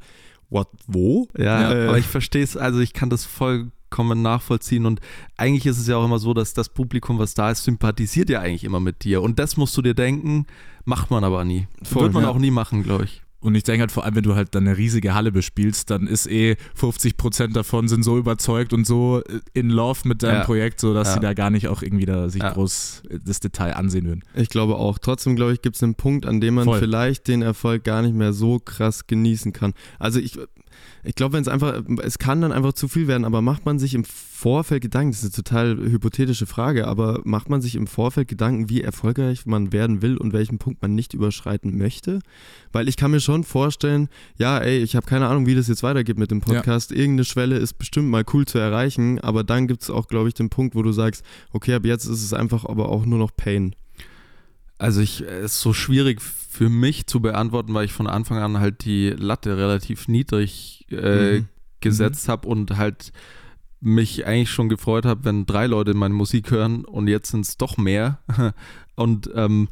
what, 0.49 0.67
wo? 0.87 1.27
Ja, 1.37 1.43
Ja. 1.61 1.67
aber 1.85 1.95
Äh. 1.95 1.99
ich 1.99 2.05
verstehe 2.07 2.43
es, 2.43 2.57
also 2.57 2.79
ich 2.79 2.93
kann 2.93 3.09
das 3.09 3.25
vollkommen 3.25 4.21
nachvollziehen 4.21 4.85
und 4.85 4.99
eigentlich 5.37 5.65
ist 5.65 5.77
es 5.79 5.87
ja 5.87 5.97
auch 5.97 6.05
immer 6.05 6.19
so, 6.19 6.33
dass 6.33 6.53
das 6.53 6.69
Publikum, 6.69 7.19
was 7.19 7.33
da 7.33 7.51
ist, 7.51 7.63
sympathisiert 7.63 8.29
ja 8.29 8.39
eigentlich 8.41 8.63
immer 8.63 8.79
mit 8.79 9.03
dir 9.03 9.21
und 9.21 9.39
das 9.39 9.57
musst 9.57 9.75
du 9.77 9.81
dir 9.81 9.93
denken, 9.93 10.45
macht 10.85 11.11
man 11.11 11.23
aber 11.23 11.43
nie. 11.45 11.67
Voll, 11.83 12.03
Wird 12.03 12.13
man 12.13 12.23
ja. 12.23 12.29
auch 12.29 12.37
nie 12.39 12.51
machen, 12.51 12.83
glaube 12.83 13.05
ich. 13.05 13.21
Und 13.41 13.55
ich 13.55 13.63
denke 13.63 13.81
halt 13.81 13.91
vor 13.91 14.03
allem, 14.03 14.15
wenn 14.15 14.23
du 14.23 14.35
halt 14.35 14.53
dann 14.53 14.67
eine 14.67 14.77
riesige 14.77 15.13
Halle 15.13 15.31
bespielst, 15.31 15.89
dann 15.89 16.07
ist 16.07 16.27
eh 16.27 16.57
50% 16.77 17.53
davon 17.53 17.87
sind 17.87 18.03
so 18.03 18.17
überzeugt 18.17 18.73
und 18.73 18.85
so 18.85 19.21
in 19.53 19.69
love 19.69 20.07
mit 20.07 20.23
deinem 20.23 20.39
Ja. 20.39 20.43
Projekt, 20.43 20.79
so 20.81 20.93
dass 20.93 21.07
Ja. 21.09 21.13
sie 21.15 21.19
da 21.21 21.33
gar 21.33 21.49
nicht 21.49 21.67
auch 21.69 21.81
irgendwie 21.81 22.05
da 22.05 22.29
sich 22.29 22.41
Ja. 22.43 22.51
groß 22.51 23.03
das 23.25 23.39
Detail 23.39 23.73
ansehen 23.75 24.05
würden. 24.05 24.23
Ich 24.35 24.49
glaube 24.49 24.75
auch. 24.75 24.97
Trotzdem, 24.99 25.35
glaube 25.37 25.53
ich, 25.53 25.61
gibt 25.61 25.75
es 25.77 25.83
einen 25.83 25.95
Punkt, 25.95 26.25
an 26.25 26.41
dem 26.41 26.55
man 26.55 26.65
Voll. 26.65 26.79
vielleicht 26.79 27.27
den 27.29 27.41
Erfolg 27.41 27.83
gar 27.85 28.01
nicht 28.01 28.13
mehr 28.15 28.33
so 28.33 28.59
krass 28.59 29.07
genießen 29.07 29.53
kann. 29.53 29.73
Also 29.99 30.19
ich, 30.19 30.37
ich 31.03 31.15
glaube, 31.15 31.33
wenn 31.33 31.41
es 31.41 31.47
einfach, 31.47 31.81
es 32.03 32.19
kann 32.19 32.41
dann 32.41 32.51
einfach 32.51 32.73
zu 32.73 32.87
viel 32.87 33.07
werden, 33.07 33.25
aber 33.25 33.41
macht 33.41 33.65
man 33.65 33.79
sich 33.79 33.93
im 33.93 34.03
Vorfeld 34.03 34.81
Gedanken, 34.81 35.11
das 35.11 35.23
ist 35.23 35.35
eine 35.35 35.43
total 35.43 35.77
hypothetische 35.77 36.45
Frage, 36.45 36.87
aber 36.87 37.21
macht 37.23 37.49
man 37.49 37.61
sich 37.61 37.75
im 37.75 37.87
Vorfeld 37.87 38.27
Gedanken, 38.27 38.69
wie 38.69 38.81
erfolgreich 38.81 39.45
man 39.45 39.73
werden 39.73 40.01
will 40.01 40.17
und 40.17 40.33
welchen 40.33 40.59
Punkt 40.59 40.81
man 40.81 40.95
nicht 40.95 41.13
überschreiten 41.13 41.77
möchte? 41.77 42.19
Weil 42.71 42.87
ich 42.87 42.97
kann 42.97 43.11
mir 43.11 43.19
schon 43.19 43.43
vorstellen, 43.43 44.09
ja, 44.37 44.57
ey, 44.57 44.79
ich 44.79 44.95
habe 44.95 45.05
keine 45.05 45.27
Ahnung, 45.27 45.45
wie 45.45 45.55
das 45.55 45.67
jetzt 45.67 45.83
weitergeht 45.83 46.17
mit 46.17 46.31
dem 46.31 46.41
Podcast. 46.41 46.91
Irgendeine 46.91 47.25
Schwelle 47.25 47.57
ist 47.57 47.77
bestimmt 47.77 48.09
mal 48.09 48.23
cool 48.33 48.45
zu 48.45 48.57
erreichen, 48.57 49.19
aber 49.19 49.43
dann 49.43 49.67
gibt 49.67 49.83
es 49.83 49.89
auch, 49.89 50.07
glaube 50.07 50.29
ich, 50.29 50.33
den 50.33 50.49
Punkt, 50.49 50.75
wo 50.75 50.83
du 50.83 50.91
sagst, 50.91 51.23
okay, 51.51 51.73
ab 51.73 51.85
jetzt 51.85 52.05
ist 52.05 52.23
es 52.23 52.33
einfach 52.33 52.65
aber 52.65 52.89
auch 52.89 53.05
nur 53.05 53.19
noch 53.19 53.35
Pain. 53.35 53.75
Also 54.77 55.01
ich, 55.01 55.21
es 55.21 55.53
ist 55.53 55.61
so 55.61 55.73
schwierig 55.73 56.21
für 56.51 56.67
mich 56.67 57.05
zu 57.05 57.19
beantworten, 57.21 57.75
weil 57.75 57.85
ich 57.85 57.93
von 57.93 58.07
Anfang 58.07 58.39
an 58.39 58.59
halt 58.59 58.83
die 58.83 59.09
Latte 59.11 59.55
relativ 59.55 60.07
niedrig 60.07 60.87
äh, 60.89 61.39
Mhm. 61.41 61.47
gesetzt 61.79 62.27
habe 62.27 62.47
und 62.47 62.75
halt 62.75 63.11
mich 63.81 64.25
eigentlich 64.25 64.49
schon 64.49 64.67
gefreut 64.67 65.05
habe, 65.05 65.23
wenn 65.25 65.45
drei 65.45 65.67
Leute 65.67 65.93
meine 65.93 66.13
Musik 66.15 66.49
hören 66.51 66.83
und 66.85 67.07
jetzt 67.07 67.29
sind 67.31 67.45
es 67.45 67.55
doch 67.57 67.77
mehr. 67.77 68.17
Und 68.99 69.29
ähm, 69.33 69.69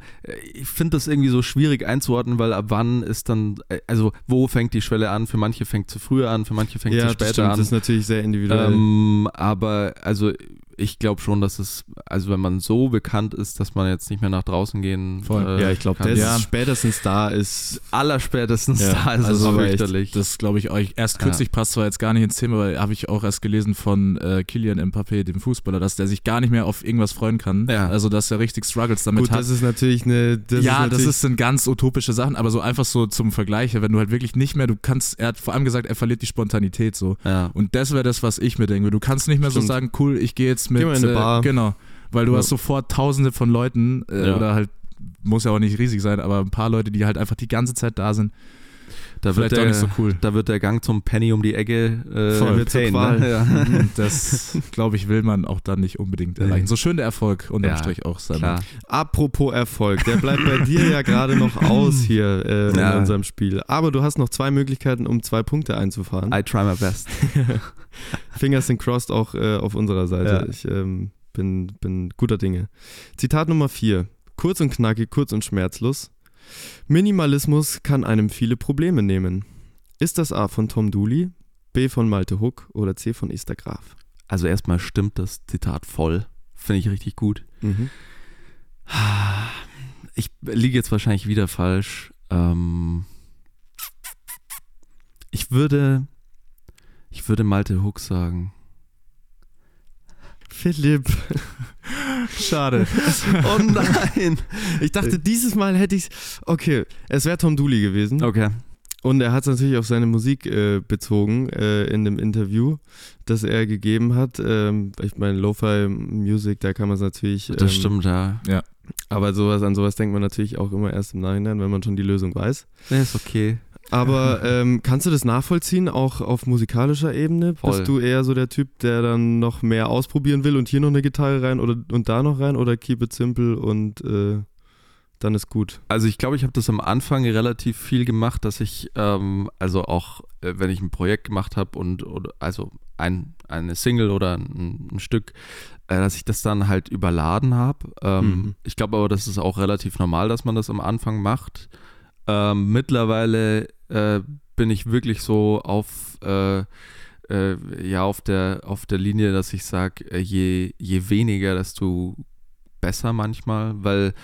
ich 0.54 0.66
finde 0.66 0.96
das 0.96 1.06
irgendwie 1.06 1.28
so 1.28 1.42
schwierig 1.42 1.86
einzuordnen, 1.86 2.38
weil 2.38 2.52
ab 2.54 2.66
wann 2.68 3.02
ist 3.02 3.28
dann, 3.28 3.56
also 3.86 4.12
wo 4.26 4.48
fängt 4.48 4.72
die 4.72 4.80
Schwelle 4.80 5.10
an? 5.10 5.26
Für 5.26 5.36
manche 5.36 5.66
fängt 5.66 5.90
sie 5.90 5.98
früher 5.98 6.30
an, 6.30 6.46
für 6.46 6.54
manche 6.54 6.78
fängt 6.78 6.94
sie 6.94 6.98
ja, 7.00 7.04
das 7.06 7.12
später 7.14 7.32
stimmt, 7.32 7.48
an. 7.48 7.58
das 7.58 7.66
ist 7.66 7.72
natürlich 7.72 8.06
sehr 8.06 8.22
individuell. 8.24 8.72
Ähm, 8.72 9.28
aber 9.34 9.94
also 10.02 10.32
ich 10.80 11.00
glaube 11.00 11.20
schon, 11.20 11.40
dass 11.40 11.58
es, 11.58 11.84
also 12.06 12.30
wenn 12.30 12.38
man 12.38 12.60
so 12.60 12.88
bekannt 12.88 13.34
ist, 13.34 13.58
dass 13.58 13.74
man 13.74 13.88
jetzt 13.88 14.10
nicht 14.10 14.20
mehr 14.20 14.30
nach 14.30 14.44
draußen 14.44 14.80
gehen 14.80 15.22
Voll. 15.24 15.44
äh, 15.44 15.62
ja, 15.62 15.70
ich 15.72 15.80
glaube, 15.80 16.02
das 16.04 16.18
Ja. 16.18 16.38
spätestens 16.38 17.02
da 17.02 17.28
ist. 17.28 17.80
allerspätestens 17.90 18.80
Ja, 18.80 18.92
da 18.92 19.14
ist 19.14 19.24
also 19.24 19.50
es 19.50 19.56
fürchterlich. 19.56 20.10
Das 20.12 20.38
glaube 20.38 20.58
ich 20.60 20.70
euch. 20.70 20.92
Erst 20.96 21.18
kürzlich 21.18 21.50
passt 21.50 21.72
zwar 21.72 21.84
jetzt 21.84 21.98
gar 21.98 22.12
nicht 22.14 22.22
ins 22.22 22.36
Thema, 22.36 22.58
weil 22.58 22.78
habe 22.78 22.92
ich 22.92 23.08
auch 23.08 23.24
erst 23.24 23.42
gelesen 23.42 23.74
von 23.74 24.18
äh, 24.18 24.44
Kilian 24.44 24.78
Mbappé, 24.80 25.24
dem 25.24 25.40
Fußballer, 25.40 25.80
dass 25.80 25.96
der 25.96 26.06
sich 26.06 26.22
gar 26.22 26.40
nicht 26.40 26.50
mehr 26.50 26.64
auf 26.64 26.84
irgendwas 26.84 27.10
freuen 27.12 27.38
kann. 27.38 27.66
Ja. 27.68 27.88
Also 27.88 28.08
dass 28.08 28.30
er 28.30 28.38
richtig 28.38 28.64
Struggles 28.64 29.02
damit 29.02 29.17
Gut, 29.20 29.30
hat. 29.30 29.38
das 29.40 29.48
ist 29.50 29.62
natürlich 29.62 30.04
eine. 30.04 30.38
Das 30.38 30.50
ja, 30.50 30.58
ist 30.58 30.66
das 30.66 30.80
natürlich- 30.80 31.06
ist, 31.08 31.20
sind 31.20 31.36
ganz 31.36 31.66
utopische 31.66 32.12
Sachen, 32.12 32.36
aber 32.36 32.50
so 32.50 32.60
einfach 32.60 32.84
so 32.84 33.06
zum 33.06 33.32
Vergleich, 33.32 33.74
wenn 33.80 33.92
du 33.92 33.98
halt 33.98 34.10
wirklich 34.10 34.34
nicht 34.36 34.56
mehr, 34.56 34.66
du 34.66 34.76
kannst, 34.80 35.18
er 35.18 35.28
hat 35.28 35.38
vor 35.38 35.54
allem 35.54 35.64
gesagt, 35.64 35.86
er 35.86 35.94
verliert 35.94 36.22
die 36.22 36.26
Spontanität 36.26 36.96
so. 36.96 37.16
ja. 37.24 37.46
Und 37.54 37.74
das 37.74 37.92
wäre 37.92 38.02
das, 38.02 38.22
was 38.22 38.38
ich 38.38 38.58
mir 38.58 38.66
denke. 38.66 38.90
Du 38.90 39.00
kannst 39.00 39.28
nicht 39.28 39.40
mehr 39.40 39.50
Stimmt. 39.50 39.66
so 39.66 39.72
sagen, 39.72 39.90
cool, 39.98 40.16
ich 40.18 40.34
gehe 40.34 40.46
jetzt 40.48 40.70
mit. 40.70 40.80
Geh 40.80 40.86
mal 40.86 40.96
in 40.96 41.02
eine 41.04 41.12
äh, 41.12 41.14
Bar. 41.14 41.40
Genau. 41.42 41.74
Weil 42.10 42.26
du 42.26 42.32
Ja. 42.32 42.38
hast 42.38 42.48
sofort 42.48 42.90
tausende 42.90 43.32
von 43.32 43.50
Leuten 43.50 44.04
äh, 44.10 44.28
Ja. 44.28 44.36
oder 44.36 44.54
halt, 44.54 44.70
muss 45.22 45.44
ja 45.44 45.50
auch 45.50 45.58
nicht 45.58 45.78
riesig 45.78 46.00
sein, 46.02 46.20
aber 46.20 46.40
ein 46.40 46.50
paar 46.50 46.70
Leute, 46.70 46.90
die 46.90 47.04
halt 47.04 47.18
einfach 47.18 47.36
die 47.36 47.48
ganze 47.48 47.74
Zeit 47.74 47.98
da 47.98 48.14
sind. 48.14 48.32
Da, 49.20 49.36
wird 49.36 49.52
der, 49.52 49.62
auch 49.62 49.66
nicht 49.66 49.76
so 49.76 49.88
cool. 49.98 50.14
da 50.20 50.34
wird 50.34 50.48
der 50.48 50.60
Gang 50.60 50.84
zum 50.84 51.02
Penny 51.02 51.32
um 51.32 51.42
die 51.42 51.54
Ecke 51.54 51.86
äh, 52.12 52.38
Voll, 52.38 52.64
Pain, 52.64 53.20
ne? 53.20 53.30
ja. 53.30 53.46
Das, 53.96 54.56
glaube 54.70 54.96
ich, 54.96 55.08
will 55.08 55.22
man 55.22 55.44
auch 55.44 55.60
dann 55.60 55.80
nicht 55.80 55.98
unbedingt 55.98 56.38
erreichen. 56.38 56.66
So 56.66 56.76
schön 56.76 56.96
der 56.96 57.04
Erfolg 57.06 57.48
unterm 57.50 57.72
Ja, 57.72 57.78
Strich 57.78 58.04
auch 58.04 58.18
sein. 58.18 58.60
Apropos 58.86 59.52
Erfolg, 59.52 60.04
der 60.04 60.16
bleibt 60.16 60.44
bei 60.44 60.58
dir 60.58 60.88
ja 60.88 61.02
gerade 61.02 61.36
noch 61.36 61.56
aus 61.62 62.00
hier 62.06 62.44
äh, 62.46 62.76
Ja. 62.78 62.92
in 62.92 62.98
unserem 62.98 63.22
Spiel. 63.24 63.62
Aber 63.66 63.90
du 63.90 64.02
hast 64.02 64.18
noch 64.18 64.28
zwei 64.28 64.50
Möglichkeiten, 64.50 65.06
um 65.06 65.22
zwei 65.22 65.42
Punkte 65.42 65.76
einzufahren. 65.76 66.32
I 66.32 66.42
try 66.42 66.64
my 66.64 66.74
best. 66.76 67.08
Fingers 68.30 68.66
sind 68.66 68.78
crossed 68.78 69.10
auch 69.10 69.34
äh, 69.34 69.56
auf 69.56 69.74
unserer 69.74 70.06
Seite. 70.06 70.30
Ja. 70.30 70.46
Ich 70.48 70.64
ähm, 70.66 71.10
bin, 71.32 71.72
bin 71.80 72.10
guter 72.16 72.38
Dinge. 72.38 72.68
Zitat 73.16 73.48
Nummer 73.48 73.68
4. 73.68 74.06
Kurz 74.36 74.60
und 74.60 74.70
knackig, 74.70 75.10
kurz 75.10 75.32
und 75.32 75.44
schmerzlos. 75.44 76.10
Minimalismus 76.86 77.82
kann 77.82 78.04
einem 78.04 78.30
viele 78.30 78.56
Probleme 78.56 79.02
nehmen. 79.02 79.44
Ist 79.98 80.18
das 80.18 80.32
A 80.32 80.48
von 80.48 80.68
Tom 80.68 80.90
Dooley, 80.90 81.30
B 81.72 81.88
von 81.88 82.08
Malte 82.08 82.40
Huck 82.40 82.68
oder 82.72 82.96
C 82.96 83.12
von 83.12 83.30
Esther 83.30 83.56
Graf? 83.56 83.96
Also 84.26 84.46
erstmal 84.46 84.78
stimmt 84.78 85.18
das 85.18 85.44
Zitat 85.46 85.86
voll. 85.86 86.26
Finde 86.54 86.80
ich 86.80 86.90
richtig 86.90 87.16
gut. 87.16 87.44
Mhm. 87.60 87.90
Ich 90.14 90.30
liege 90.42 90.76
jetzt 90.76 90.92
wahrscheinlich 90.92 91.26
wieder 91.26 91.48
falsch. 91.48 92.12
Ähm, 92.30 93.04
ich 95.30 95.50
würde, 95.50 96.06
ich 97.10 97.28
würde 97.28 97.44
Malte 97.44 97.82
Hook 97.82 98.00
sagen. 98.00 98.52
Philipp. 100.58 101.06
Schade. 102.36 102.84
Oh 103.44 103.62
nein. 103.62 104.38
Ich 104.80 104.90
dachte, 104.90 105.20
dieses 105.20 105.54
Mal 105.54 105.76
hätte 105.76 105.94
ich 105.94 106.08
es. 106.08 106.40
Okay, 106.46 106.84
es 107.08 107.26
wäre 107.26 107.38
Tom 107.38 107.56
Dooley 107.56 107.80
gewesen. 107.80 108.22
Okay. 108.24 108.48
Und 109.02 109.20
er 109.20 109.30
hat 109.30 109.42
es 109.42 109.46
natürlich 109.46 109.76
auf 109.76 109.86
seine 109.86 110.06
Musik 110.06 110.46
äh, 110.46 110.80
bezogen 110.80 111.48
äh, 111.50 111.84
in 111.84 112.04
dem 112.04 112.18
Interview, 112.18 112.78
das 113.24 113.44
er 113.44 113.66
gegeben 113.68 114.16
hat. 114.16 114.42
Ähm, 114.44 114.90
ich 115.00 115.16
meine, 115.16 115.38
Lo-Fi-Music, 115.38 116.58
da 116.58 116.72
kann 116.72 116.88
man 116.88 116.96
es 116.96 117.00
natürlich. 117.02 117.46
Das 117.46 117.62
ähm, 117.62 117.68
stimmt, 117.68 118.04
ja. 118.04 118.40
Aber 119.08 119.32
sowas, 119.34 119.62
an 119.62 119.76
sowas 119.76 119.94
denkt 119.94 120.12
man 120.12 120.22
natürlich 120.22 120.58
auch 120.58 120.72
immer 120.72 120.92
erst 120.92 121.14
im 121.14 121.20
Nachhinein, 121.20 121.60
wenn 121.60 121.70
man 121.70 121.84
schon 121.84 121.94
die 121.94 122.02
Lösung 122.02 122.34
weiß. 122.34 122.66
Nee, 122.90 123.02
ist 123.02 123.14
okay. 123.14 123.58
Aber 123.90 124.42
ähm, 124.44 124.82
kannst 124.82 125.06
du 125.06 125.10
das 125.10 125.24
nachvollziehen, 125.24 125.88
auch 125.88 126.20
auf 126.20 126.46
musikalischer 126.46 127.14
Ebene? 127.14 127.54
Voll. 127.54 127.70
Bist 127.70 127.88
du 127.88 127.98
eher 128.00 128.22
so 128.24 128.34
der 128.34 128.48
Typ, 128.48 128.78
der 128.80 129.02
dann 129.02 129.38
noch 129.38 129.62
mehr 129.62 129.88
ausprobieren 129.88 130.44
will 130.44 130.56
und 130.56 130.68
hier 130.68 130.80
noch 130.80 130.88
eine 130.88 131.02
Gitarre 131.02 131.42
rein 131.42 131.58
oder 131.58 131.76
und 131.90 132.08
da 132.08 132.22
noch 132.22 132.38
rein 132.38 132.56
oder 132.56 132.76
keep 132.76 133.02
it 133.02 133.12
simple 133.12 133.58
und 133.58 134.02
äh, 134.02 134.42
dann 135.20 135.34
ist 135.34 135.48
gut? 135.48 135.80
Also 135.88 136.06
ich 136.06 136.18
glaube, 136.18 136.36
ich 136.36 136.42
habe 136.42 136.52
das 136.52 136.68
am 136.68 136.80
Anfang 136.80 137.24
relativ 137.24 137.78
viel 137.78 138.04
gemacht, 138.04 138.44
dass 138.44 138.60
ich, 138.60 138.90
ähm, 138.94 139.50
also 139.58 139.84
auch 139.84 140.20
äh, 140.42 140.54
wenn 140.56 140.70
ich 140.70 140.80
ein 140.80 140.90
Projekt 140.90 141.24
gemacht 141.24 141.56
habe 141.56 141.78
und, 141.78 142.06
oder, 142.06 142.32
also 142.38 142.70
ein, 142.98 143.34
eine 143.48 143.74
Single 143.74 144.10
oder 144.10 144.34
ein, 144.36 144.88
ein 144.92 144.98
Stück, 145.00 145.32
äh, 145.88 145.96
dass 145.96 146.14
ich 146.14 146.24
das 146.24 146.42
dann 146.42 146.68
halt 146.68 146.88
überladen 146.88 147.54
habe. 147.54 147.90
Ähm, 148.02 148.28
Mhm. 148.28 148.54
Ich 148.64 148.76
glaube 148.76 148.96
aber, 148.98 149.08
das 149.08 149.26
ist 149.26 149.38
auch 149.38 149.56
relativ 149.58 149.98
normal, 149.98 150.28
dass 150.28 150.44
man 150.44 150.54
das 150.54 150.68
am 150.68 150.80
Anfang 150.80 151.22
macht. 151.22 151.68
Ähm, 152.26 152.72
mittlerweile 152.72 153.66
äh, 153.88 154.20
bin 154.56 154.70
ich 154.70 154.86
wirklich 154.86 155.22
so 155.22 155.60
auf, 155.62 156.18
äh, 156.22 156.64
äh, 157.30 157.56
ja, 157.82 158.02
auf 158.04 158.20
der, 158.20 158.62
auf 158.64 158.86
der 158.86 158.98
Linie, 158.98 159.32
dass 159.32 159.52
ich 159.52 159.64
sage, 159.64 160.10
äh, 160.10 160.18
je, 160.18 160.72
je 160.78 161.08
weniger, 161.08 161.54
desto 161.54 162.16
besser 162.80 163.12
manchmal, 163.12 163.74
weil 163.82 164.14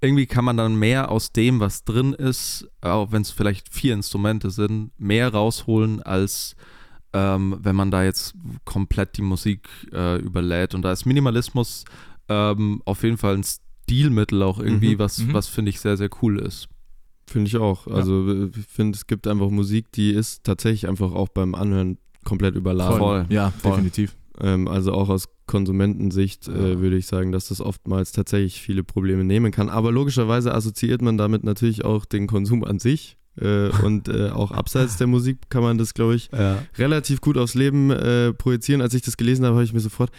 irgendwie 0.00 0.26
kann 0.26 0.44
man 0.44 0.56
dann 0.56 0.74
mehr 0.74 1.10
aus 1.10 1.32
dem, 1.32 1.60
was 1.60 1.84
drin 1.84 2.12
ist, 2.12 2.68
auch 2.80 3.12
wenn 3.12 3.22
es 3.22 3.30
vielleicht 3.30 3.72
vier 3.72 3.94
Instrumente 3.94 4.50
sind, 4.50 4.90
mehr 4.98 5.32
rausholen, 5.32 6.02
als 6.02 6.56
ähm, 7.12 7.58
wenn 7.60 7.76
man 7.76 7.90
da 7.90 8.02
jetzt 8.02 8.34
komplett 8.64 9.16
die 9.16 9.22
Musik 9.22 9.68
äh, 9.92 10.18
überlädt. 10.18 10.74
Und 10.74 10.82
da 10.82 10.92
ist 10.92 11.04
Minimalismus 11.04 11.84
ähm, 12.28 12.82
auf 12.84 13.02
jeden 13.02 13.18
Fall 13.18 13.36
ein 13.36 13.44
Stilmittel 13.44 14.42
auch 14.42 14.58
irgendwie, 14.58 14.94
Mhm, 14.94 14.98
was, 14.98 15.18
mhm. 15.18 15.32
was 15.34 15.48
finde 15.48 15.70
ich 15.70 15.80
sehr, 15.80 15.96
sehr 15.96 16.10
cool 16.22 16.38
ist. 16.38 16.68
Finde 17.26 17.48
ich 17.48 17.56
auch. 17.56 17.86
Also 17.86 18.28
äh, 18.30 18.50
ich 18.58 18.66
finde, 18.66 18.96
es 18.96 19.06
gibt 19.06 19.26
einfach 19.26 19.48
Musik, 19.50 19.92
die 19.92 20.10
ist 20.10 20.44
tatsächlich 20.44 20.88
einfach 20.88 21.12
auch 21.12 21.28
beim 21.28 21.54
Anhören 21.54 21.98
komplett 22.24 22.54
überladen. 22.56 22.98
Voll. 22.98 23.26
Ja, 23.30 23.50
Voll. 23.50 23.72
definitiv. 23.72 24.16
Ähm, 24.40 24.68
also 24.68 24.92
auch 24.92 25.08
aus 25.08 25.28
Konsumentensicht 25.46 26.46
Ja. 26.48 26.54
äh, 26.54 26.80
würde 26.80 26.96
ich 26.96 27.06
sagen, 27.06 27.32
dass 27.32 27.48
das 27.48 27.60
oftmals 27.60 28.12
tatsächlich 28.12 28.60
viele 28.60 28.82
Probleme 28.84 29.24
nehmen 29.24 29.52
kann. 29.52 29.68
Aber 29.68 29.92
logischerweise 29.92 30.54
assoziiert 30.54 31.02
man 31.02 31.16
damit 31.18 31.44
natürlich 31.44 31.84
auch 31.84 32.04
den 32.04 32.26
Konsum 32.26 32.64
an 32.64 32.78
sich. 32.78 33.16
Äh, 33.40 33.68
und 33.84 34.08
äh, 34.08 34.28
auch 34.30 34.50
abseits 34.50 34.96
der 34.98 35.06
Musik 35.06 35.38
kann 35.48 35.62
man 35.62 35.78
das, 35.78 35.94
glaube 35.94 36.14
ich, 36.16 36.28
relativ 36.76 37.20
gut 37.22 37.38
aufs 37.38 37.54
Leben 37.54 37.90
äh, 37.90 38.32
projizieren. 38.34 38.82
Als 38.82 38.92
ich 38.94 39.02
das 39.02 39.16
gelesen 39.16 39.44
habe, 39.46 39.54
habe 39.54 39.64
ich 39.64 39.72
mir 39.72 39.80
sofort 39.80 40.10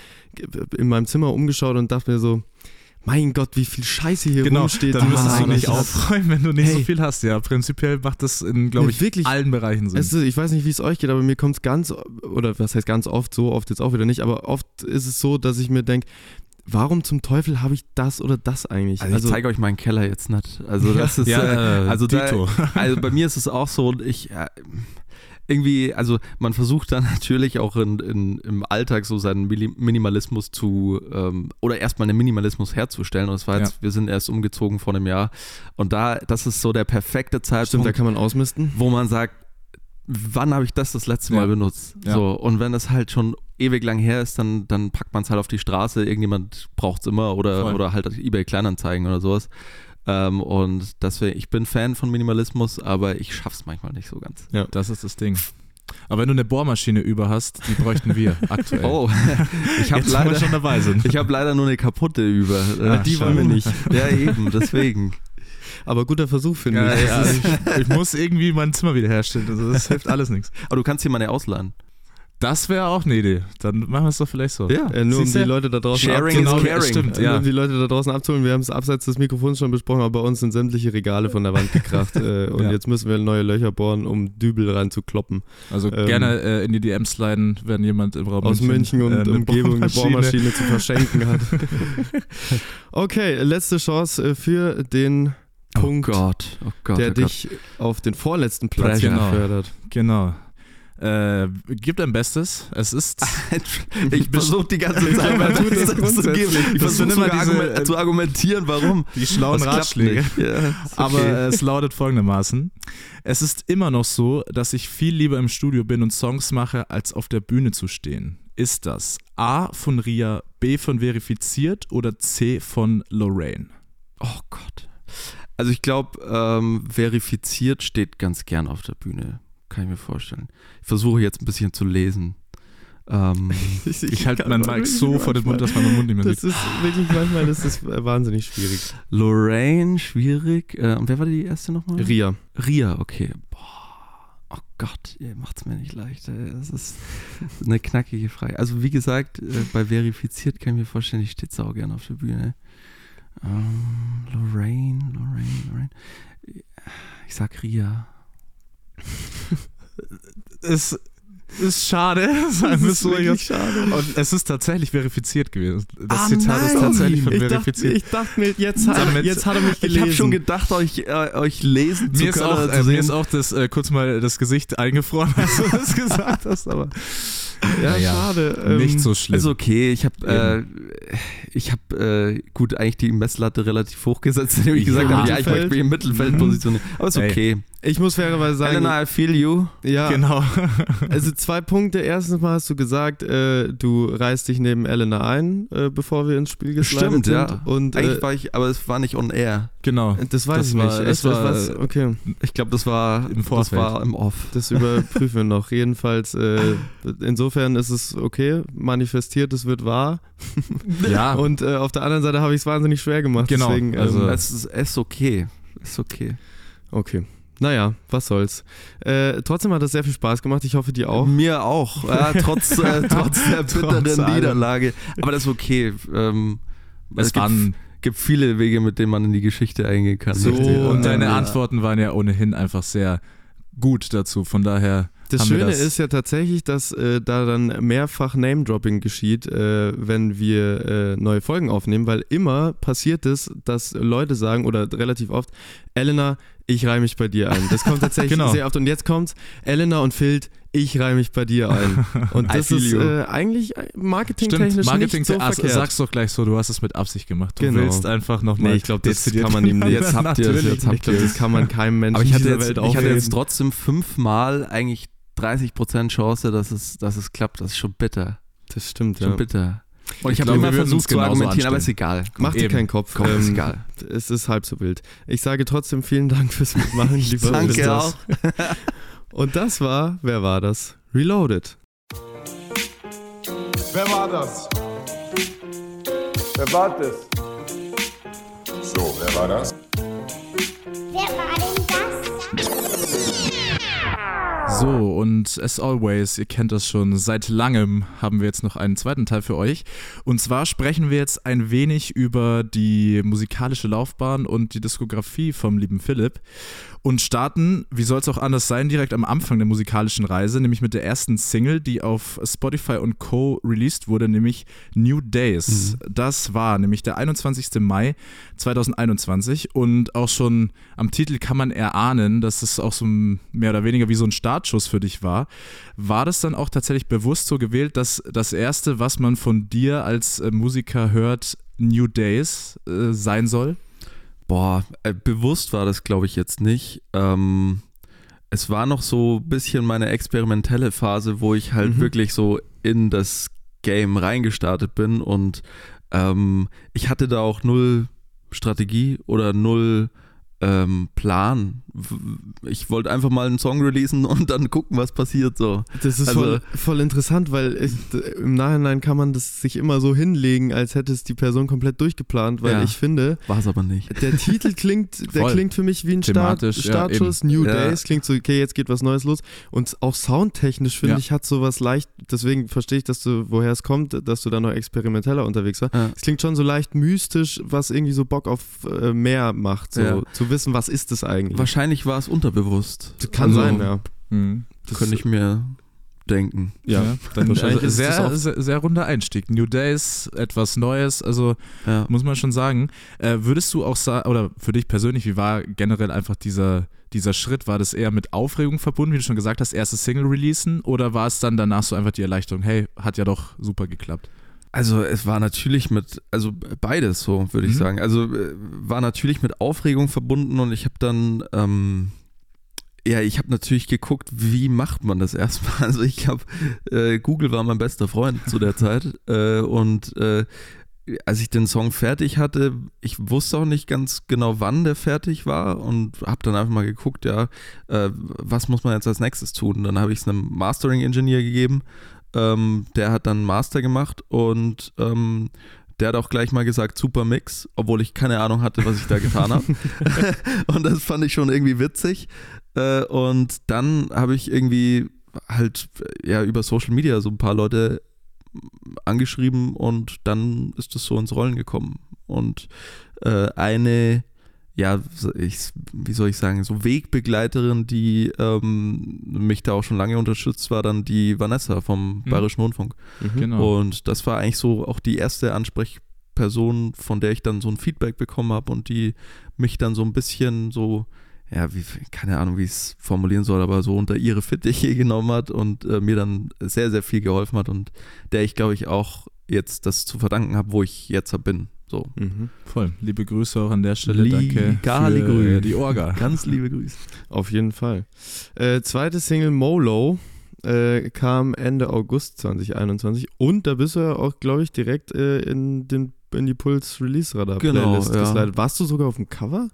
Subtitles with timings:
[0.77, 2.41] in meinem Zimmer umgeschaut und dachte mir so,
[3.05, 4.95] mein Gott, wie viel Scheiße hier Genau, rumsteht.
[4.95, 6.83] dann müsstest du nicht aufräumen, wenn du nicht so Hey.
[6.85, 7.23] viel hast.
[7.23, 9.27] Ja, prinzipiell macht das in, glaube ich, wirklich.
[9.27, 9.99] allen Bereichen Sinn.
[9.99, 11.91] Es ist, ich weiß nicht, wie es euch geht, aber mir kommt es ganz,
[12.21, 15.19] oder was heißt ganz oft, so oft jetzt auch wieder nicht, aber oft ist es
[15.19, 16.07] so, dass ich mir denke,
[16.65, 19.01] warum zum Teufel habe ich das oder das eigentlich?
[19.01, 20.61] Also, ich zeige euch meinen Keller jetzt nicht.
[20.67, 22.29] Also das ist, ja, äh, also, da,
[22.73, 24.45] also bei mir ist es auch so, ich äh,
[25.47, 31.01] irgendwie, also man versucht dann natürlich auch in, in, im Alltag so seinen Minimalismus zu,
[31.11, 33.29] ähm, oder erstmal einen Minimalismus herzustellen.
[33.29, 35.31] Und es war jetzt, wir sind erst umgezogen vor einem Jahr.
[35.75, 38.71] Und da, das ist so der perfekte Stimmt, da Zeitpunkt, kann man ausmisten.
[38.77, 39.35] wo man sagt,
[40.05, 41.41] wann habe ich das das letzte Ja.
[41.41, 41.95] Mal benutzt?
[42.05, 42.13] Ja.
[42.13, 45.29] So, und wenn das halt schon ewig lang her ist, dann, dann packt man es
[45.29, 47.75] halt auf die Straße, irgendjemand braucht es immer oder, Voll.
[47.75, 49.49] oder halt eBay Kleinanzeigen oder sowas.
[50.05, 54.47] Ähm, und deswegen, ich bin Fan von Minimalismus, aber ich schaff's manchmal nicht so ganz.
[54.71, 55.37] Das ist das Ding.
[56.09, 58.85] Aber wenn du eine Bohrmaschine über hast, die bräuchten wir aktuell.
[58.85, 59.09] Oh,
[59.81, 61.05] ich habe leider, schon dabei sind.
[61.05, 62.59] ich hab leider nur eine kaputte über.
[62.79, 63.67] Äh, die wollen wir nicht.
[63.91, 65.13] Ja, eben, deswegen.
[65.85, 67.05] Aber guter Versuch, finde Ja, ich.
[67.05, 67.23] ja,
[67.75, 69.49] ich, ich muss irgendwie mein Zimmer wiederherstellen.
[69.49, 70.51] Also das hilft alles nichts.
[70.67, 71.73] Aber du kannst hier meine ausleihen.
[72.43, 73.41] Das wäre auch eine Idee.
[73.59, 74.69] Dann machen wir es doch vielleicht so.
[74.69, 74.87] Ja.
[74.91, 75.37] Äh, nur um die?
[75.39, 76.81] Leute da draußen Sharing Genau, is caring.
[76.83, 77.37] stimmt, Nur ja.
[77.37, 80.21] um die Leute da draußen abzuholen, wir haben es abseits des Mikrofons schon besprochen, aber
[80.21, 82.71] bei uns sind sämtliche Regale von der Wand gekracht äh, und Ja.
[82.71, 85.41] jetzt müssen wir neue Löcher bohren, um Dübel reinzukloppen.
[85.71, 89.25] Also Ähm, gerne äh, in die DMs sliden, wenn jemand im Raum Aus München und
[89.25, 91.39] äh, Umgebung eine Bohrmaschine- zu verschenken hat.
[92.91, 95.33] okay, letzte Chance äh, für den
[95.73, 97.47] Punkt, Oh Gott, oh Gott, der oh dich
[97.79, 99.15] auf den vorletzten Platz Pressure.
[99.17, 99.71] befördert.
[99.89, 100.33] Genau.
[100.99, 102.67] Äh, gib dein Bestes.
[102.71, 103.21] Es ist.
[104.11, 106.51] ich versuche die ganze Zeit Bestes zu geben.
[106.73, 109.05] Ich versuche immer diese, äh, zu argumentieren, warum.
[109.15, 110.23] Die schlauen Das Ratschläge.
[110.37, 111.47] Ja, ist Aber okay.
[111.47, 112.71] es lautet folgendermaßen:
[113.23, 116.89] Es ist immer noch so, dass ich viel lieber im Studio bin und Songs mache,
[116.89, 118.39] als auf der Bühne zu stehen.
[118.55, 123.69] Ist das A von Ria, B von Verifiziert oder C von Lorraine?
[124.19, 124.87] Oh Gott.
[125.57, 129.39] Also ich glaube, ähm, verifiziert steht ganz gern auf der Bühne.
[129.73, 130.47] Kann ich mir vorstellen.
[130.81, 132.35] Ich versuche jetzt ein bisschen zu lesen.
[133.07, 133.51] Ähm,
[133.85, 136.41] Ich halte meinen Mic so vor den Mund, dass man meinen Mund nicht mehr Das
[136.41, 136.51] sieht.
[136.51, 138.93] ist wirklich manchmal, das ist wahnsinnig schwierig.
[139.09, 140.77] Lorraine, schwierig.
[140.77, 142.01] Äh, und wer war die erste nochmal?
[142.01, 142.35] Ria.
[142.67, 143.31] Ria, okay.
[143.49, 143.59] Boah.
[144.51, 146.27] Oh Gott, ihr macht es mir nicht leicht.
[146.27, 146.51] ey.
[146.51, 146.95] Das ist
[147.65, 148.59] eine knackige Frage.
[148.59, 152.05] Also wie gesagt, äh, bei verifiziert kann ich mir vorstellen, ich stehe sau gern auf
[152.05, 152.53] der Bühne.
[153.43, 155.89] Ähm, Lorraine, Lorraine, Lorraine.
[157.27, 158.07] Ich sag Ria.
[160.61, 160.97] Es
[161.61, 163.43] ist schade, sagen wir es jetzt.
[163.43, 163.83] schade.
[163.93, 165.85] Und es ist tatsächlich verifiziert gewesen.
[166.07, 166.81] Das Ah, Zitat ist nein!
[166.81, 167.97] tatsächlich von Ich dachte, verifiziert.
[167.97, 170.01] ich dachte mir, jetzt hat, Damit- jetzt hat er mich Ich gelesen.
[170.01, 172.99] habe schon gedacht, euch, äh, euch lesen zu mir, ist können auch, äh, zu mir
[172.99, 176.89] ist auch das äh, kurz mal das Gesicht eingefroren, als du das gesagt hast, aber
[177.81, 178.63] ja, Naja, schade.
[178.65, 179.37] ähm, nicht so schlimm.
[179.37, 180.63] Ist okay, ich habe äh,
[181.53, 184.93] ich habe äh, gut eigentlich die Messlatte relativ hoch gesetzt, indem ich Ja.
[184.93, 186.83] gesagt habe, ja, ich möchte mich im Mittelfeld positionieren.
[186.99, 187.29] Aber ist Ey.
[187.31, 187.57] okay.
[187.85, 189.65] Ich muss fairerweise sagen, Elena, I feel you.
[189.83, 190.41] ja, genau.
[191.09, 191.99] also zwei Punkte.
[191.99, 196.37] Erstens mal hast du gesagt, äh, du reißt dich neben Elena ein, äh, bevor wir
[196.37, 197.33] ins Spiel geslidet Stimmt, sind.
[197.33, 197.61] ja.
[197.65, 199.69] Und Eigentlich äh, war ich, aber es war nicht on air.
[199.81, 200.17] genau.
[200.29, 201.09] das weiß das ich war- nicht.
[201.09, 204.33] das war- was, okay, Ich glaube, das war Im das war im Off.
[204.53, 205.69] das überprüfen wir noch.
[205.71, 206.75] Jedenfalls, äh,
[207.55, 210.19] insofern ist es okay, manifestiert, es wird wahr.
[211.09, 213.47] Ja, Und äh, auf der anderen Seite habe ich es wahnsinnig schwer gemacht.
[213.47, 215.47] Genau, Deswegen, also- ähm, Es ist, es ist okay.
[215.81, 216.35] Es ist okay.
[216.91, 217.25] okay.
[217.59, 218.63] Naja, was soll's.
[219.01, 220.63] Äh, trotzdem hat es sehr viel Spaß gemacht.
[220.65, 221.25] Ich hoffe, dir auch.
[221.25, 222.03] Mir auch.
[222.07, 224.17] Ja, trotz, äh, trotz der bitteren Trotz.
[224.17, 224.93] Niederlage.
[225.21, 225.93] Aber das ist okay.
[226.13, 226.59] Ähm,
[227.15, 227.45] es gibt,
[228.01, 230.33] gibt viele Wege, mit denen man in die Geschichte eingehen kann.
[230.33, 231.37] so und deine Ja.
[231.37, 233.21] Antworten waren ja ohnehin einfach sehr
[233.79, 234.43] gut dazu.
[234.43, 235.79] Von daher Das Schöne das.
[235.79, 241.41] ist ja tatsächlich, dass äh, da dann mehrfach Name-Dropping geschieht, äh, wenn wir äh, neue
[241.41, 245.49] Folgen aufnehmen, weil immer passiert es, dass Leute sagen, oder relativ oft,
[245.93, 247.67] Elena, ich reihe mich bei dir ein.
[247.69, 248.51] Das kommt tatsächlich Genau.
[248.51, 248.75] sehr oft.
[248.75, 250.39] Und jetzt kommt Elena und Phil,
[250.75, 252.03] ich reihe mich bei dir ein.
[252.33, 255.73] Und das ist äh, eigentlich marketingtechnisch Stimmt, Marketing nicht so also, verkehrt.
[255.79, 257.59] sag's doch gleich so, du hast es mit Absicht gemacht.
[257.59, 257.81] Du Genau.
[257.81, 258.71] willst einfach nochmal.
[258.71, 259.91] Nee, ich glaube, das kann man ihm nicht.
[260.01, 262.33] Jetzt habt ihr es, Natürlich jetzt habt glaube, das kann man keinem Menschen Aber ich
[262.33, 265.09] hatte, dieser jetzt, Welt ich hatte jetzt trotzdem fünfmal eigentlich
[265.39, 267.61] 30% Chance, dass es, dass es klappt.
[267.61, 268.39] Das ist schon bitter.
[268.73, 269.35] Das stimmt, Schon ja.
[269.35, 269.83] bitter.
[270.21, 272.21] Und ich, Ich habe immer versucht zu argumentieren, aber ist anstellen.
[272.21, 272.23] egal.
[272.37, 273.13] Mach dir keinen Kopf.
[273.13, 273.85] Komm, ist ähm, egal.
[274.09, 275.01] Es ist halb so wild.
[275.27, 278.15] Ich sage trotzdem vielen Dank fürs Mitmachen, lieber Danke Christoph.
[278.51, 278.75] auch.
[279.33, 280.95] Und das war, wer war das?
[281.13, 281.77] Reloaded.
[283.93, 284.67] Wer war das?
[286.55, 287.15] Wer war das?
[288.93, 289.73] So, wer war das?
[289.95, 291.62] Wer war das?
[294.79, 298.95] So, und as always, ihr kennt das schon, seit langem haben wir jetzt noch einen
[298.95, 299.83] zweiten Teil für euch.
[300.23, 305.77] Und zwar sprechen wir jetzt ein wenig über die musikalische Laufbahn und die Diskografie vom
[305.77, 306.41] lieben Philipp
[307.03, 310.81] und starten, wie soll es auch anders sein, direkt am Anfang der musikalischen Reise, nämlich
[310.81, 313.59] mit der ersten Single, die auf Spotify und Co.
[313.63, 314.65] released wurde, nämlich
[314.95, 315.97] New Days.
[316.09, 317.81] Das war nämlich der 21.
[317.81, 318.15] Mai
[318.55, 323.83] 2021 und auch schon am Titel kann man erahnen, dass es auch so mehr oder
[323.83, 324.31] weniger wie so ein
[324.63, 325.47] Startschuss für dich war.
[325.97, 330.03] War das dann auch tatsächlich bewusst so gewählt, dass das erste, was man von dir
[330.05, 333.75] als äh, Musiker hört, New Days äh, sein soll?
[334.47, 337.01] Boah, äh, bewusst war das, glaube ich, jetzt nicht.
[337.13, 337.81] Ähm,
[338.49, 342.01] es war noch so ein bisschen meine experimentelle Phase, wo ich halt Mhm.
[342.01, 343.49] wirklich so in das
[343.81, 345.61] Game reingestartet bin und
[346.11, 348.07] ähm, ich hatte da auch null
[348.51, 350.09] Strategie oder null
[350.61, 351.83] ähm, Plan.
[352.65, 355.83] Ich wollte einfach mal einen Song releasen und dann gucken, was passiert so.
[356.01, 359.75] Das ist Also- voll, voll interessant, weil ich, d- im Nachhinein kann man das sich
[359.75, 362.83] immer so hinlegen, als hätte es die Person komplett durchgeplant, weil Ja.
[362.83, 364.21] ich finde, War es aber nicht.
[364.21, 365.51] der Titel klingt, der Voll.
[365.53, 367.73] klingt für mich wie ein Start, Thematisch, ja, Startschuss, New Ja.
[367.89, 369.39] Days, klingt so, okay, jetzt geht was Neues los.
[369.71, 373.83] Und auch soundtechnisch, finde ich, hat sowas leicht, deswegen verstehe ich, dass du, woher es
[373.83, 375.93] kommt, dass du da noch experimenteller unterwegs warst.
[376.15, 380.23] Es klingt schon so leicht mystisch, was irgendwie so Bock auf äh, mehr macht, so
[380.33, 381.57] zu wissen, was ist das eigentlich.
[381.57, 383.15] Wahrscheinlich war es unterbewusst.
[383.31, 383.99] Kann Also, sein, ja.
[384.29, 384.65] Mhm.
[384.87, 385.65] Das Könnte ich mir
[386.29, 386.71] denken.
[386.85, 387.17] ja.
[387.35, 389.49] dann Wahrscheinlich also ist es sehr, auch- sehr, sehr runder Einstieg.
[389.49, 392.05] New Days, etwas Neues, also Ja.
[392.07, 392.87] muss man schon sagen.
[393.19, 397.33] Äh, würdest du auch sagen, oder für dich persönlich, wie war generell einfach dieser, dieser
[397.33, 397.67] Schritt?
[397.67, 400.79] War das eher mit Aufregung verbunden, wie du schon gesagt hast, erste Single releasen?
[400.81, 404.29] Oder war es dann danach so einfach die Erleichterung, hey, hat ja doch super geklappt?
[404.73, 406.51] Also es war natürlich mit, also
[406.81, 407.77] beides so, würde ich Mhm.
[407.77, 407.99] sagen.
[408.01, 412.11] Also äh, war natürlich mit Aufregung verbunden und ich habe dann, ähm,
[413.07, 415.73] ja, ich habe natürlich geguckt, wie macht man das erstmal.
[415.87, 416.43] Also ich habe,
[416.91, 420.45] äh, Google war mein bester Freund zu der Zeit äh, und äh,
[421.25, 425.45] als ich den Song fertig hatte, ich wusste auch nicht ganz genau, wann der fertig
[425.45, 427.49] war und habe dann einfach mal geguckt, ja,
[427.89, 429.83] äh, was muss man jetzt als nächstes tun?
[429.83, 431.81] Dann habe ich es einem Mastering-Engineer gegeben,
[432.33, 435.49] ähm, der hat dann Master gemacht und ähm,
[435.99, 439.07] der hat auch gleich mal gesagt, super Mix, obwohl ich keine Ahnung hatte, was ich
[439.07, 439.63] da getan habe.
[440.67, 442.27] und das fand ich schon irgendwie witzig.
[442.75, 445.09] Äh, und dann habe ich irgendwie
[445.47, 448.01] halt äh, ja über Social Media so ein paar Leute
[449.05, 451.99] angeschrieben und dann ist es so ins Rollen gekommen.
[452.27, 452.67] Und
[453.21, 454.23] äh, eine,
[454.75, 459.97] ja, so- ich, wie soll ich sagen, so Wegbegleiterin, die ähm, mich da auch schon
[459.97, 462.29] lange unterstützt, war dann die Vanessa vom Mhm.
[462.29, 462.95] Bayerischen Rundfunk.
[463.21, 463.39] Mhm.
[463.39, 463.79] Genau.
[463.79, 467.77] Und das war eigentlich so auch die erste Ansprechperson, von der ich dann so ein
[467.77, 469.13] Feedback bekommen habe und die
[469.57, 471.05] mich dann so ein bisschen so,
[471.51, 475.31] ja, wie, keine Ahnung, wie ich es formulieren soll, aber so unter ihre Fittiche genommen
[475.31, 477.91] hat und äh, mir dann sehr, sehr viel geholfen hat und
[478.31, 481.67] der ich, glaube ich, auch jetzt das zu verdanken habe, wo ich jetzt bin.
[481.87, 482.05] So.
[482.15, 482.49] Mhm.
[482.65, 482.93] Voll.
[483.01, 484.23] Liebe Grüße auch an der Stelle.
[484.23, 486.11] Liebe Danke für äh, die Orga.
[486.19, 486.97] Ganz liebe Grüße.
[487.29, 488.05] Auf jeden Fall.
[488.55, 490.17] Äh, zweite Single Molo
[490.63, 495.39] äh, kam Ende August 2021 und da bist du ja auch, glaube ich, direkt äh,
[495.39, 498.21] in, den, in die Puls Release Radar Genau, Playlist ja.
[498.21, 498.57] geslidet.
[498.57, 499.69] Warst du sogar auf dem Cover?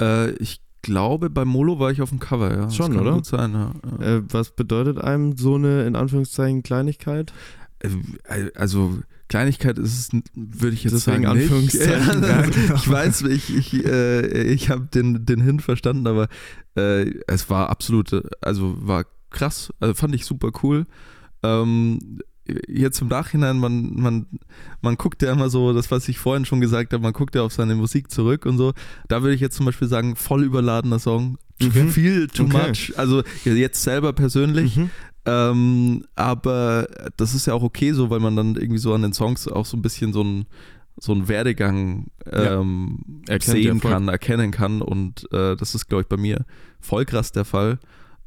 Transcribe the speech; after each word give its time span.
Äh, 0.00 0.32
ich 0.32 0.60
glaube, 0.82 1.30
bei 1.30 1.44
Molo 1.44 1.78
war 1.78 1.90
ich 1.92 2.02
auf 2.02 2.10
dem 2.10 2.18
Cover, 2.18 2.52
ja. 2.54 2.70
Schon, 2.70 2.96
oder? 2.98 3.12
gut 3.12 3.26
sein, 3.26 3.52
ja. 3.52 3.72
ja. 4.00 4.16
Äh, 4.16 4.22
was 4.28 4.50
bedeutet 4.50 4.98
einem 4.98 5.36
so 5.36 5.54
eine, 5.54 5.84
in 5.86 5.96
Anführungszeichen, 5.96 6.62
Kleinigkeit? 6.62 7.32
Äh, 7.78 8.50
Also 8.56 8.98
Kleinigkeit 9.32 9.78
ist 9.78 9.98
es, 9.98 10.20
würde 10.34 10.74
ich 10.74 10.84
jetzt 10.84 10.92
Deswegen 10.92 11.22
sagen, 11.24 11.38
Anführungszeichen, 11.38 12.20
nicht. 12.42 12.52
genau. 12.52 12.74
Ich 12.74 12.90
weiß, 12.90 13.22
ich, 13.22 13.56
ich, 13.56 13.82
äh, 13.86 14.42
ich 14.42 14.68
habe 14.68 14.88
den, 14.92 15.24
den 15.24 15.40
Hint 15.40 15.62
verstanden, 15.62 16.06
aber 16.06 16.28
äh, 16.76 17.10
es 17.26 17.48
war 17.48 17.70
absolut, 17.70 18.10
also 18.42 18.76
war 18.86 19.06
krass, 19.30 19.72
also 19.80 19.94
fand 19.94 20.14
ich 20.14 20.26
super 20.26 20.50
cool. 20.62 20.84
Ähm, 21.42 22.20
jetzt 22.68 23.00
im 23.00 23.08
Nachhinein, 23.08 23.56
man, 23.56 23.94
man, 23.94 24.26
man 24.82 24.96
guckt 24.96 25.22
ja 25.22 25.32
immer 25.32 25.48
so, 25.48 25.72
das, 25.72 25.90
was 25.90 26.10
ich 26.10 26.18
vorhin 26.18 26.44
schon 26.44 26.60
gesagt 26.60 26.92
habe, 26.92 27.02
man 27.02 27.14
guckt 27.14 27.34
ja 27.34 27.40
auf 27.40 27.54
seine 27.54 27.74
Musik 27.74 28.10
zurück 28.10 28.44
und 28.44 28.58
so. 28.58 28.74
Da 29.08 29.22
würde 29.22 29.34
ich 29.34 29.40
jetzt 29.40 29.56
zum 29.56 29.64
Beispiel 29.64 29.88
sagen, 29.88 30.14
voll 30.14 30.44
überladener 30.44 30.98
Song. 30.98 31.38
Mhm. 31.58 31.88
Viel 31.88 32.26
too 32.28 32.44
Okay. 32.44 32.68
much. 32.68 32.92
Also 32.98 33.22
jetzt 33.44 33.82
selber 33.82 34.12
persönlich. 34.12 34.76
Mhm. 34.76 34.90
Ähm, 35.24 36.04
aber 36.16 36.88
das 37.16 37.34
ist 37.34 37.46
ja 37.46 37.54
auch 37.54 37.62
okay 37.62 37.92
so, 37.92 38.10
weil 38.10 38.20
man 38.20 38.36
dann 38.36 38.56
irgendwie 38.56 38.78
so 38.78 38.92
an 38.92 39.02
den 39.02 39.12
Songs 39.12 39.46
auch 39.46 39.66
so 39.66 39.76
ein 39.76 39.82
bisschen 39.82 40.12
so 40.12 40.20
einen 40.20 40.46
so 40.98 41.12
einen 41.12 41.26
Werdegang 41.26 42.08
ähm, 42.30 42.98
sehen 43.40 43.62
ja, 43.62 43.74
voll. 43.80 43.90
kann, 43.90 44.08
erkennen 44.08 44.50
kann 44.50 44.82
und 44.82 45.26
äh, 45.32 45.56
das 45.56 45.74
ist, 45.74 45.88
glaube 45.88 46.02
ich, 46.02 46.08
bei 46.08 46.18
mir 46.18 46.44
voll 46.80 47.06
krass 47.06 47.32
der 47.32 47.46
Fall. 47.46 47.78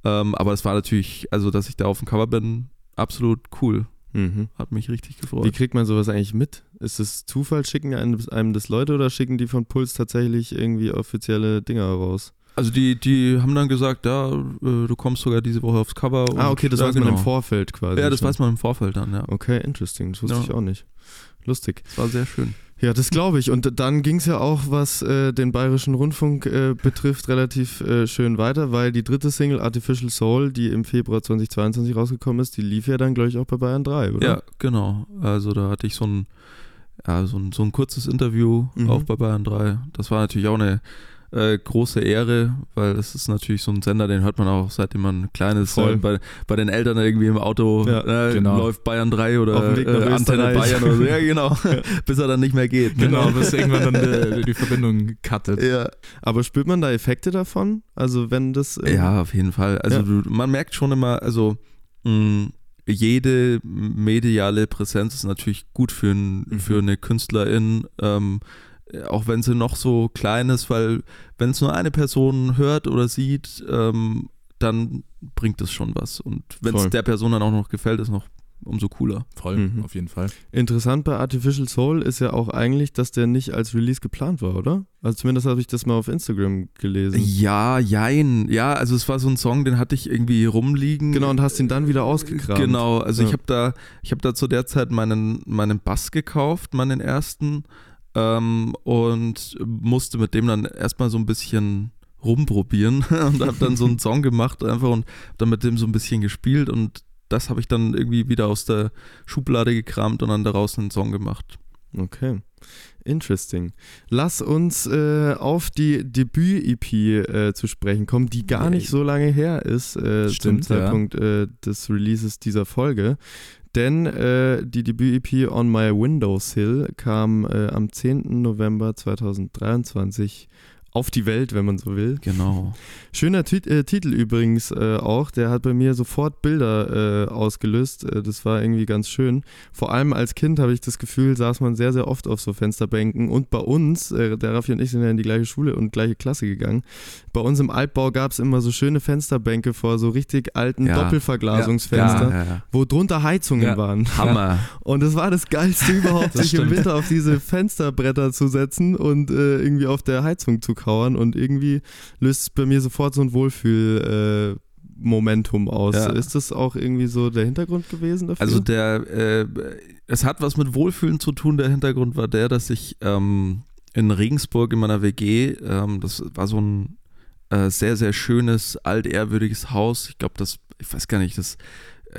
Ähm, 0.03 0.33
aber 0.35 0.53
es 0.53 0.65
war 0.65 0.73
natürlich, 0.73 1.27
also 1.31 1.51
dass 1.51 1.69
ich 1.69 1.77
da 1.77 1.85
auf 1.85 1.99
dem 1.99 2.07
Cover 2.07 2.27
bin, 2.27 2.69
absolut 2.95 3.39
cool. 3.61 3.85
Mhm. 4.13 4.47
Hat 4.55 4.71
mich 4.71 4.89
richtig 4.89 5.17
Wie 5.17 5.21
gefreut. 5.21 5.53
kriegt 5.53 5.73
man 5.73 5.85
sowas 5.85 6.07
eigentlich 6.09 6.33
mit? 6.33 6.63
Ist 6.79 6.99
es 6.99 7.25
Zufall, 7.25 7.65
schicken 7.65 7.93
einem, 7.93 8.19
einem 8.31 8.53
das 8.53 8.69
Leute 8.69 8.95
oder 8.95 9.09
schicken 9.09 9.37
die 9.37 9.47
von 9.47 9.65
Puls 9.65 9.93
tatsächlich 9.93 10.53
irgendwie 10.53 10.91
offizielle 10.91 11.61
Dinger 11.61 11.85
raus? 11.85 12.33
Also 12.55 12.71
die, 12.71 12.97
die 12.99 13.39
haben 13.41 13.53
dann 13.55 13.67
gesagt, 13.67 14.05
ja, 14.05 14.31
äh, 14.31 14.87
du 14.87 14.95
kommst 14.95 15.23
sogar 15.23 15.41
diese 15.41 15.61
Woche 15.61 15.77
aufs 15.77 15.93
Cover. 15.95 16.25
ah, 16.37 16.49
okay, 16.51 16.69
das 16.69 16.79
ja, 16.79 16.87
weiß 16.87 16.95
man 16.95 17.03
im 17.03 17.09
genau. 17.09 17.21
Vorfeld 17.21 17.73
quasi. 17.73 17.99
Ja, 18.01 18.09
das 18.09 18.23
weiß 18.23 18.39
man 18.39 18.49
im 18.51 18.57
Vorfeld 18.57 18.95
dann, 18.95 19.13
ja. 19.13 19.23
Okay, 19.27 19.59
interesting. 19.63 20.13
Das 20.13 20.23
wusste 20.23 20.37
Ja. 20.37 20.43
ich 20.43 20.51
auch 20.51 20.61
nicht. 20.61 20.85
Lustig. 21.45 21.83
Das 21.85 21.97
war 21.97 22.07
sehr 22.07 22.25
schön. 22.25 22.55
Ja, 22.81 22.93
das 22.93 23.09
glaube 23.09 23.39
ich. 23.39 23.51
Und 23.51 23.79
dann 23.79 24.01
ging 24.01 24.17
es 24.17 24.25
ja 24.25 24.37
auch, 24.39 24.63
was 24.67 25.01
äh, 25.01 25.31
den 25.31 25.51
Bayerischen 25.51 25.93
Rundfunk 25.93 26.45
äh, 26.45 26.73
betrifft, 26.81 27.29
relativ 27.29 27.79
äh, 27.81 28.05
schön 28.07 28.37
weiter, 28.37 28.71
weil 28.71 28.91
die 28.91 29.03
dritte 29.03 29.31
Single 29.31 29.61
Artificial 29.61 30.09
Soul, 30.09 30.51
die 30.51 30.67
im 30.67 30.83
Februar 30.83 31.21
2022 31.21 31.95
rausgekommen 31.95 32.41
ist, 32.41 32.57
die 32.57 32.61
lief 32.61 32.87
ja 32.87 32.97
dann, 32.97 33.13
glaube 33.15 33.29
ich, 33.29 33.37
auch 33.37 33.45
bei 33.45 33.57
Bayern 33.57 33.83
3, 33.85 34.13
oder? 34.13 34.27
Ja, 34.27 34.41
genau. 34.59 35.07
Also 35.21 35.53
da 35.53 35.69
hatte 35.69 35.87
ich 35.87 35.95
so 35.95 36.05
ein, 36.05 36.27
ja, 37.07 37.25
so 37.27 37.37
ein, 37.37 37.51
so 37.53 37.63
ein 37.63 37.71
kurzes 37.71 38.07
Interview 38.07 38.67
Mhm. 38.75 38.89
auch 38.89 39.03
bei 39.03 39.15
Bayern 39.15 39.43
3. 39.45 39.77
Das 39.93 40.11
war 40.11 40.19
natürlich 40.21 40.47
auch 40.47 40.55
eine 40.59 40.81
äh, 41.35 41.57
große 41.57 41.99
Ehre, 41.99 42.55
weil 42.75 42.93
das 42.93 43.13
ist 43.13 43.27
natürlich 43.27 43.61
so 43.61 43.71
ein 43.71 43.81
Sender, 43.81 44.07
den 44.07 44.21
hört 44.23 44.37
man 44.39 44.47
auch 44.47 44.71
seitdem 44.71 45.01
man 45.01 45.31
klein 45.33 45.57
ist. 45.57 45.73
Voll. 45.73 45.93
Äh, 45.93 45.97
bei, 45.97 46.19
bei 46.47 46.55
den 46.55 46.69
Eltern 46.69 46.97
irgendwie 46.97 47.27
im 47.27 47.37
Auto 47.37 47.85
Ja, 47.87 48.29
äh, 48.29 48.33
genau. 48.33 48.57
läuft 48.57 48.83
Bayern 48.83 49.11
3 49.11 49.39
oder 49.39 49.57
Auf 49.57 49.63
dem 49.65 49.75
Weg 49.77 49.87
nach 49.87 50.01
äh, 50.07 50.13
Antenne. 50.13 50.53
Bayern 50.53 50.83
oder 50.83 50.95
so. 50.95 51.03
Ja, 51.03 51.19
genau. 51.19 51.57
Bis 52.05 52.17
er 52.19 52.27
dann 52.27 52.39
nicht 52.39 52.55
mehr 52.55 52.67
geht. 52.67 52.97
ne? 52.97 53.05
Genau, 53.07 53.29
bis 53.31 53.51
irgendwann 53.53 53.93
dann 53.93 54.35
die, 54.35 54.43
die 54.43 54.53
Verbindung 54.53 55.11
cuttet. 55.21 55.61
Ja. 55.61 55.89
Aber 56.21 56.43
spürt 56.43 56.67
man 56.67 56.81
da 56.81 56.91
Effekte 56.91 57.31
davon? 57.31 57.83
Also 57.95 58.31
wenn 58.31 58.53
das... 58.53 58.77
äh, 58.77 58.95
Ja, 58.95 59.21
auf 59.21 59.33
jeden 59.33 59.51
Fall. 59.51 59.77
Also 59.79 59.97
Ja. 59.97 60.03
du, 60.03 60.21
man 60.29 60.49
merkt 60.49 60.73
schon 60.73 60.91
immer, 60.91 61.21
also 61.21 61.57
mh, 62.03 62.49
jede 62.87 63.59
mediale 63.63 64.67
Präsenz 64.67 65.15
ist 65.15 65.23
natürlich 65.23 65.65
gut 65.73 65.91
für, 65.91 66.11
ein, 66.11 66.45
Mhm. 66.49 66.59
für 66.59 66.77
eine 66.79 66.97
Künstlerin, 66.97 67.85
ähm, 68.01 68.39
auch 69.09 69.27
wenn 69.27 69.41
sie 69.43 69.55
noch 69.55 69.75
so 69.75 70.09
klein 70.13 70.49
ist, 70.49 70.69
weil 70.69 71.03
wenn 71.37 71.49
es 71.51 71.61
nur 71.61 71.73
eine 71.73 71.91
Person 71.91 72.57
hört 72.57 72.87
oder 72.87 73.07
sieht, 73.07 73.63
ähm, 73.69 74.29
dann 74.59 75.03
bringt 75.35 75.59
es 75.61 75.71
schon 75.71 75.91
was. 75.95 76.19
Und 76.19 76.43
wenn 76.61 76.75
es 76.75 76.89
der 76.89 77.01
Person 77.01 77.31
dann 77.31 77.41
auch 77.41 77.51
noch 77.51 77.67
gefällt, 77.69 77.99
ist 77.99 78.09
noch 78.09 78.25
umso 78.63 78.87
cooler. 78.87 79.25
Voll, 79.35 79.57
Mhm. 79.57 79.83
auf 79.83 79.93
jeden 79.95 80.07
Fall. 80.07 80.27
Interessant 80.51 81.03
bei 81.03 81.17
Artificial 81.17 81.67
Soul 81.67 82.01
ist 82.01 82.19
ja 82.19 82.31
auch 82.33 82.47
eigentlich, 82.49 82.93
dass 82.93 83.11
der 83.11 83.27
nicht 83.27 83.53
als 83.53 83.75
Release 83.75 83.99
geplant 84.01 84.41
war, 84.41 84.55
oder? 84.55 84.85
Also 85.03 85.17
zumindest 85.17 85.45
habe 85.45 85.59
ich 85.59 85.67
das 85.67 85.85
mal 85.85 85.95
auf 85.95 86.07
Instagram 86.07 86.69
gelesen. 86.75 87.19
Ja, 87.21 87.77
jein. 87.79 88.47
Ja, 88.49 88.73
also 88.73 88.95
es 88.95 89.07
war 89.09 89.19
so 89.19 89.27
ein 89.29 89.37
Song, 89.37 89.65
den 89.65 89.77
hatte 89.77 89.93
ich 89.93 90.09
irgendwie 90.09 90.45
rumliegen. 90.45 91.11
Genau, 91.11 91.29
und 91.29 91.41
hast 91.41 91.59
ihn 91.59 91.67
dann 91.67 91.87
wieder 91.87 92.03
ausgekramt. 92.05 92.59
Genau, 92.59 92.99
also 92.99 93.21
Ja. 93.23 93.27
ich 93.27 93.33
habe 93.33 93.43
da, 93.45 93.73
ich 94.01 94.11
habe 94.11 94.21
da 94.21 94.33
zu 94.33 94.47
der 94.47 94.65
Zeit 94.65 94.89
meinen, 94.89 95.41
meinen 95.45 95.79
Bass 95.79 96.09
gekauft, 96.11 96.73
meinen 96.73 97.01
ersten, 97.01 97.65
ähm, 98.15 98.73
und 98.83 99.57
musste 99.65 100.17
mit 100.17 100.33
dem 100.33 100.47
dann 100.47 100.65
erstmal 100.65 101.09
so 101.09 101.17
ein 101.17 101.25
bisschen 101.25 101.91
rumprobieren 102.23 103.03
und 103.09 103.41
habe 103.41 103.57
dann 103.59 103.77
so 103.77 103.85
einen 103.85 103.99
Song 103.99 104.21
gemacht 104.21 104.63
einfach 104.63 104.89
und 104.89 105.05
dann 105.37 105.49
mit 105.49 105.63
dem 105.63 105.77
so 105.77 105.85
ein 105.85 105.91
bisschen 105.91 106.21
gespielt 106.21 106.69
und 106.69 107.03
das 107.29 107.49
habe 107.49 107.59
ich 107.59 107.67
dann 107.67 107.93
irgendwie 107.93 108.29
wieder 108.29 108.47
aus 108.47 108.65
der 108.65 108.91
Schublade 109.25 109.73
gekramt 109.73 110.21
und 110.23 110.29
dann 110.29 110.43
daraus 110.43 110.77
einen 110.77 110.91
Song 110.91 111.11
gemacht. 111.11 111.57
Okay. 111.97 112.41
Interesting. 113.03 113.73
Lass 114.09 114.41
uns 114.41 114.87
äh, 114.87 115.35
auf 115.37 115.69
die 115.69 116.03
Debüt-EP 116.03 116.93
äh, 116.93 117.53
zu 117.53 117.67
sprechen 117.67 118.07
kommen, 118.07 118.29
die 118.29 118.47
gar 118.47 118.69
nicht 118.71 118.89
so 118.89 119.03
lange 119.03 119.27
her 119.27 119.63
ist 119.63 119.95
äh, 119.95 120.29
Stimmt, 120.29 120.65
zum 120.65 120.75
ja. 120.75 120.81
Zeitpunkt 120.81 121.15
äh, 121.15 121.47
des 121.63 121.89
Releases 121.89 122.39
dieser 122.39 122.65
Folge. 122.65 123.17
Denn 123.75 124.05
äh, 124.05 124.65
die 124.65 124.83
Debüt-EP 124.83 125.51
On 125.51 125.69
My 125.69 125.91
Windowsill 125.91 126.87
kam 126.95 127.45
äh, 127.45 127.67
am 127.67 127.91
10. 127.91 128.41
November 128.41 128.95
2023 128.95 130.47
auf 130.95 131.11
die 131.11 131.25
Welt, 131.25 131.53
wenn 131.53 131.65
man 131.65 131.77
so 131.77 131.95
will. 131.97 132.17
Genau. 132.21 132.73
Schöner 133.11 133.43
Tit 133.43 133.67
äh, 133.67 133.83
Titel 133.83 134.13
übrigens 134.13 134.71
äh, 134.71 134.95
auch. 134.95 135.29
Der 135.29 135.49
hat 135.49 135.63
bei 135.63 135.73
mir 135.73 135.93
sofort 135.93 136.41
Bilder 136.41 137.25
äh, 137.25 137.29
ausgelöst. 137.29 138.05
Äh, 138.05 138.23
das 138.23 138.45
war 138.45 138.61
irgendwie 138.61 138.85
ganz 138.85 139.09
schön. 139.09 139.43
Vor 139.73 139.93
allem 139.93 140.13
als 140.13 140.35
Kind 140.35 140.57
habe 140.57 140.71
ich 140.73 140.79
das 140.79 140.97
Gefühl, 140.97 141.35
saß 141.35 141.59
man 141.59 141.75
sehr, 141.75 141.91
sehr 141.91 142.07
oft 142.07 142.27
auf 142.27 142.39
so 142.39 142.53
Fensterbänken. 142.53 143.29
Und 143.29 143.49
bei 143.49 143.57
uns, 143.59 144.11
äh, 144.11 144.37
der 144.37 144.53
Raffi 144.53 144.71
und 144.71 144.81
ich 144.81 144.91
sind 144.91 145.01
ja 145.03 145.09
in 145.09 145.17
die 145.17 145.23
gleiche 145.23 145.45
Schule 145.45 145.75
und 145.75 145.91
gleiche 145.91 146.15
Klasse 146.15 146.45
gegangen. 146.47 146.83
Bei 147.33 147.41
uns 147.41 147.59
im 147.59 147.69
Altbau 147.69 148.11
gab 148.11 148.31
es 148.31 148.39
immer 148.39 148.61
so 148.61 148.71
schöne 148.71 149.01
Fensterbänke 149.01 149.73
vor 149.73 149.99
so 149.99 150.09
richtig 150.09 150.55
alten 150.55 150.87
Ja. 150.87 151.03
Doppelverglasungsfenster, 151.03 152.29
Ja, 152.29 152.43
ja. 152.43 152.61
wo 152.71 152.85
drunter 152.85 153.21
Heizungen 153.21 153.75
waren. 153.77 154.07
Hammer. 154.17 154.59
Und 154.81 155.01
das 155.01 155.15
war 155.15 155.29
das 155.29 155.47
Geilste 155.49 155.91
überhaupt, 155.97 156.35
Das 156.35 156.43
sich 156.43 156.53
im 156.53 156.61
stimmt. 156.67 156.77
Winter 156.77 156.95
auf 156.95 157.07
diese 157.09 157.39
Fensterbretter 157.41 158.31
zu 158.31 158.47
setzen 158.47 158.95
und 158.95 159.29
äh, 159.31 159.57
irgendwie 159.59 159.87
auf 159.87 160.01
der 160.03 160.23
Heizung 160.23 160.61
zu 160.61 160.73
kauern. 160.85 161.15
Und 161.15 161.35
irgendwie 161.35 161.81
löst 162.19 162.41
es 162.41 162.49
bei 162.49 162.65
mir 162.65 162.81
sofort 162.81 163.13
so 163.13 163.21
ein 163.21 163.33
Wohlfühl. 163.33 164.57
Äh, 164.57 164.65
Momentum 164.97 165.69
aus. 165.69 165.95
Ja. 165.95 166.11
Ist 166.13 166.35
das 166.35 166.53
auch 166.53 166.75
irgendwie 166.75 167.07
so 167.07 167.29
der 167.29 167.43
Hintergrund 167.43 167.89
gewesen 167.89 168.29
dafür? 168.29 168.41
Also 168.41 168.59
der, 168.59 169.05
äh, 169.09 169.45
es 170.07 170.23
hat 170.23 170.41
was 170.41 170.55
mit 170.55 170.73
Wohlfühlen 170.73 171.19
zu 171.19 171.33
tun. 171.33 171.57
Der 171.57 171.69
Hintergrund 171.69 172.15
war 172.15 172.29
der, 172.29 172.47
dass 172.47 172.69
ich 172.69 172.95
ähm, 173.01 173.63
in 173.93 174.11
Regensburg 174.11 174.71
in 174.73 174.79
meiner 174.79 175.01
WG, 175.01 175.51
ähm, 175.61 175.99
das 175.99 176.23
war 176.33 176.47
so 176.47 176.61
ein 176.61 176.97
äh, 177.49 177.69
sehr, 177.69 177.95
sehr 177.97 178.13
schönes, 178.13 178.77
altehrwürdiges 178.77 179.71
Haus. 179.71 180.09
Ich 180.09 180.17
glaube, 180.17 180.35
das, 180.37 180.59
ich 180.79 180.91
weiß 180.91 181.07
gar 181.07 181.19
nicht, 181.19 181.37
das 181.37 181.57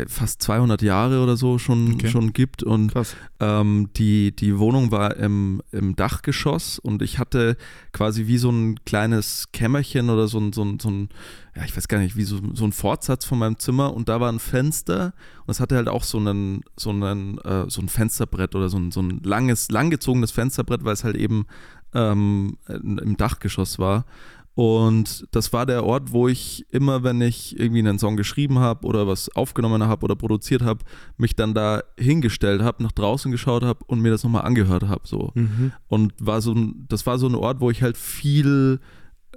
fast 0.08 0.42
200 0.42 0.82
Jahre 0.82 1.22
oder 1.22 1.36
so 1.36 1.58
schon, 1.58 1.94
Okay. 1.94 2.08
schon 2.08 2.32
gibt 2.32 2.62
und 2.62 2.92
ähm, 3.40 3.88
die, 3.96 4.34
die 4.34 4.58
Wohnung 4.58 4.90
war 4.90 5.16
im, 5.16 5.62
im 5.72 5.96
Dachgeschoss 5.96 6.78
und 6.78 7.02
ich 7.02 7.18
hatte 7.18 7.56
quasi 7.92 8.26
wie 8.26 8.38
so 8.38 8.50
ein 8.50 8.84
kleines 8.84 9.46
Kämmerchen 9.52 10.10
oder 10.10 10.28
so 10.28 10.38
ein, 10.38 10.52
so 10.52 10.64
ein, 10.64 10.78
so 10.80 10.90
ein 10.90 11.08
ja, 11.56 11.64
ich 11.64 11.74
weiß 11.74 11.88
gar 11.88 11.98
nicht, 11.98 12.16
wie 12.16 12.24
so, 12.24 12.38
so 12.52 12.64
ein 12.64 12.72
Fortsatz 12.72 13.24
von 13.24 13.38
meinem 13.38 13.58
Zimmer 13.58 13.94
und 13.94 14.08
da 14.08 14.20
war 14.20 14.30
ein 14.30 14.38
Fenster 14.38 15.14
und 15.46 15.50
es 15.52 15.60
hatte 15.60 15.76
halt 15.76 15.88
auch 15.88 16.04
so 16.04 16.18
einen, 16.18 16.62
so 16.76 16.90
einen, 16.90 17.38
äh, 17.38 17.64
so 17.68 17.80
ein 17.80 17.88
Fensterbrett 17.88 18.54
oder 18.54 18.68
so 18.68 18.78
ein, 18.78 18.90
so 18.90 19.00
ein 19.00 19.20
langes, 19.24 19.70
langgezogenes 19.70 20.30
Fensterbrett, 20.32 20.84
weil 20.84 20.92
es 20.92 21.04
halt 21.04 21.16
eben 21.16 21.46
ähm, 21.94 22.58
im 22.68 23.16
Dachgeschoss 23.16 23.78
war. 23.78 24.04
Und 24.56 25.28
das 25.32 25.52
war 25.52 25.66
der 25.66 25.84
Ort, 25.84 26.12
wo 26.12 26.28
ich 26.28 26.64
immer, 26.70 27.02
wenn 27.02 27.20
ich 27.20 27.60
irgendwie 27.60 27.80
einen 27.80 27.98
Song 27.98 28.16
geschrieben 28.16 28.58
habe 28.58 28.86
oder 28.86 29.06
was 29.06 29.28
aufgenommen 29.36 29.86
habe 29.86 30.02
oder 30.02 30.16
produziert 30.16 30.62
habe, 30.62 30.82
mich 31.18 31.36
dann 31.36 31.52
da 31.52 31.82
hingestellt 31.98 32.62
habe, 32.62 32.82
nach 32.82 32.92
draußen 32.92 33.30
geschaut 33.30 33.62
habe 33.62 33.84
und 33.86 34.00
mir 34.00 34.10
das 34.10 34.24
nochmal 34.24 34.46
angehört 34.46 34.84
habe. 34.84 35.02
So. 35.04 35.30
Mhm. 35.34 35.72
Und 35.88 36.14
war 36.20 36.40
so 36.40 36.54
das 36.88 37.04
war 37.04 37.18
so 37.18 37.28
ein 37.28 37.34
Ort, 37.34 37.60
wo 37.60 37.70
ich 37.70 37.82
halt 37.82 37.98
viel, 37.98 38.80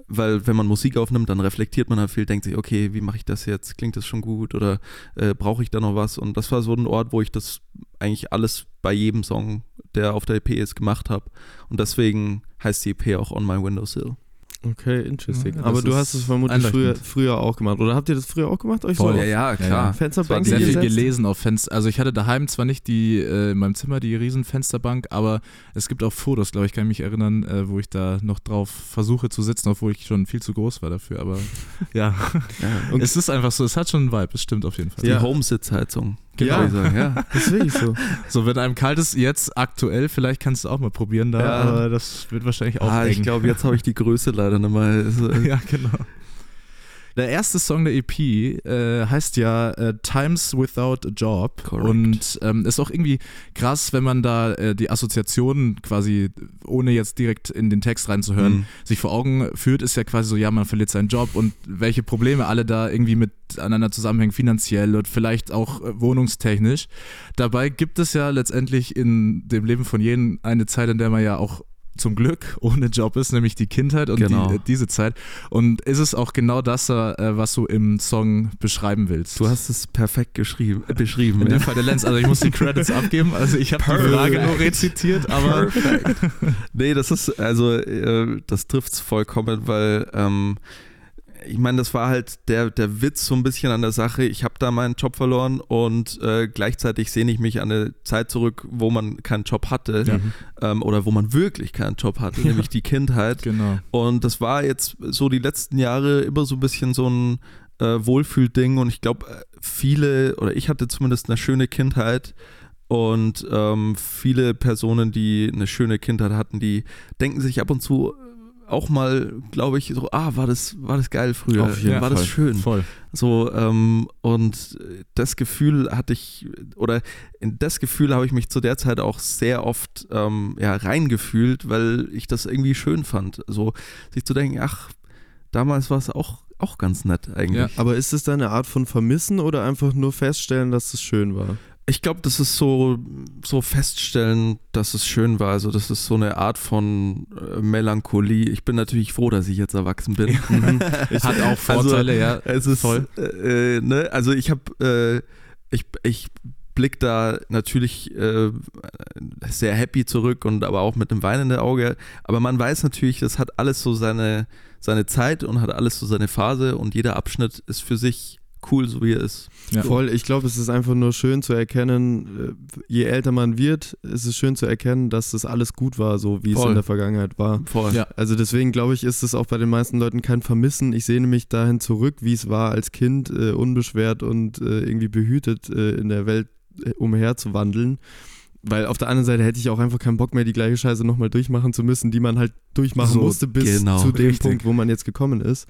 weil 0.07 0.47
wenn 0.47 0.55
man 0.55 0.67
Musik 0.67 0.95
aufnimmt, 0.95 1.29
dann 1.29 1.41
reflektiert 1.41 1.89
man 1.89 1.99
halt 1.99 2.11
viel, 2.11 2.25
denkt 2.25 2.45
sich, 2.45 2.57
okay, 2.57 2.93
wie 2.93 3.01
mache 3.01 3.17
ich 3.17 3.25
das 3.25 3.45
jetzt? 3.45 3.77
Klingt 3.77 3.97
das 3.97 4.05
schon 4.05 4.21
gut 4.21 4.55
oder 4.55 4.79
äh, 5.15 5.33
brauche 5.33 5.63
ich 5.63 5.69
da 5.69 5.81
noch 5.81 5.95
was? 5.95 6.17
Und 6.17 6.37
das 6.37 6.49
war 6.53 6.61
so 6.61 6.73
ein 6.73 6.87
Ort, 6.87 7.11
wo 7.11 7.21
ich 7.21 7.33
das 7.33 7.59
eigentlich 7.99 8.31
alles 8.31 8.67
bei 8.81 8.93
jedem 8.93 9.23
Song, 9.23 9.63
der 9.95 10.13
auf 10.13 10.25
der 10.25 10.37
EP 10.37 10.51
ist, 10.51 10.75
gemacht 10.75 11.09
habe. 11.09 11.25
Und 11.67 11.81
deswegen 11.81 12.43
heißt 12.63 12.85
die 12.85 12.91
EP 12.91 13.19
auch 13.19 13.31
On 13.31 13.45
My 13.45 13.61
Windowsill. 13.61 14.15
Okay, 14.61 15.03
interesting. 15.07 15.55
Ja, 15.55 15.63
Aber 15.63 15.81
du 15.81 15.95
hast 15.95 16.13
es 16.13 16.25
vermutlich 16.25 16.61
früher, 16.67 16.93
früher 16.93 17.37
auch 17.37 17.55
gemacht. 17.55 17.79
Oder 17.79 17.95
habt 17.95 18.09
ihr 18.09 18.15
das 18.15 18.25
früher 18.25 18.49
auch 18.49 18.57
gemacht? 18.59 18.83
Euch 18.83 18.97
Voll. 18.97 19.13
so 19.13 19.19
Ja, 19.19 19.23
ja, 19.25 19.55
klar. 19.55 19.93
Fensterbänke 19.93 20.49
Sehr 20.49 20.59
viel 20.59 20.81
gelesen 20.81 21.25
auf 21.25 21.37
Fenster. 21.37 21.71
Also 21.71 21.87
ich 21.87 21.97
hatte 21.97 22.11
daheim 22.11 22.49
zwar 22.49 22.65
nicht 22.65 22.87
die 22.87 23.19
äh, 23.19 23.51
in 23.51 23.57
meinem 23.57 23.73
Zimmer 23.75 24.01
die 24.01 24.15
riesen 24.15 24.43
Fensterbank, 24.43 25.07
aber 25.11 25.39
es 25.75 25.87
gibt 25.87 26.03
auch 26.03 26.11
Fotos, 26.11 26.51
glaube 26.51 26.65
ich, 26.65 26.73
kann 26.73 26.83
ich 26.83 26.87
mich 26.89 26.99
erinnern, 26.99 27.43
äh, 27.43 27.69
wo 27.69 27.79
ich 27.79 27.89
da 27.89 28.17
noch 28.21 28.39
drauf 28.39 28.69
versuche 28.69 29.29
zu 29.29 29.43
sitzen, 29.43 29.69
obwohl 29.69 29.93
ich 29.93 30.05
schon 30.05 30.25
viel 30.25 30.41
zu 30.41 30.53
groß 30.53 30.81
war 30.81 30.89
dafür. 30.89 31.19
Aber 31.21 31.37
ja, 31.93 32.13
Ja. 32.61 32.91
Und- 32.91 33.01
es 33.01 33.15
ist 33.15 33.29
einfach 33.29 33.53
so, 33.53 33.63
es 33.63 33.77
hat 33.77 33.89
schon 33.89 34.01
einen 34.01 34.11
Vibe, 34.11 34.33
es 34.33 34.41
stimmt 34.41 34.65
auf 34.65 34.77
jeden 34.77 34.89
Fall. 34.89 35.03
Die 35.05 35.09
Ja. 35.09 35.21
Homesitzheizung. 35.21 36.17
Genau. 36.47 36.67
sagen, 36.69 36.95
ja. 36.97 37.13
Das 37.33 37.47
ist 37.47 37.51
wirklich 37.51 37.73
so. 37.73 37.93
So, 38.27 38.45
wenn 38.45 38.57
einem 38.57 38.75
kalt 38.75 38.97
ist, 38.99 39.15
jetzt 39.15 39.57
aktuell, 39.57 40.09
vielleicht 40.09 40.41
kannst 40.41 40.63
du 40.65 40.69
auch 40.69 40.79
mal 40.79 40.89
probieren 40.91 41.31
da, 41.31 41.39
Ja. 41.41 41.51
aber 41.61 41.89
das 41.89 42.27
wird 42.31 42.45
wahrscheinlich 42.45 42.81
auch 42.81 42.91
Ah, 42.91 43.05
ich 43.05 43.21
glaube, 43.21 43.47
jetzt 43.47 43.63
habe 43.63 43.75
ich 43.75 43.83
die 43.83 43.93
Größe 43.93 44.31
leider 44.31 44.59
nicht 44.59 44.71
mehr. 44.71 44.79
Also, 45.05 45.31
ja, 45.31 45.59
genau. 45.69 45.89
Der 47.17 47.29
erste 47.29 47.59
Song 47.59 47.85
der 47.85 47.93
EP 47.95 48.19
äh, 48.19 49.05
heißt 49.05 49.37
ja 49.37 49.71
äh, 49.71 49.93
Times 50.03 50.55
Without 50.55 51.07
a 51.07 51.11
Job 51.15 51.63
Correct. 51.63 51.85
und 51.89 52.39
ähm, 52.41 52.65
ist 52.65 52.79
auch 52.79 52.89
irgendwie 52.89 53.19
krass, 53.53 53.91
wenn 53.93 54.03
man 54.03 54.21
da 54.23 54.53
äh, 54.53 54.75
die 54.75 54.89
Assoziationen 54.89 55.81
quasi, 55.81 56.29
ohne 56.65 56.91
jetzt 56.91 57.17
direkt 57.19 57.49
in 57.49 57.69
den 57.69 57.81
Text 57.81 58.07
reinzuhören, 58.09 58.53
Mhm. 58.59 58.65
sich 58.83 58.99
vor 58.99 59.11
Augen 59.11 59.49
führt, 59.55 59.81
ist 59.81 59.95
ja 59.97 60.03
quasi 60.03 60.29
so, 60.29 60.35
ja, 60.35 60.49
man 60.51 60.65
verliert 60.65 60.89
seinen 60.89 61.07
Job 61.09 61.29
und 61.33 61.53
welche 61.67 62.03
Probleme 62.03 62.45
alle 62.45 62.65
da 62.65 62.89
irgendwie 62.89 63.15
miteinander 63.15 63.91
zusammenhängen, 63.91 64.31
finanziell 64.31 64.95
und 64.95 65.07
vielleicht 65.07 65.51
auch 65.51 65.81
äh, 65.81 65.99
wohnungstechnisch. 65.99 66.85
Dabei 67.35 67.69
gibt 67.69 67.99
es 67.99 68.13
ja 68.13 68.29
letztendlich 68.29 68.95
in 68.95 69.47
dem 69.47 69.65
Leben 69.65 69.83
von 69.85 69.99
jedem 70.01 70.39
eine 70.43 70.65
Zeit, 70.67 70.89
in 70.89 70.97
der 70.97 71.09
man 71.09 71.23
ja 71.23 71.37
auch 71.37 71.61
zum 71.99 72.15
Glück 72.15 72.57
ohne 72.61 72.87
Job 72.87 73.15
ist, 73.15 73.31
nämlich 73.33 73.55
die 73.55 73.67
Kindheit 73.67 74.09
und 74.09 74.17
Genau. 74.17 74.49
die, 74.49 74.55
äh, 74.55 74.59
diese 74.67 74.87
Zeit. 74.87 75.15
Und 75.49 75.81
ist 75.81 75.99
es 75.99 76.15
auch 76.15 76.33
genau 76.33 76.61
das, 76.61 76.89
äh, 76.89 77.13
was 77.37 77.53
du 77.53 77.65
im 77.65 77.99
Song 77.99 78.51
beschreiben 78.59 79.09
willst? 79.09 79.39
Du 79.39 79.47
hast 79.47 79.69
es 79.69 79.87
perfekt 79.87 80.33
geschrieben, 80.33 80.83
äh, 80.87 80.93
beschrieben. 80.93 81.41
in 81.41 81.47
ja. 81.47 81.57
dem 81.57 81.61
Fall 81.61 81.75
der 81.75 81.83
Lenz, 81.83 82.05
also 82.05 82.17
ich 82.17 82.27
muss 82.27 82.39
die 82.39 82.51
Credits 82.51 82.89
abgeben. 82.91 83.33
Also 83.33 83.57
ich 83.57 83.73
habe 83.73 83.83
die. 83.83 84.09
Frage 84.09 84.41
nur 84.41 84.59
rezitiert, 84.59 85.29
aber 85.29 85.67
nee, 86.73 86.93
das 86.93 87.11
ist, 87.11 87.39
also, 87.39 87.73
äh, 87.73 88.41
das 88.47 88.67
trifft 88.67 88.93
es 88.93 88.99
vollkommen, 88.99 89.67
weil, 89.67 90.07
ähm, 90.13 90.57
ich 91.47 91.57
meine, 91.57 91.77
das 91.77 91.93
war 91.93 92.09
halt 92.09 92.47
der, 92.47 92.69
der 92.71 93.01
Witz 93.01 93.25
so 93.25 93.35
ein 93.35 93.43
bisschen 93.43 93.71
an 93.71 93.81
der 93.81 93.91
Sache. 93.91 94.23
Ich 94.23 94.43
habe 94.43 94.55
da 94.59 94.71
meinen 94.71 94.95
Job 94.95 95.15
verloren 95.15 95.59
und 95.61 96.19
äh, 96.21 96.47
gleichzeitig 96.47 97.11
sehne 97.11 97.31
ich 97.31 97.39
mich 97.39 97.61
an 97.61 97.71
eine 97.71 97.93
Zeit 98.03 98.29
zurück, 98.31 98.67
wo 98.69 98.89
man 98.89 99.21
keinen 99.23 99.43
Job 99.43 99.67
hatte 99.69 100.03
Ja. 100.07 100.19
ähm, 100.71 100.81
oder 100.81 101.05
wo 101.05 101.11
man 101.11 101.33
wirklich 101.33 101.73
keinen 101.73 101.95
Job 101.95 102.19
hatte, 102.19 102.41
nämlich 102.41 102.69
die 102.69 102.81
Kindheit. 102.81 103.41
genau. 103.43 103.79
Und 103.91 104.23
das 104.23 104.41
war 104.41 104.63
jetzt 104.63 104.97
so 105.01 105.29
die 105.29 105.39
letzten 105.39 105.77
Jahre 105.77 106.21
immer 106.21 106.45
so 106.45 106.55
ein 106.55 106.59
bisschen 106.59 106.93
so 106.93 107.09
ein 107.09 107.39
äh, 107.79 108.05
Wohlfühlding 108.05 108.77
und 108.77 108.89
ich 108.89 109.01
glaube, 109.01 109.25
äh, 109.27 109.43
viele, 109.61 110.35
oder 110.37 110.55
ich 110.55 110.67
hatte 110.69 110.87
zumindest 110.87 111.29
eine 111.29 111.37
schöne 111.37 111.67
Kindheit 111.67 112.35
und 112.87 113.45
ähm, 113.51 113.95
viele 113.95 114.53
Personen, 114.53 115.11
die 115.11 115.51
eine 115.53 115.67
schöne 115.67 115.99
Kindheit 115.99 116.31
hatten, 116.31 116.59
die 116.59 116.83
denken 117.21 117.39
sich 117.39 117.61
ab 117.61 117.69
und 117.69 117.81
zu 117.81 118.15
auch 118.69 118.89
mal, 118.89 119.33
glaube 119.51 119.77
ich, 119.77 119.91
so, 119.93 120.09
ah, 120.11 120.35
war 120.35 120.47
das, 120.47 120.75
war 120.81 120.97
das 120.97 121.09
geil 121.09 121.33
früher, 121.33 121.63
Auf 121.63 121.81
jeden 121.81 122.01
war 122.01 122.09
das 122.09 122.19
Fall. 122.19 122.27
schön. 122.27 122.55
Voll. 122.55 122.83
So, 123.11 123.51
ähm, 123.51 124.07
und 124.21 124.77
das 125.15 125.35
Gefühl 125.35 125.89
hatte 125.91 126.13
ich, 126.13 126.47
oder 126.75 127.01
in 127.39 127.57
das 127.57 127.79
Gefühl 127.79 128.13
habe 128.13 128.25
ich 128.25 128.31
mich 128.31 128.49
zu 128.49 128.61
der 128.61 128.77
Zeit 128.77 128.99
auch 128.99 129.19
sehr 129.19 129.65
oft 129.65 130.07
ähm, 130.11 130.55
ja, 130.59 130.75
reingefühlt, 130.75 131.67
weil 131.67 132.09
ich 132.11 132.27
das 132.27 132.45
irgendwie 132.45 132.75
schön 132.75 133.03
fand. 133.03 133.41
So, 133.47 133.73
sich 134.13 134.25
zu 134.25 134.33
denken, 134.33 134.59
ach, 134.59 134.89
damals 135.51 135.89
war 135.89 135.97
es 135.97 136.09
auch, 136.09 136.43
auch 136.57 136.77
ganz 136.77 137.05
nett 137.05 137.29
eigentlich. 137.35 137.75
Ja. 137.75 137.81
Aber 137.81 137.95
ist 137.95 138.13
es 138.13 138.23
dann 138.23 138.41
eine 138.41 138.51
Art 138.51 138.67
von 138.67 138.85
Vermissen 138.85 139.39
oder 139.39 139.63
einfach 139.63 139.93
nur 139.93 140.13
feststellen, 140.13 140.71
dass 140.71 140.93
es 140.93 141.01
schön 141.01 141.35
war? 141.35 141.57
Ich 141.89 142.01
glaube, 142.01 142.21
das 142.21 142.39
ist 142.39 142.55
so, 142.55 142.99
so 143.43 143.61
feststellen, 143.61 144.59
dass 144.71 144.93
es 144.93 145.05
schön 145.05 145.39
war. 145.39 145.51
Also, 145.51 145.71
das 145.71 145.89
ist 145.89 146.05
so 146.05 146.15
eine 146.15 146.37
Art 146.37 146.57
von 146.57 147.27
äh, 147.35 147.61
Melancholie. 147.61 148.49
Ich 148.49 148.63
bin 148.63 148.75
natürlich 148.75 149.11
froh, 149.11 149.29
dass 149.29 149.47
ich 149.47 149.57
jetzt 149.57 149.73
erwachsen 149.73 150.13
bin. 150.13 150.39
Hat 150.79 151.41
auch 151.41 151.57
Vorteile, 151.57 152.17
ja. 152.17 152.39
Es 152.45 152.67
ist 152.67 152.81
Voll. 152.81 153.07
Äh, 153.17 153.81
ne? 153.81 154.09
Also 154.11 154.31
ich 154.31 154.49
habe, 154.51 155.23
äh, 155.71 155.75
ich, 155.75 155.85
ich 156.03 156.27
blick 156.79 156.99
da 156.99 157.39
natürlich 157.49 158.15
äh, 158.15 158.51
sehr 159.49 159.73
happy 159.73 160.05
zurück 160.05 160.45
und 160.45 160.63
aber 160.63 160.79
auch 160.79 160.95
mit 160.95 161.11
einem 161.11 161.23
weinenden 161.23 161.59
Auge. 161.59 161.97
Aber 162.23 162.39
man 162.39 162.57
weiß 162.57 162.83
natürlich, 162.83 163.19
das 163.19 163.37
hat 163.37 163.59
alles 163.59 163.81
so 163.81 163.93
seine, 163.93 164.47
seine 164.79 165.05
Zeit 165.05 165.43
und 165.43 165.59
hat 165.59 165.71
alles 165.71 165.99
so 165.99 166.05
seine 166.05 166.27
Phase 166.27 166.77
und 166.77 166.95
jeder 166.95 167.17
Abschnitt 167.17 167.59
ist 167.67 167.83
für 167.83 167.97
sich 167.97 168.38
cool, 168.71 168.87
so 168.87 169.01
wie 169.01 169.13
er 169.13 169.21
ist. 169.21 169.49
Ja. 169.71 169.83
Voll, 169.83 170.09
ich 170.09 170.23
glaube, 170.23 170.47
es 170.47 170.57
ist 170.57 170.69
einfach 170.69 170.95
nur 170.95 171.13
schön 171.13 171.41
zu 171.41 171.53
erkennen, 171.53 172.57
äh, 172.75 172.81
je 172.87 173.03
älter 173.03 173.31
man 173.31 173.57
wird, 173.57 173.97
ist 174.03 174.25
es 174.25 174.35
schön 174.35 174.55
zu 174.55 174.65
erkennen, 174.65 175.09
dass 175.09 175.31
das 175.31 175.45
alles 175.45 175.73
gut 175.73 175.99
war, 175.99 176.19
so 176.19 176.43
wie 176.43 176.51
es 176.51 176.57
Voll. 176.57 176.69
in 176.69 176.75
der 176.75 176.83
Vergangenheit 176.83 177.37
war. 177.37 177.61
Voll. 177.65 177.93
Ja. 177.93 178.07
Also 178.15 178.35
deswegen 178.35 178.71
glaube 178.71 178.93
ich, 178.93 179.03
ist 179.03 179.23
es 179.23 179.35
auch 179.35 179.45
bei 179.45 179.57
den 179.57 179.69
meisten 179.69 179.99
Leuten 179.99 180.21
kein 180.21 180.41
Vermissen. 180.41 180.93
Ich 180.93 181.05
sehne 181.05 181.27
mich 181.27 181.47
dahin 181.47 181.79
zurück, 181.79 182.17
wie 182.21 182.33
es 182.33 182.49
war 182.49 182.71
als 182.71 182.91
Kind, 182.91 183.29
äh, 183.29 183.51
unbeschwert 183.51 184.23
und 184.23 184.59
äh, 184.59 184.81
irgendwie 184.81 185.07
behütet 185.07 185.69
äh, 185.69 185.91
in 185.91 186.09
der 186.09 186.25
Welt 186.25 186.47
äh, 186.83 186.91
umherzuwandeln. 186.91 187.99
Weil 188.61 188.87
auf 188.87 188.97
der 188.97 189.07
anderen 189.07 189.25
Seite 189.25 189.43
hätte 189.43 189.57
ich 189.57 189.69
auch 189.69 189.79
einfach 189.79 189.99
keinen 189.99 190.17
Bock 190.17 190.33
mehr, 190.33 190.43
die 190.43 190.51
gleiche 190.51 190.75
Scheiße 190.75 191.05
nochmal 191.05 191.29
durchmachen 191.29 191.71
zu 191.71 191.81
müssen, 191.81 192.11
die 192.11 192.19
man 192.19 192.37
halt 192.37 192.51
durchmachen 192.73 193.13
So, 193.13 193.21
musste 193.21 193.47
bis 193.47 193.79
genau, 193.79 193.99
zu 193.99 194.11
dem 194.11 194.27
richtig. 194.27 194.41
Punkt, 194.41 194.65
wo 194.65 194.73
man 194.73 194.89
jetzt 194.89 195.05
gekommen 195.05 195.39
ist. 195.39 195.65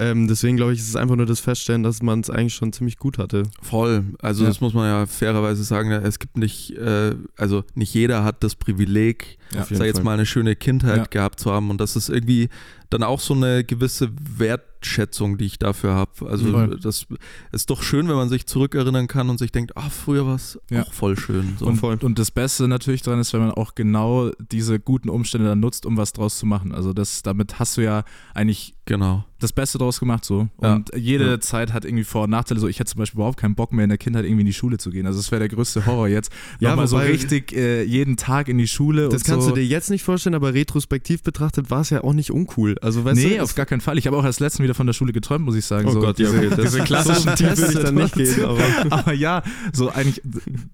Ähm, 0.00 0.26
deswegen 0.28 0.56
glaube 0.56 0.72
ich, 0.72 0.78
ist 0.80 0.88
es 0.88 0.96
einfach 0.96 1.14
nur 1.16 1.26
das 1.26 1.40
Feststellen, 1.40 1.82
dass 1.82 2.02
man 2.02 2.20
es 2.20 2.30
eigentlich 2.30 2.54
schon 2.54 2.72
ziemlich 2.72 2.96
gut 2.96 3.18
hatte. 3.18 3.42
Voll. 3.60 4.04
Also 4.20 4.44
Ja. 4.44 4.48
das 4.48 4.60
muss 4.62 4.72
man 4.72 4.86
ja 4.86 5.04
fairerweise 5.04 5.62
sagen. 5.62 5.90
Es 5.92 6.18
gibt 6.18 6.38
nicht, 6.38 6.70
äh, 6.76 7.14
also 7.36 7.64
nicht 7.74 7.92
jeder 7.92 8.24
hat 8.24 8.42
das 8.42 8.54
Privileg, 8.54 9.36
Ja. 9.54 9.64
Sag 9.64 9.86
jetzt 9.86 9.96
Fall. 9.96 10.04
mal, 10.04 10.14
eine 10.14 10.26
schöne 10.26 10.56
Kindheit 10.56 10.96
Ja. 10.98 11.04
gehabt 11.04 11.40
zu 11.40 11.50
haben. 11.50 11.70
Und 11.70 11.80
das 11.80 11.96
ist 11.96 12.08
irgendwie 12.08 12.48
dann 12.90 13.02
auch 13.04 13.20
so 13.20 13.34
eine 13.34 13.62
gewisse 13.64 14.10
Wertschätzung, 14.36 15.38
die 15.38 15.44
ich 15.46 15.58
dafür 15.58 15.94
habe. 15.94 16.28
Also 16.28 16.50
Voll. 16.50 16.78
das 16.80 17.06
ist 17.52 17.70
doch 17.70 17.82
schön, 17.82 18.08
wenn 18.08 18.16
man 18.16 18.28
sich 18.28 18.46
zurückerinnern 18.46 19.06
kann 19.06 19.30
und 19.30 19.38
sich 19.38 19.52
denkt, 19.52 19.76
ah, 19.76 19.90
früher 19.90 20.26
war 20.26 20.34
es 20.36 20.58
Ja. 20.70 20.82
auch 20.82 20.92
voll 20.92 21.16
schön. 21.16 21.56
So. 21.58 21.66
Und, 21.66 21.76
voll. 21.76 21.98
und 22.02 22.18
das 22.18 22.30
Beste 22.30 22.66
natürlich 22.68 23.02
dran 23.02 23.20
ist, 23.20 23.32
wenn 23.32 23.40
man 23.40 23.52
auch 23.52 23.74
genau 23.74 24.30
diese 24.50 24.80
guten 24.80 25.08
Umstände 25.08 25.46
dann 25.48 25.60
nutzt, 25.60 25.86
um 25.86 25.96
was 25.96 26.12
draus 26.12 26.38
zu 26.38 26.46
machen. 26.46 26.72
Also 26.74 26.92
das, 26.92 27.22
damit 27.22 27.58
hast 27.58 27.76
du 27.76 27.82
ja 27.82 28.02
eigentlich 28.34 28.74
genau. 28.86 29.24
das 29.38 29.52
Beste 29.52 29.78
draus 29.78 30.00
gemacht 30.00 30.24
so. 30.24 30.48
Ja. 30.60 30.74
Und 30.74 30.90
jede 30.96 31.30
Ja. 31.30 31.40
Zeit 31.40 31.72
hat 31.72 31.84
irgendwie 31.84 32.04
Vor- 32.04 32.24
und 32.24 32.30
Nachteile. 32.30 32.58
So, 32.60 32.66
ich 32.66 32.80
hätte 32.80 32.90
zum 32.90 32.98
Beispiel 32.98 33.18
überhaupt 33.18 33.38
keinen 33.38 33.54
Bock 33.54 33.72
mehr 33.72 33.84
in 33.84 33.88
der 33.90 33.98
Kindheit 33.98 34.24
irgendwie 34.24 34.40
in 34.40 34.46
die 34.46 34.52
Schule 34.52 34.78
zu 34.78 34.90
gehen. 34.90 35.06
Also 35.06 35.18
das 35.20 35.30
wäre 35.30 35.38
der 35.38 35.48
größte 35.48 35.86
Horror 35.86 36.08
jetzt. 36.08 36.32
Ja, 36.58 36.70
Nochmal 36.70 36.88
so 36.88 36.96
richtig 36.98 37.52
äh, 37.52 37.84
jeden 37.84 38.16
Tag 38.16 38.48
in 38.48 38.58
die 38.58 38.66
Schule. 38.68 39.04
Das 39.08 39.22
und 39.22 39.26
kannst 39.28 39.39
so. 39.39 39.39
Du 39.48 39.54
dir 39.54 39.64
jetzt 39.64 39.90
nicht 39.90 40.02
vorstellen, 40.02 40.34
aber 40.34 40.54
retrospektiv 40.54 41.22
betrachtet 41.22 41.70
war 41.70 41.80
es 41.80 41.90
ja 41.90 42.02
auch 42.04 42.12
nicht 42.12 42.30
uncool. 42.30 42.76
Also 42.80 43.04
weißt 43.04 43.16
nee, 43.20 43.36
du, 43.36 43.42
auf 43.42 43.54
gar 43.54 43.66
keinen 43.66 43.80
Fall. 43.80 43.98
Ich 43.98 44.06
habe 44.06 44.16
auch 44.16 44.24
erst 44.24 44.40
letztens 44.40 44.64
wieder 44.64 44.74
von 44.74 44.86
der 44.86 44.94
Schule 44.94 45.12
geträumt, 45.12 45.44
muss 45.44 45.56
ich 45.56 45.64
sagen. 45.64 45.88
Oh 45.88 45.92
so, 45.92 46.00
Gott, 46.00 46.18
ja, 46.18 46.26
diese, 46.30 46.38
okay, 46.38 46.48
das- 46.50 46.72
diese 46.72 46.84
klassischen 46.84 47.36
so 47.36 47.66
ich 47.66 47.78
dann 47.78 47.94
nicht 47.94 48.14
gehen, 48.14 48.44
aber- 48.44 48.62
aber 48.90 49.12
ja, 49.12 49.42
so 49.72 49.88
eigentlich 49.90 50.22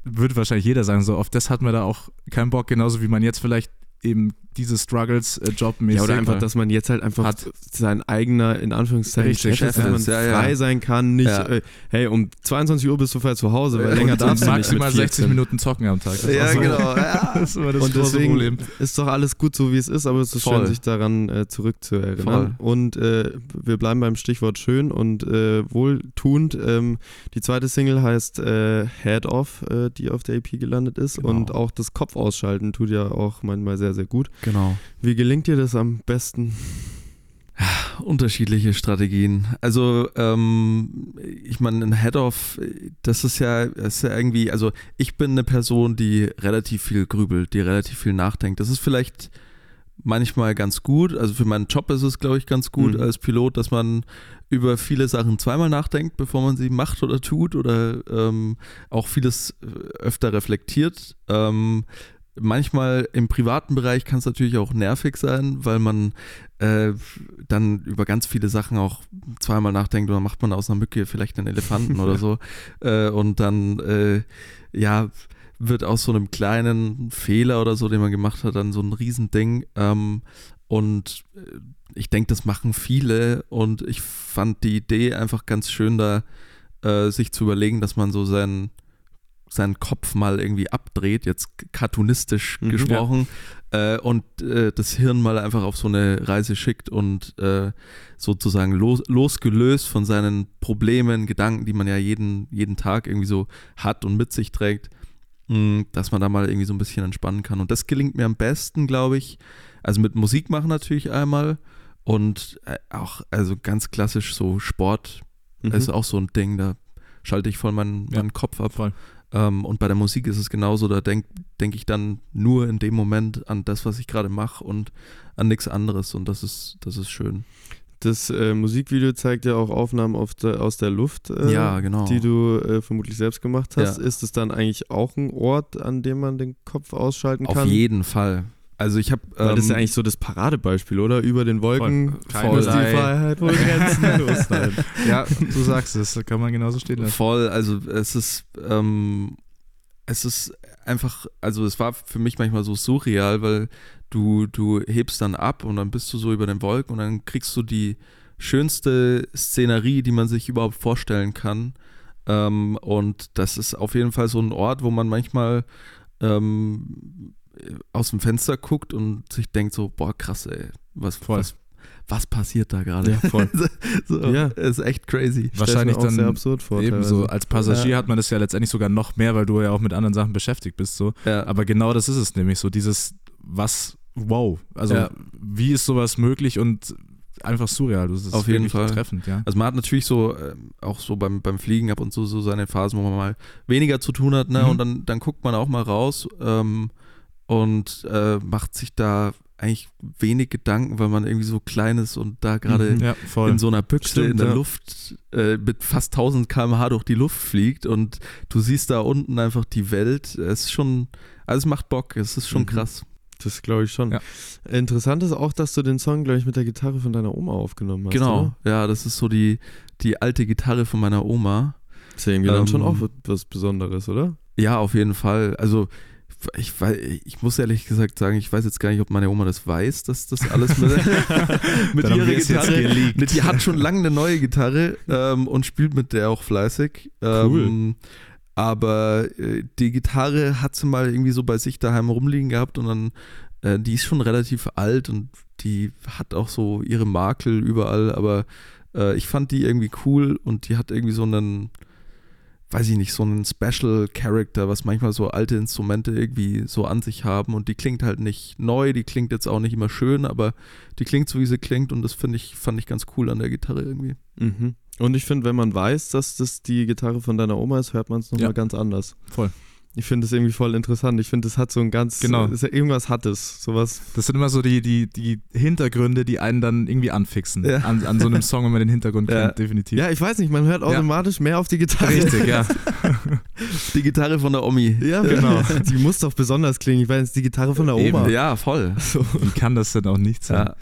würde 0.05 0.37
wahrscheinlich 0.37 0.65
jeder 0.65 0.85
sagen, 0.85 1.03
so 1.03 1.17
auf 1.17 1.31
das 1.31 1.51
hat 1.51 1.63
man 1.63 1.73
da 1.73 1.83
auch 1.83 2.09
keinen 2.31 2.51
Bock, 2.51 2.67
genauso 2.67 3.03
wie 3.03 3.09
man 3.09 3.23
jetzt 3.23 3.39
vielleicht 3.39 3.71
eben 4.03 4.33
diese 4.57 4.79
Struggles 4.79 5.39
äh, 5.39 5.51
jobmäßig 5.51 5.99
Ja, 5.99 6.05
oder 6.05 6.15
einfach, 6.15 6.39
dass 6.39 6.55
man 6.55 6.71
jetzt 6.71 6.91
halt 6.91 7.03
einfach 7.03 7.25
Hat. 7.25 7.47
sein 7.71 8.03
eigener, 8.03 8.59
in 8.59 8.73
Anführungszeichen, 8.73 9.31
Richtig, 9.31 9.57
Chef 9.59 9.69
ist, 9.71 9.79
dass 9.79 9.85
man 9.85 10.01
ja, 10.25 10.33
frei 10.41 10.51
ja. 10.51 10.57
sein 10.57 10.81
kann, 10.81 11.17
nicht, 11.17 11.27
Ja. 11.29 11.47
äh, 11.47 11.63
hey, 11.91 12.07
um 12.07 12.31
22 12.43 12.89
Uhr 12.89 12.97
bist 12.99 13.15
du 13.15 13.21
frei 13.21 13.35
zu 13.35 13.53
Hause, 13.53 13.79
weil 13.83 13.95
länger 13.95 14.17
darfst 14.17 14.43
du 14.43 14.47
nicht 14.47 14.57
maximal 14.57 14.89
mit 14.89 14.97
60 14.97 15.25
14. 15.25 15.29
Minuten 15.29 15.59
zocken 15.59 15.87
am 15.87 16.01
Tag. 16.01 16.15
Das 16.21 16.33
Ja, 16.35 16.49
so- 16.53 16.61
genau. 16.61 16.97
Ja. 16.97 17.33
Das 17.47 17.57
war 17.57 17.73
das 17.73 17.83
Und 17.83 17.93
große 17.95 18.13
deswegen 18.13 18.33
Problem. 18.33 18.59
ist 18.79 18.97
doch 18.99 19.07
alles 19.07 19.37
gut 19.39 19.55
so, 19.55 19.73
wie 19.73 19.77
es 19.77 19.89
ist, 19.89 20.07
aber 20.07 20.21
es 20.21 20.35
ist 20.35 20.43
Voll. 20.43 20.59
schön, 20.59 20.67
sich 20.67 20.81
daran 20.81 21.29
äh, 21.29 21.47
zurückzuerinnern. 21.49 22.25
Voll. 22.25 22.55
Und 22.59 22.97
äh, 22.97 23.31
wir 23.63 23.77
bleiben 23.77 24.01
beim 24.01 24.17
Stichwort 24.17 24.59
schön 24.59 24.91
und 24.91 25.23
äh, 25.25 25.63
wohltuend. 25.71 26.57
Ähm, 26.61 26.99
die 27.35 27.41
zweite 27.41 27.69
Single 27.69 28.03
heißt 28.03 28.39
äh, 28.39 28.87
Head 29.03 29.27
Off, 29.27 29.63
äh, 29.71 29.91
die 29.91 30.11
auf 30.11 30.23
der 30.23 30.37
EP 30.37 30.59
gelandet 30.59 30.99
ist. 30.99 31.17
Genau. 31.19 31.29
Und 31.29 31.51
auch 31.55 31.71
das 31.71 31.93
Kopf 31.93 32.17
ausschalten 32.17 32.73
tut 32.73 32.91
ja 32.91 33.11
auch 33.11 33.43
manchmal 33.43 33.77
sehr, 33.77 33.95
sehr 33.95 34.07
gut. 34.07 34.31
Genau. 34.47 34.79
Wie 35.03 35.17
gelingt 35.17 35.49
dir 35.49 35.57
das 35.57 35.75
am 35.75 35.99
besten? 36.07 36.55
Unterschiedliche 38.01 38.75
Strategien. 38.75 39.47
Also, 39.61 40.09
ähm, 40.15 41.15
ich 41.43 41.59
meine, 41.59 41.85
ein 41.85 42.01
Head-Off, 42.01 42.61
das 43.03 43.25
ist 43.25 43.41
ja, 43.41 43.67
das 43.67 43.97
ist 43.97 44.03
ja 44.03 44.17
irgendwie, 44.17 44.53
also 44.53 44.71
ich 44.99 45.17
bin 45.17 45.33
eine 45.33 45.43
Person, 45.43 45.97
die 45.97 46.25
relativ 46.39 46.83
viel 46.83 47.07
grübelt, 47.07 47.55
die 47.55 47.61
relativ 47.61 47.99
viel 47.99 48.13
nachdenkt. 48.13 48.61
Das 48.61 48.69
ist 48.69 48.79
vielleicht 48.79 49.31
manchmal 50.05 50.55
ganz 50.55 50.83
gut. 50.83 51.17
Also 51.17 51.35
für 51.35 51.47
meinen 51.47 51.67
Job 51.67 51.91
ist 51.91 52.03
es, 52.03 52.19
glaube 52.19 52.39
ich, 52.39 52.47
ganz 52.47 52.71
gut 52.71 52.95
Mhm. 52.95 53.01
als 53.01 53.19
Pilot, 53.19 53.57
dass 53.57 53.71
man 53.73 54.05
über 54.51 54.77
viele 54.77 55.09
Sachen 55.09 55.39
zweimal 55.41 55.71
nachdenkt, 55.71 56.17
bevor 56.17 56.43
man 56.43 56.57
sie 56.57 56.71
macht 56.71 57.03
oder 57.03 57.21
tut 57.21 57.57
oder 57.57 58.01
ähm, 58.09 58.59
auch 58.91 59.09
vieles 59.09 59.55
äh, 59.63 59.67
öfter 59.99 60.33
reflektiert. 60.33 61.17
Ähm, 61.29 61.85
manchmal 62.39 63.09
im 63.13 63.29
privaten 63.29 63.75
Bereich 63.75 64.05
kann 64.05 64.19
es 64.19 64.27
natürlich 64.27 64.59
auch 64.59 64.73
nervig 64.73 65.17
sein, 65.17 65.65
weil 65.65 65.79
man 65.79 66.13
äh, 66.59 66.93
dann 67.49 67.81
über 67.85 68.05
ganz 68.05 68.27
viele 68.27 68.49
Sachen 68.49 68.79
auch 68.79 69.01
zweimal 69.41 69.73
nachdenkt 69.73 70.11
oder 70.11 70.21
macht 70.21 70.43
man 70.43 70.53
aus 70.53 70.71
einer 70.71 70.79
Mücke 70.79 71.07
vielleicht 71.07 71.39
einen 71.39 71.49
Elefanten 71.49 72.01
oder 72.01 72.17
so. 72.19 72.39
Äh, 72.81 73.09
und 73.09 73.41
dann, 73.41 73.79
äh, 73.81 74.23
ja, 74.73 75.11
wird 75.59 75.85
aus 75.85 76.03
so 76.03 76.13
einem 76.13 76.31
kleinen 76.31 77.11
Fehler 77.11 77.61
oder 77.61 77.77
so, 77.77 77.89
den 77.89 78.01
man 78.01 78.11
gemacht 78.11 78.45
hat, 78.45 78.57
dann 78.57 78.73
so 78.73 78.81
ein 78.81 78.93
Riesending. 78.93 79.65
Ähm, 79.75 80.23
und 80.69 81.25
äh, 81.35 81.41
ich 81.95 82.11
denke, 82.11 82.29
das 82.29 82.45
machen 82.45 82.73
viele 82.73 83.45
und 83.49 83.83
ich 83.83 84.01
fand 84.03 84.63
die 84.65 84.77
Idee 84.77 85.15
einfach 85.15 85.47
ganz 85.47 85.71
schön, 85.71 85.99
da 85.99 86.25
äh, 86.83 87.11
sich 87.11 87.33
zu 87.33 87.45
überlegen, 87.45 87.81
dass 87.81 87.97
man 87.97 88.13
so 88.13 88.25
seinen, 88.25 88.71
seinen 89.49 89.79
Kopf 89.79 90.15
mal 90.15 90.41
irgendwie 90.41 90.71
abdreht, 90.71 91.25
jetzt 91.27 91.49
cartoonistisch 91.73 92.61
Mhm. 92.61 92.69
gesprochen, 92.71 93.29
äh, 93.71 93.99
und 93.99 94.25
äh, 94.43 94.73
das 94.73 94.93
Hirn 94.93 95.21
mal 95.23 95.39
einfach 95.39 95.63
auf 95.63 95.77
so 95.77 95.89
eine 95.89 96.27
Reise 96.29 96.57
schickt 96.57 96.89
und 96.89 97.39
äh, 97.39 97.73
sozusagen 98.17 98.73
los, 98.73 99.03
losgelöst 99.09 99.89
von 99.89 100.05
seinen 100.05 100.47
Problemen, 100.61 101.27
Gedanken, 101.27 101.65
die 101.65 101.73
man 101.73 101.87
ja 101.87 101.97
jeden, 101.97 102.49
jeden 102.51 102.77
Tag 102.77 103.07
irgendwie 103.07 103.27
so 103.27 103.47
hat 103.77 104.05
und 104.05 104.17
mit 104.17 104.33
sich 104.33 104.53
trägt, 104.53 104.91
mh, 105.49 105.85
dass 105.93 106.13
man 106.13 106.21
da 106.21 106.29
mal 106.29 106.49
irgendwie 106.49 106.67
so 106.67 106.75
ein 106.75 106.79
bisschen 106.79 107.05
entspannen 107.05 107.43
kann. 107.43 107.61
Und 107.61 107.71
das 107.71 107.87
gelingt 107.87 108.17
mir 108.17 108.25
am 108.25 108.37
besten, 108.37 108.87
glaube 108.87 109.17
ich. 109.19 109.39
Also 109.83 110.01
mit 110.01 110.15
Musik 110.17 110.51
machen 110.51 110.69
natürlich 110.69 111.11
einmal 111.13 111.59
und 112.05 112.61
äh, 112.67 112.77
auch, 112.91 113.23
also 113.31 113.57
ganz 113.57 113.91
klassisch 113.91 114.35
so 114.35 114.59
Sport 114.59 115.23
Mhm. 115.63 115.73
ist 115.73 115.89
auch 115.89 116.05
so 116.05 116.19
ein 116.19 116.29
Ding, 116.37 116.59
da 116.59 116.77
schalte 117.23 117.49
ich 117.49 117.57
voll 117.59 117.73
meinen, 117.73 118.07
Ja, 118.13 118.19
meinen 118.19 118.33
Kopf 118.33 118.61
ab. 118.61 118.73
voll. 118.75 118.93
Ähm, 119.33 119.65
und 119.65 119.79
bei 119.79 119.89
der 119.89 119.97
Musik 119.97 120.27
ist 120.27 120.39
es 120.39 120.51
genauso, 120.51 120.87
da 120.89 121.01
denke 121.01 121.29
denk 121.61 121.75
ich 121.75 121.85
dann 121.87 122.21
nur 122.33 122.69
in 122.69 122.79
dem 122.79 122.95
Moment 122.95 123.49
an 123.49 123.65
das, 123.65 123.85
was 123.85 123.99
ich 123.99 124.07
gerade 124.07 124.29
mache 124.29 124.63
und 124.63 124.93
an 125.37 125.49
nichts 125.49 125.67
anderes 125.69 126.15
und 126.15 126.29
das 126.29 126.43
ist, 126.43 126.77
das 126.81 126.97
ist 126.97 127.11
schön. 127.11 127.45
Das 128.01 128.29
äh, 128.31 128.53
Musikvideo 128.55 129.13
zeigt 129.13 129.47
ja 129.47 129.55
auch 129.55 129.71
Aufnahmen 129.71 130.17
auf 130.17 130.35
der, 130.35 130.61
aus 130.63 130.77
der 130.77 130.91
Luft, 130.91 131.31
äh, 131.31 131.51
Ja, 131.51 131.81
genau. 131.81 132.05
die 132.07 132.21
du 132.21 132.59
äh, 132.61 132.83
vermutlich 132.83 133.17
selbst 133.17 133.41
gemacht 133.41 133.77
hast. 133.79 133.99
Ja. 133.99 134.05
Ist 134.05 134.23
es 134.23 134.33
dann 134.33 134.51
eigentlich 134.51 134.91
auch 134.91 135.17
ein 135.17 135.31
Ort, 135.31 135.81
an 135.81 136.03
dem 136.03 136.21
man 136.21 136.37
den 136.37 136.57
Kopf 136.67 136.93
ausschalten 136.93 137.47
Auf 137.47 137.55
kann? 137.55 137.69
jeden 137.69 138.05
Fall. 138.05 138.45
Also 138.79 138.99
ich 138.99 139.11
habe 139.11 139.23
Weil 139.37 139.55
das 139.55 139.65
ist 139.65 139.71
ja 139.71 139.75
ähm, 139.75 139.79
eigentlich 139.79 139.93
so 139.93 140.03
das 140.03 140.17
Paradebeispiel, 140.17 141.01
oder? 141.01 141.21
Über 141.21 141.45
den 141.45 141.63
Wolken, 141.63 142.19
Voll. 142.29 142.59
ist 142.59 142.67
die 142.67 142.73
Freiheit, 142.73 143.41
wo 143.41 143.47
Grenzen 143.47 144.19
los 144.27 144.49
sein. 144.49 144.77
Ja, 145.09 145.25
du 145.41 145.63
sagst 145.63 145.97
es, 145.97 146.19
kann 146.27 146.41
man 146.41 146.53
genauso 146.53 146.79
stehen 146.79 146.99
lassen. 146.99 147.13
Voll, 147.13 147.49
also 147.49 147.79
es 147.89 148.15
ist, 148.15 148.45
ähm, 148.69 149.37
es 150.05 150.25
ist 150.25 150.53
einfach, 150.85 151.27
also 151.41 151.65
es 151.65 151.79
war 151.81 151.95
für 151.95 152.19
mich 152.19 152.39
manchmal 152.39 152.65
so 152.65 152.75
surreal, 152.75 153.41
weil 153.41 153.69
du, 154.11 154.47
du 154.47 154.81
hebst 154.81 155.21
dann 155.21 155.35
ab 155.35 155.65
und 155.65 155.77
dann 155.77 155.91
bist 155.91 156.13
du 156.13 156.19
so 156.19 156.33
über 156.33 156.47
den 156.47 156.61
Wolken 156.61 156.93
und 156.93 156.99
dann 156.99 157.25
kriegst 157.25 157.57
du 157.57 157.63
die 157.63 157.97
schönste 158.39 159.27
Szenerie, 159.35 160.03
die 160.03 160.13
man 160.13 160.29
sich 160.29 160.49
überhaupt 160.49 160.77
vorstellen 160.77 161.33
kann. 161.33 161.75
Ähm, 162.27 162.77
und 162.83 163.39
das 163.39 163.57
ist 163.57 163.75
auf 163.75 163.95
jeden 163.95 164.13
Fall 164.13 164.29
so 164.29 164.41
ein 164.41 164.53
Ort, 164.53 164.83
wo 164.83 164.91
man 164.91 165.09
manchmal 165.09 165.65
ähm, 166.21 167.35
aus 167.93 168.11
dem 168.11 168.21
Fenster 168.21 168.57
guckt 168.57 168.93
und 168.95 169.25
sich 169.33 169.51
denkt 169.51 169.75
so, 169.75 169.89
boah, 169.89 170.17
krass, 170.17 170.47
ey, 170.47 170.67
was, 170.95 171.17
Voll. 171.17 171.39
was, 171.39 171.55
was 172.09 172.27
passiert 172.27 172.73
da 172.73 172.83
gerade? 172.83 173.13
Ja, 173.13 173.29
voll. 173.29 173.49
so, 174.07 174.21
Ja. 174.33 174.47
Ist 174.49 174.79
echt 174.79 175.07
crazy. 175.07 175.51
Wahrscheinlich 175.57 175.97
dann 175.97 176.15
sehr 176.15 176.27
absurd 176.29 176.63
vor. 176.63 176.81
Ebenso, 176.83 177.17
teilweise. 177.23 177.33
als 177.33 177.47
Passagier 177.47 177.97
hat 177.97 178.09
man 178.09 178.17
das 178.17 178.31
ja 178.31 178.39
letztendlich 178.39 178.71
sogar 178.71 178.89
noch 178.89 179.17
mehr, 179.17 179.35
weil 179.35 179.47
du 179.47 179.61
ja 179.61 179.71
auch 179.71 179.81
mit 179.81 179.93
anderen 179.93 180.15
Sachen 180.15 180.33
beschäftigt 180.33 180.77
bist. 180.77 180.97
So. 180.97 181.13
Ja. 181.25 181.47
Aber 181.47 181.65
genau 181.65 181.93
das 181.93 182.09
ist 182.09 182.17
es 182.17 182.37
nämlich, 182.37 182.59
so 182.59 182.71
dieses, 182.71 183.15
was, 183.41 183.97
wow. 184.15 184.59
Also, 184.75 184.95
Ja. 184.95 185.11
wie 185.41 185.73
ist 185.73 185.85
sowas 185.85 186.17
möglich 186.19 186.59
und 186.59 186.95
einfach 187.43 187.69
surreal. 187.69 188.09
Das 188.09 188.25
ist 188.25 188.33
Auf 188.33 188.49
jeden 188.49 188.69
Fall. 188.71 188.87
treffend, 188.89 189.27
ja. 189.27 189.43
Also 189.45 189.59
man 189.59 189.67
hat 189.67 189.75
natürlich 189.75 190.07
so, 190.07 190.37
ähm, 190.37 190.71
auch 190.81 191.01
so 191.01 191.17
beim, 191.17 191.43
beim 191.43 191.59
Fliegen 191.59 191.91
ab 191.91 192.01
und 192.01 192.13
zu 192.13 192.25
so 192.25 192.41
seine 192.41 192.67
Phasen, 192.67 192.99
wo 192.99 193.03
man 193.03 193.17
mal 193.17 193.37
weniger 193.67 194.01
zu 194.01 194.13
tun 194.13 194.35
hat, 194.35 194.49
ne? 194.49 194.63
Mhm. 194.63 194.69
Und 194.71 194.79
dann, 194.79 195.07
dann 195.07 195.19
guckt 195.19 195.45
man 195.45 195.55
auch 195.55 195.69
mal 195.69 195.83
raus 195.83 196.27
ähm, 196.41 196.91
und 197.47 198.07
äh, 198.11 198.39
macht 198.39 198.75
sich 198.75 198.95
da 198.95 199.33
eigentlich 199.59 199.89
wenig 200.19 200.51
Gedanken, 200.51 200.99
weil 200.99 201.09
man 201.09 201.27
irgendwie 201.27 201.47
so 201.47 201.61
klein 201.61 201.97
ist 201.97 202.19
und 202.19 202.37
da 202.43 202.59
gerade 202.59 202.95
Ja, 203.01 203.15
voll. 203.15 203.51
in 203.51 203.59
so 203.59 203.69
einer 203.69 203.81
Büchse 203.81 204.11
Stimmt, 204.11 204.31
in 204.33 204.37
der 204.37 204.49
ja. 204.49 204.53
Luft 204.55 205.15
äh, 205.33 205.57
mit 205.57 205.83
fast 205.83 206.13
1000 206.15 206.47
km/h 206.49 206.91
durch 206.91 207.05
die 207.05 207.15
Luft 207.15 207.37
fliegt 207.39 207.87
und 207.87 208.19
du 208.51 208.61
siehst 208.61 208.91
da 208.91 209.01
unten 209.01 209.39
einfach 209.39 209.65
die 209.65 209.91
Welt. 209.91 210.35
Es 210.35 210.65
ist 210.65 210.73
schon, 210.73 211.09
also 211.47 211.59
es 211.59 211.67
macht 211.67 211.89
Bock, 211.89 212.17
es 212.17 212.37
ist 212.37 212.49
schon 212.49 212.63
Mhm. 212.63 212.67
krass. 212.67 213.03
Das 213.43 213.63
glaube 213.63 213.85
ich 213.85 213.93
schon. 213.93 214.13
Ja. 214.13 214.21
Interessant 214.71 215.23
ist 215.23 215.33
auch, 215.33 215.53
dass 215.55 215.73
du 215.75 215.83
den 215.83 215.99
Song, 215.99 216.25
glaube 216.25 216.39
ich, 216.39 216.45
mit 216.47 216.57
der 216.57 216.65
Gitarre 216.65 217.01
von 217.01 217.13
deiner 217.15 217.35
Oma 217.35 217.53
aufgenommen 217.53 218.07
hast. 218.07 218.13
Genau, 218.13 218.55
Oder? 218.65 218.71
ja, 218.71 218.87
das 218.87 219.07
ist 219.07 219.17
so 219.19 219.29
die, 219.29 219.59
die 220.03 220.21
alte 220.21 220.45
Gitarre 220.47 220.85
von 220.87 221.01
meiner 221.01 221.25
Oma. 221.25 221.75
Das 222.13 222.23
ist 222.23 222.27
ja 222.27 222.33
irgendwie 222.35 222.51
dann 222.51 222.61
Ähm, 222.61 222.67
schon 222.67 222.83
auch 222.83 222.97
was 223.25 223.45
Besonderes, 223.47 224.09
oder? 224.09 224.37
Ja, 224.59 224.79
auf 224.79 224.95
jeden 224.95 225.13
Fall. 225.15 225.55
Also 225.57 225.89
ich, 226.57 226.73
ich 227.25 227.43
muss 227.43 227.59
ehrlich 227.59 227.87
gesagt 227.87 228.19
sagen, 228.19 228.37
ich 228.37 228.53
weiß 228.53 228.65
jetzt 228.65 228.79
gar 228.79 228.91
nicht, 228.91 229.01
ob 229.01 229.11
meine 229.11 229.29
Oma 229.31 229.45
das 229.45 229.67
weiß, 229.67 230.05
dass 230.05 230.27
das 230.27 230.51
alles 230.51 230.79
mit, 230.79 230.91
mit 231.95 232.09
ihrer 232.09 232.27
Gitarre. 232.27 232.83
Ne, 233.17 233.27
Die 233.27 233.43
hat 233.43 233.63
schon 233.63 233.77
lange 233.77 234.01
eine 234.01 234.11
neue 234.11 234.39
Gitarre 234.39 234.97
ähm, 235.09 235.49
und 235.49 235.67
spielt 235.67 235.95
mit 235.95 236.13
der 236.13 236.31
auch 236.31 236.43
fleißig. 236.43 237.11
Ähm, 237.23 237.97
aber 238.55 239.29
äh, 239.39 239.65
die 239.79 239.91
Gitarre 239.91 240.63
hat 240.63 240.77
sie 240.77 240.87
mal 240.87 241.11
irgendwie 241.13 241.33
so 241.33 241.43
bei 241.43 241.59
sich 241.59 241.79
daheim 241.79 242.11
rumliegen 242.11 242.49
gehabt 242.49 242.79
und 242.79 242.87
dann, 242.87 243.13
äh, 243.63 243.79
die 243.79 243.95
ist 243.95 244.05
schon 244.05 244.21
relativ 244.21 244.69
alt 244.77 245.09
und 245.09 245.29
die 245.61 245.93
hat 246.19 246.35
auch 246.35 246.49
so 246.49 246.83
ihre 246.83 247.07
Makel 247.07 247.63
überall, 247.63 248.15
aber 248.15 248.47
äh, 248.95 249.17
ich 249.17 249.27
fand 249.27 249.51
die 249.51 249.63
irgendwie 249.63 249.91
cool 250.05 250.39
und 250.43 250.69
die 250.69 250.77
hat 250.77 250.91
irgendwie 250.91 251.13
so 251.13 251.25
einen, 251.25 251.71
weiß 252.77 252.91
ich 252.91 252.99
nicht, 252.99 253.15
so 253.15 253.23
einen 253.23 253.45
Special 253.47 254.07
Character, 254.13 254.69
was 254.69 254.85
manchmal 254.85 255.13
so 255.15 255.29
alte 255.29 255.57
Instrumente 255.57 256.11
irgendwie 256.11 256.65
so 256.67 256.85
an 256.85 257.01
sich 257.01 257.25
haben 257.25 257.55
und 257.55 257.69
die 257.69 257.75
klingt 257.75 258.03
halt 258.03 258.21
nicht 258.21 258.59
neu, 258.59 258.93
die 258.93 259.03
klingt 259.05 259.33
jetzt 259.33 259.47
auch 259.47 259.61
nicht 259.61 259.73
immer 259.73 259.89
schön, 259.89 260.27
aber 260.27 260.53
die 260.99 261.05
klingt 261.05 261.29
so, 261.31 261.39
wie 261.41 261.47
sie 261.47 261.57
klingt 261.57 261.91
und 261.91 262.03
das 262.03 262.13
finde 262.13 262.37
ich, 262.37 262.55
fand 262.55 262.79
ich 262.79 262.85
ganz 262.85 263.07
cool 263.17 263.31
an 263.31 263.39
der 263.39 263.49
Gitarre 263.49 263.81
irgendwie. 263.81 264.17
Mhm. 264.39 264.75
Und 264.99 265.15
ich 265.15 265.25
finde, 265.25 265.47
wenn 265.47 265.57
man 265.57 265.73
weiß, 265.75 266.11
dass 266.11 266.37
das 266.37 266.61
die 266.63 266.85
Gitarre 266.85 267.21
von 267.23 267.39
deiner 267.39 267.57
Oma 267.57 267.79
ist, 267.79 267.95
hört 267.95 268.11
man 268.11 268.21
es 268.21 268.31
nochmal 268.31 268.49
Ja. 268.49 268.53
ganz 268.53 268.75
anders. 268.75 269.17
Voll. 269.31 269.51
Ich 269.99 270.05
finde 270.05 270.27
es 270.27 270.33
irgendwie 270.33 270.53
voll 270.53 270.75
interessant. 270.75 271.19
Ich 271.21 271.29
finde, 271.31 271.49
es 271.49 271.57
hat 271.57 271.73
so 271.73 271.81
ein 271.81 271.91
ganz, 271.91 272.21
Genau. 272.21 272.45
ist 272.47 272.63
ja 272.63 272.69
irgendwas 272.71 273.09
hat 273.09 273.25
es, 273.25 273.63
sowas. 273.63 274.03
Das 274.15 274.27
sind 274.27 274.37
immer 274.37 274.51
so 274.51 274.61
die, 274.61 274.83
die, 274.83 275.07
die 275.07 275.41
Hintergründe, 275.55 276.27
die 276.27 276.39
einen 276.39 276.61
dann 276.61 276.87
irgendwie 276.87 277.11
anfixen. 277.11 277.65
Ja. 277.65 277.79
An, 277.79 278.05
an 278.05 278.21
so 278.21 278.27
einem 278.27 278.43
Song, 278.43 278.67
wenn 278.67 278.73
man 278.73 278.81
den 278.81 278.91
Hintergrund 278.91 279.31
Ja. 279.31 279.47
kennt, 279.47 279.59
definitiv. 279.59 279.99
Ja, 279.99 280.11
ich 280.11 280.21
weiß 280.21 280.37
nicht, 280.39 280.53
man 280.53 280.67
hört 280.67 280.83
automatisch 280.83 281.41
mehr 281.41 281.59
auf 281.59 281.69
die 281.69 281.79
Gitarre. 281.79 282.13
Richtig, 282.13 282.47
ja. 282.47 282.67
Die 283.95 284.03
Gitarre 284.03 284.39
von 284.39 284.53
der 284.53 284.63
Omi. 284.63 284.97
Ja, 285.01 285.23
genau. 285.23 285.63
Die 285.89 285.95
muss 285.97 286.19
doch 286.19 286.35
besonders 286.35 286.79
klingen. 286.79 287.03
Ich 287.03 287.09
weiß, 287.09 287.33
die 287.33 287.41
Gitarre 287.43 287.75
von 287.75 287.87
der 287.87 287.97
Oma. 287.97 288.23
Eben, 288.25 288.31
Ja, 288.31 288.55
voll. 288.57 288.95
So. 288.99 289.25
Wie 289.41 289.59
kann 289.59 289.75
das 289.75 289.93
denn 289.93 290.07
auch 290.07 290.19
nicht 290.19 290.45
sein? 290.45 290.67
Ja. 290.67 290.77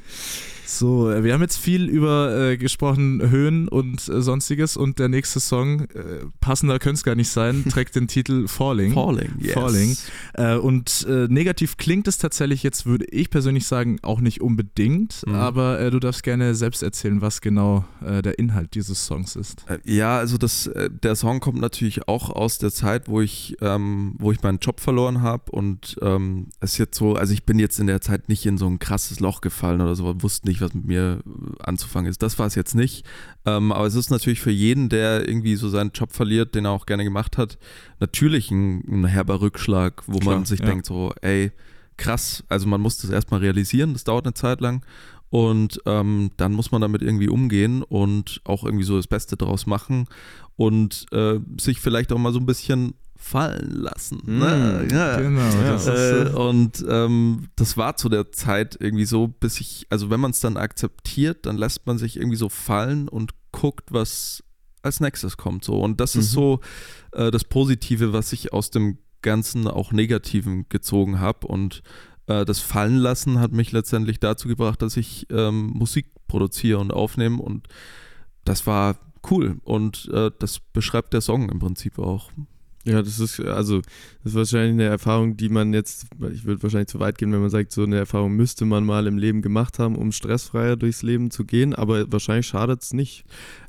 So, 0.66 1.10
äh, 1.10 1.22
wir 1.22 1.34
haben 1.34 1.42
jetzt 1.42 1.58
viel 1.58 1.88
über 1.88 2.34
äh, 2.36 2.56
gesprochen, 2.56 3.20
Höhen 3.30 3.68
und 3.68 4.08
äh, 4.08 4.22
sonstiges 4.22 4.76
und 4.76 4.98
der 4.98 5.08
nächste 5.08 5.40
Song, 5.40 5.82
äh, 5.90 6.24
passender 6.40 6.78
könnte 6.78 6.96
es 6.96 7.04
gar 7.04 7.14
nicht 7.14 7.28
sein, 7.28 7.64
trägt 7.70 7.94
den 7.96 8.08
Titel 8.08 8.48
Falling. 8.48 8.92
Falling, 8.94 9.32
yes. 9.38 9.52
Falling. 9.52 9.96
Äh, 10.34 10.56
und 10.56 11.06
äh, 11.08 11.26
negativ 11.28 11.76
klingt 11.76 12.08
es 12.08 12.18
tatsächlich 12.18 12.62
jetzt, 12.62 12.86
würde 12.86 13.04
ich 13.06 13.30
persönlich 13.30 13.66
sagen, 13.66 13.98
auch 14.02 14.20
nicht 14.20 14.40
unbedingt, 14.40 15.22
Mhm. 15.26 15.34
aber 15.34 15.90
du 15.90 16.00
darfst 16.00 16.22
gerne 16.22 16.54
selbst 16.54 16.82
erzählen, 16.82 17.20
was 17.20 17.40
genau 17.40 17.84
der 18.00 18.38
Inhalt 18.38 18.74
dieses 18.74 19.06
Songs 19.06 19.36
ist. 19.36 19.64
Ja, 19.84 20.18
also 20.18 20.38
das, 20.38 20.70
der 21.02 21.14
Song 21.16 21.40
kommt 21.40 21.60
natürlich 21.60 22.08
auch 22.08 22.30
aus 22.30 22.58
der 22.58 22.70
Zeit, 22.72 23.08
wo 23.08 23.20
ich, 23.20 23.56
ähm, 23.60 24.14
wo 24.18 24.32
ich 24.32 24.42
meinen 24.42 24.58
Job 24.58 24.80
verloren 24.80 25.22
habe 25.22 25.50
und 25.52 25.96
ähm, 26.02 26.48
es 26.60 26.72
ist 26.72 26.78
jetzt 26.78 26.98
so, 26.98 27.14
also 27.14 27.32
ich 27.32 27.44
bin 27.44 27.58
jetzt 27.58 27.78
in 27.78 27.86
der 27.86 28.00
Zeit 28.00 28.28
nicht 28.28 28.44
in 28.46 28.58
so 28.58 28.66
ein 28.66 28.78
krasses 28.78 29.20
Loch 29.20 29.40
gefallen 29.40 29.80
oder 29.80 29.94
so, 29.94 30.22
wusste 30.22 30.48
nicht, 30.48 30.53
was 30.60 30.74
mit 30.74 30.84
mir 30.84 31.20
äh, 31.24 31.62
anzufangen 31.62 32.10
ist. 32.10 32.22
Das 32.22 32.38
war 32.38 32.46
es 32.46 32.54
jetzt 32.54 32.74
nicht. 32.74 33.06
Ähm, 33.44 33.72
aber 33.72 33.86
es 33.86 33.94
ist 33.94 34.10
natürlich 34.10 34.40
für 34.40 34.50
jeden, 34.50 34.88
der 34.88 35.26
irgendwie 35.28 35.56
so 35.56 35.68
seinen 35.68 35.92
Job 35.92 36.12
verliert, 36.12 36.54
den 36.54 36.64
er 36.64 36.72
auch 36.72 36.86
gerne 36.86 37.04
gemacht 37.04 37.38
hat, 37.38 37.58
natürlich 38.00 38.50
ein, 38.50 38.84
ein 38.88 39.04
herber 39.06 39.40
Rückschlag, 39.40 40.02
wo 40.06 40.18
Klar, 40.18 40.36
man 40.36 40.44
sich 40.44 40.60
ja. 40.60 40.66
denkt 40.66 40.86
so, 40.86 41.12
ey, 41.20 41.52
krass, 41.96 42.44
also 42.48 42.66
man 42.66 42.80
muss 42.80 42.98
das 42.98 43.10
erstmal 43.10 43.40
realisieren, 43.40 43.92
das 43.92 44.04
dauert 44.04 44.26
eine 44.26 44.34
Zeit 44.34 44.60
lang. 44.60 44.84
Und 45.30 45.80
ähm, 45.86 46.30
dann 46.36 46.52
muss 46.52 46.70
man 46.70 46.80
damit 46.80 47.02
irgendwie 47.02 47.28
umgehen 47.28 47.82
und 47.82 48.40
auch 48.44 48.62
irgendwie 48.64 48.84
so 48.84 48.96
das 48.96 49.08
Beste 49.08 49.36
draus 49.36 49.66
machen 49.66 50.06
und 50.54 51.06
äh, 51.10 51.40
sich 51.58 51.80
vielleicht 51.80 52.12
auch 52.12 52.18
mal 52.18 52.32
so 52.32 52.38
ein 52.38 52.46
bisschen 52.46 52.94
fallen 53.24 53.70
lassen. 53.70 54.20
Ne? 54.26 54.86
Ja. 54.92 55.16
Genau, 55.18 55.50
das 55.62 55.86
ist, 55.86 56.32
Äh, 56.32 56.36
und 56.36 56.84
ähm, 56.86 57.48
das 57.56 57.78
war 57.78 57.96
zu 57.96 58.10
der 58.10 58.30
Zeit 58.32 58.76
irgendwie 58.78 59.06
so, 59.06 59.28
bis 59.28 59.60
ich, 59.60 59.86
also 59.88 60.10
wenn 60.10 60.20
man 60.20 60.32
es 60.32 60.40
dann 60.40 60.58
akzeptiert, 60.58 61.46
dann 61.46 61.56
lässt 61.56 61.86
man 61.86 61.96
sich 61.96 62.16
irgendwie 62.18 62.36
so 62.36 62.50
fallen 62.50 63.08
und 63.08 63.32
guckt, 63.50 63.92
was 63.92 64.44
als 64.82 65.00
nächstes 65.00 65.38
kommt. 65.38 65.64
So. 65.64 65.80
Und 65.80 66.00
das 66.00 66.16
ist 66.16 66.32
Mhm. 66.32 66.34
so 66.34 66.60
äh, 67.12 67.30
das 67.30 67.44
Positive, 67.44 68.12
was 68.12 68.32
ich 68.34 68.52
aus 68.52 68.70
dem 68.70 68.98
Ganzen 69.22 69.68
auch 69.68 69.90
Negativen 69.90 70.66
gezogen 70.68 71.18
habe. 71.18 71.46
Und 71.46 71.82
äh, 72.26 72.44
das 72.44 72.60
Fallenlassen 72.60 73.40
hat 73.40 73.52
mich 73.52 73.72
letztendlich 73.72 74.20
dazu 74.20 74.48
gebracht, 74.48 74.82
dass 74.82 74.98
ich 74.98 75.26
ähm, 75.30 75.68
Musik 75.68 76.10
produziere 76.28 76.78
und 76.78 76.92
aufnehme. 76.92 77.40
Und 77.40 77.68
das 78.44 78.66
war 78.66 78.96
cool. 79.30 79.56
Und 79.64 80.10
äh, 80.12 80.30
das 80.38 80.60
beschreibt 80.60 81.14
der 81.14 81.22
Song 81.22 81.48
im 81.48 81.58
Prinzip 81.58 81.98
auch. 81.98 82.30
Ja, 82.86 83.00
das 83.00 83.18
ist 83.18 83.40
also 83.40 83.80
das 84.22 84.32
ist 84.32 84.34
wahrscheinlich 84.34 84.72
eine 84.72 84.84
Erfahrung, 84.84 85.38
die 85.38 85.48
man 85.48 85.72
jetzt, 85.72 86.06
ich 86.32 86.44
würde 86.44 86.62
wahrscheinlich 86.62 86.88
zu 86.88 87.00
weit 87.00 87.16
gehen, 87.16 87.32
wenn 87.32 87.40
man 87.40 87.48
sagt, 87.48 87.72
so 87.72 87.82
eine 87.82 87.96
Erfahrung 87.96 88.36
müsste 88.36 88.66
man 88.66 88.84
mal 88.84 89.06
im 89.06 89.16
Leben 89.16 89.40
gemacht 89.40 89.78
haben, 89.78 89.96
um 89.96 90.12
stressfreier 90.12 90.76
durchs 90.76 91.02
Leben 91.02 91.30
zu 91.30 91.46
gehen, 91.46 91.74
aber 91.74 92.12
wahrscheinlich 92.12 92.46
schadet 92.46 92.82
es 92.82 92.92
nicht. 92.92 93.24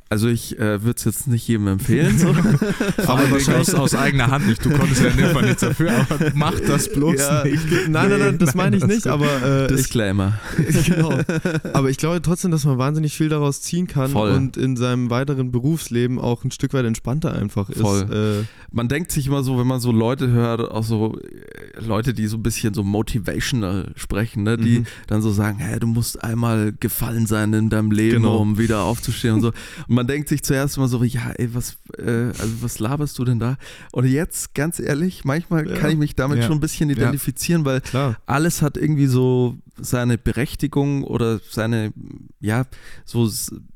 Also 0.08 0.28
ich 0.28 0.58
äh, 0.60 0.84
würde 0.84 0.98
es 0.98 1.04
jetzt 1.04 1.28
nicht 1.28 1.48
jedem 1.48 1.68
empfehlen. 1.68 2.18
So. 2.20 2.28
aber 3.08 3.32
wahrscheinlich 3.32 3.70
aus, 3.70 3.74
aus 3.74 3.96
eigener 3.96 4.28
Hand 4.28 4.48
nicht. 4.48 4.64
Du 4.64 4.70
konntest 4.70 5.02
ja 5.02 5.08
in 5.10 5.18
dem 5.18 5.30
Fall 5.32 5.44
nichts 5.46 5.62
dafür, 5.62 5.92
aber 6.10 6.32
mach 6.36 6.60
das 6.60 6.92
bloß 6.92 7.20
Ja, 7.20 7.44
nicht. 7.44 7.64
Nein, 7.90 8.10
nein, 8.12 8.20
nein, 8.20 8.38
das 8.38 8.50
Nein, 8.54 8.58
meine 8.66 8.76
ich 8.78 8.82
das 8.84 8.92
nicht, 8.92 9.08
aber 9.08 9.26
äh, 9.44 9.66
ich, 9.66 9.72
Disclaimer. 9.78 10.40
genau. 10.86 11.20
Aber 11.74 11.90
ich 11.90 11.98
glaube 11.98 12.22
trotzdem, 12.22 12.52
dass 12.52 12.66
man 12.66 12.78
wahnsinnig 12.78 13.16
viel 13.18 13.30
daraus 13.30 13.62
ziehen 13.62 13.88
kann 13.88 14.12
Voll. 14.12 14.32
und 14.32 14.58
in 14.58 14.78
seinem 14.78 15.10
weiteren 15.10 15.52
Berufsleben 15.52 16.20
auch 16.20 16.44
ein 16.44 16.52
Stück 16.52 16.74
weit 16.74 16.86
entspannter 16.86 17.34
einfach 17.34 17.70
ist. 17.70 17.82
Voll. 17.82 18.44
Äh, 18.44 18.46
Man 18.72 18.88
denkt 18.88 19.12
sich 19.12 19.26
immer 19.26 19.44
so, 19.44 19.58
wenn 19.58 19.68
man 19.68 19.80
so 19.80 19.92
Leute 19.92 20.30
hört, 20.30 20.62
auch 20.62 20.84
so 20.84 21.18
äh, 21.20 21.84
Leute, 21.84 22.14
die 22.14 22.28
so 22.28 22.38
ein 22.38 22.44
bisschen 22.44 22.76
so 22.76 22.84
motivational 22.84 23.92
sprechen, 23.96 24.44
ne, 24.44 24.58
die 24.58 24.80
Mhm. 24.80 24.86
dann 25.08 25.22
so 25.24 25.32
sagen, 25.32 25.58
hey, 25.60 25.80
du 25.80 25.88
musst 25.88 26.24
einmal 26.24 26.74
gefallen 26.80 27.26
sein 27.26 27.54
in 27.54 27.70
deinem 27.70 27.92
Leben, 27.92 28.18
Genau. 28.24 28.38
um 28.38 28.58
wieder 28.60 28.84
aufzustehen 28.84 29.36
und 29.36 29.42
so. 29.42 29.52
Und 29.88 29.95
man 29.96 30.06
denkt 30.08 30.30
sich 30.30 30.44
zuerst 30.44 30.78
immer 30.78 30.88
so, 30.88 31.04
ja, 31.04 31.32
ey, 31.38 31.54
was, 31.56 31.78
äh, 31.98 32.28
also 32.38 32.54
was 32.62 32.80
laberst 32.80 33.18
du 33.18 33.26
denn 33.26 33.40
da? 33.40 33.58
Und 33.92 34.06
jetzt, 34.06 34.54
ganz 34.54 34.80
ehrlich, 34.80 35.26
manchmal 35.26 35.68
Ja. 35.68 35.76
kann 35.78 35.92
ich 35.92 35.98
mich 35.98 36.16
damit 36.16 36.38
Ja. 36.40 36.44
schon 36.44 36.58
ein 36.58 36.60
bisschen 36.62 36.90
identifizieren, 36.90 37.66
weil 37.66 37.82
klar. 37.82 38.18
alles 38.26 38.62
hat 38.62 38.78
irgendwie 38.78 39.08
so 39.08 39.58
seine 39.78 40.18
Berechtigung 40.18 41.04
oder 41.04 41.40
seine, 41.50 41.94
ja, 42.40 42.66
so 43.04 43.30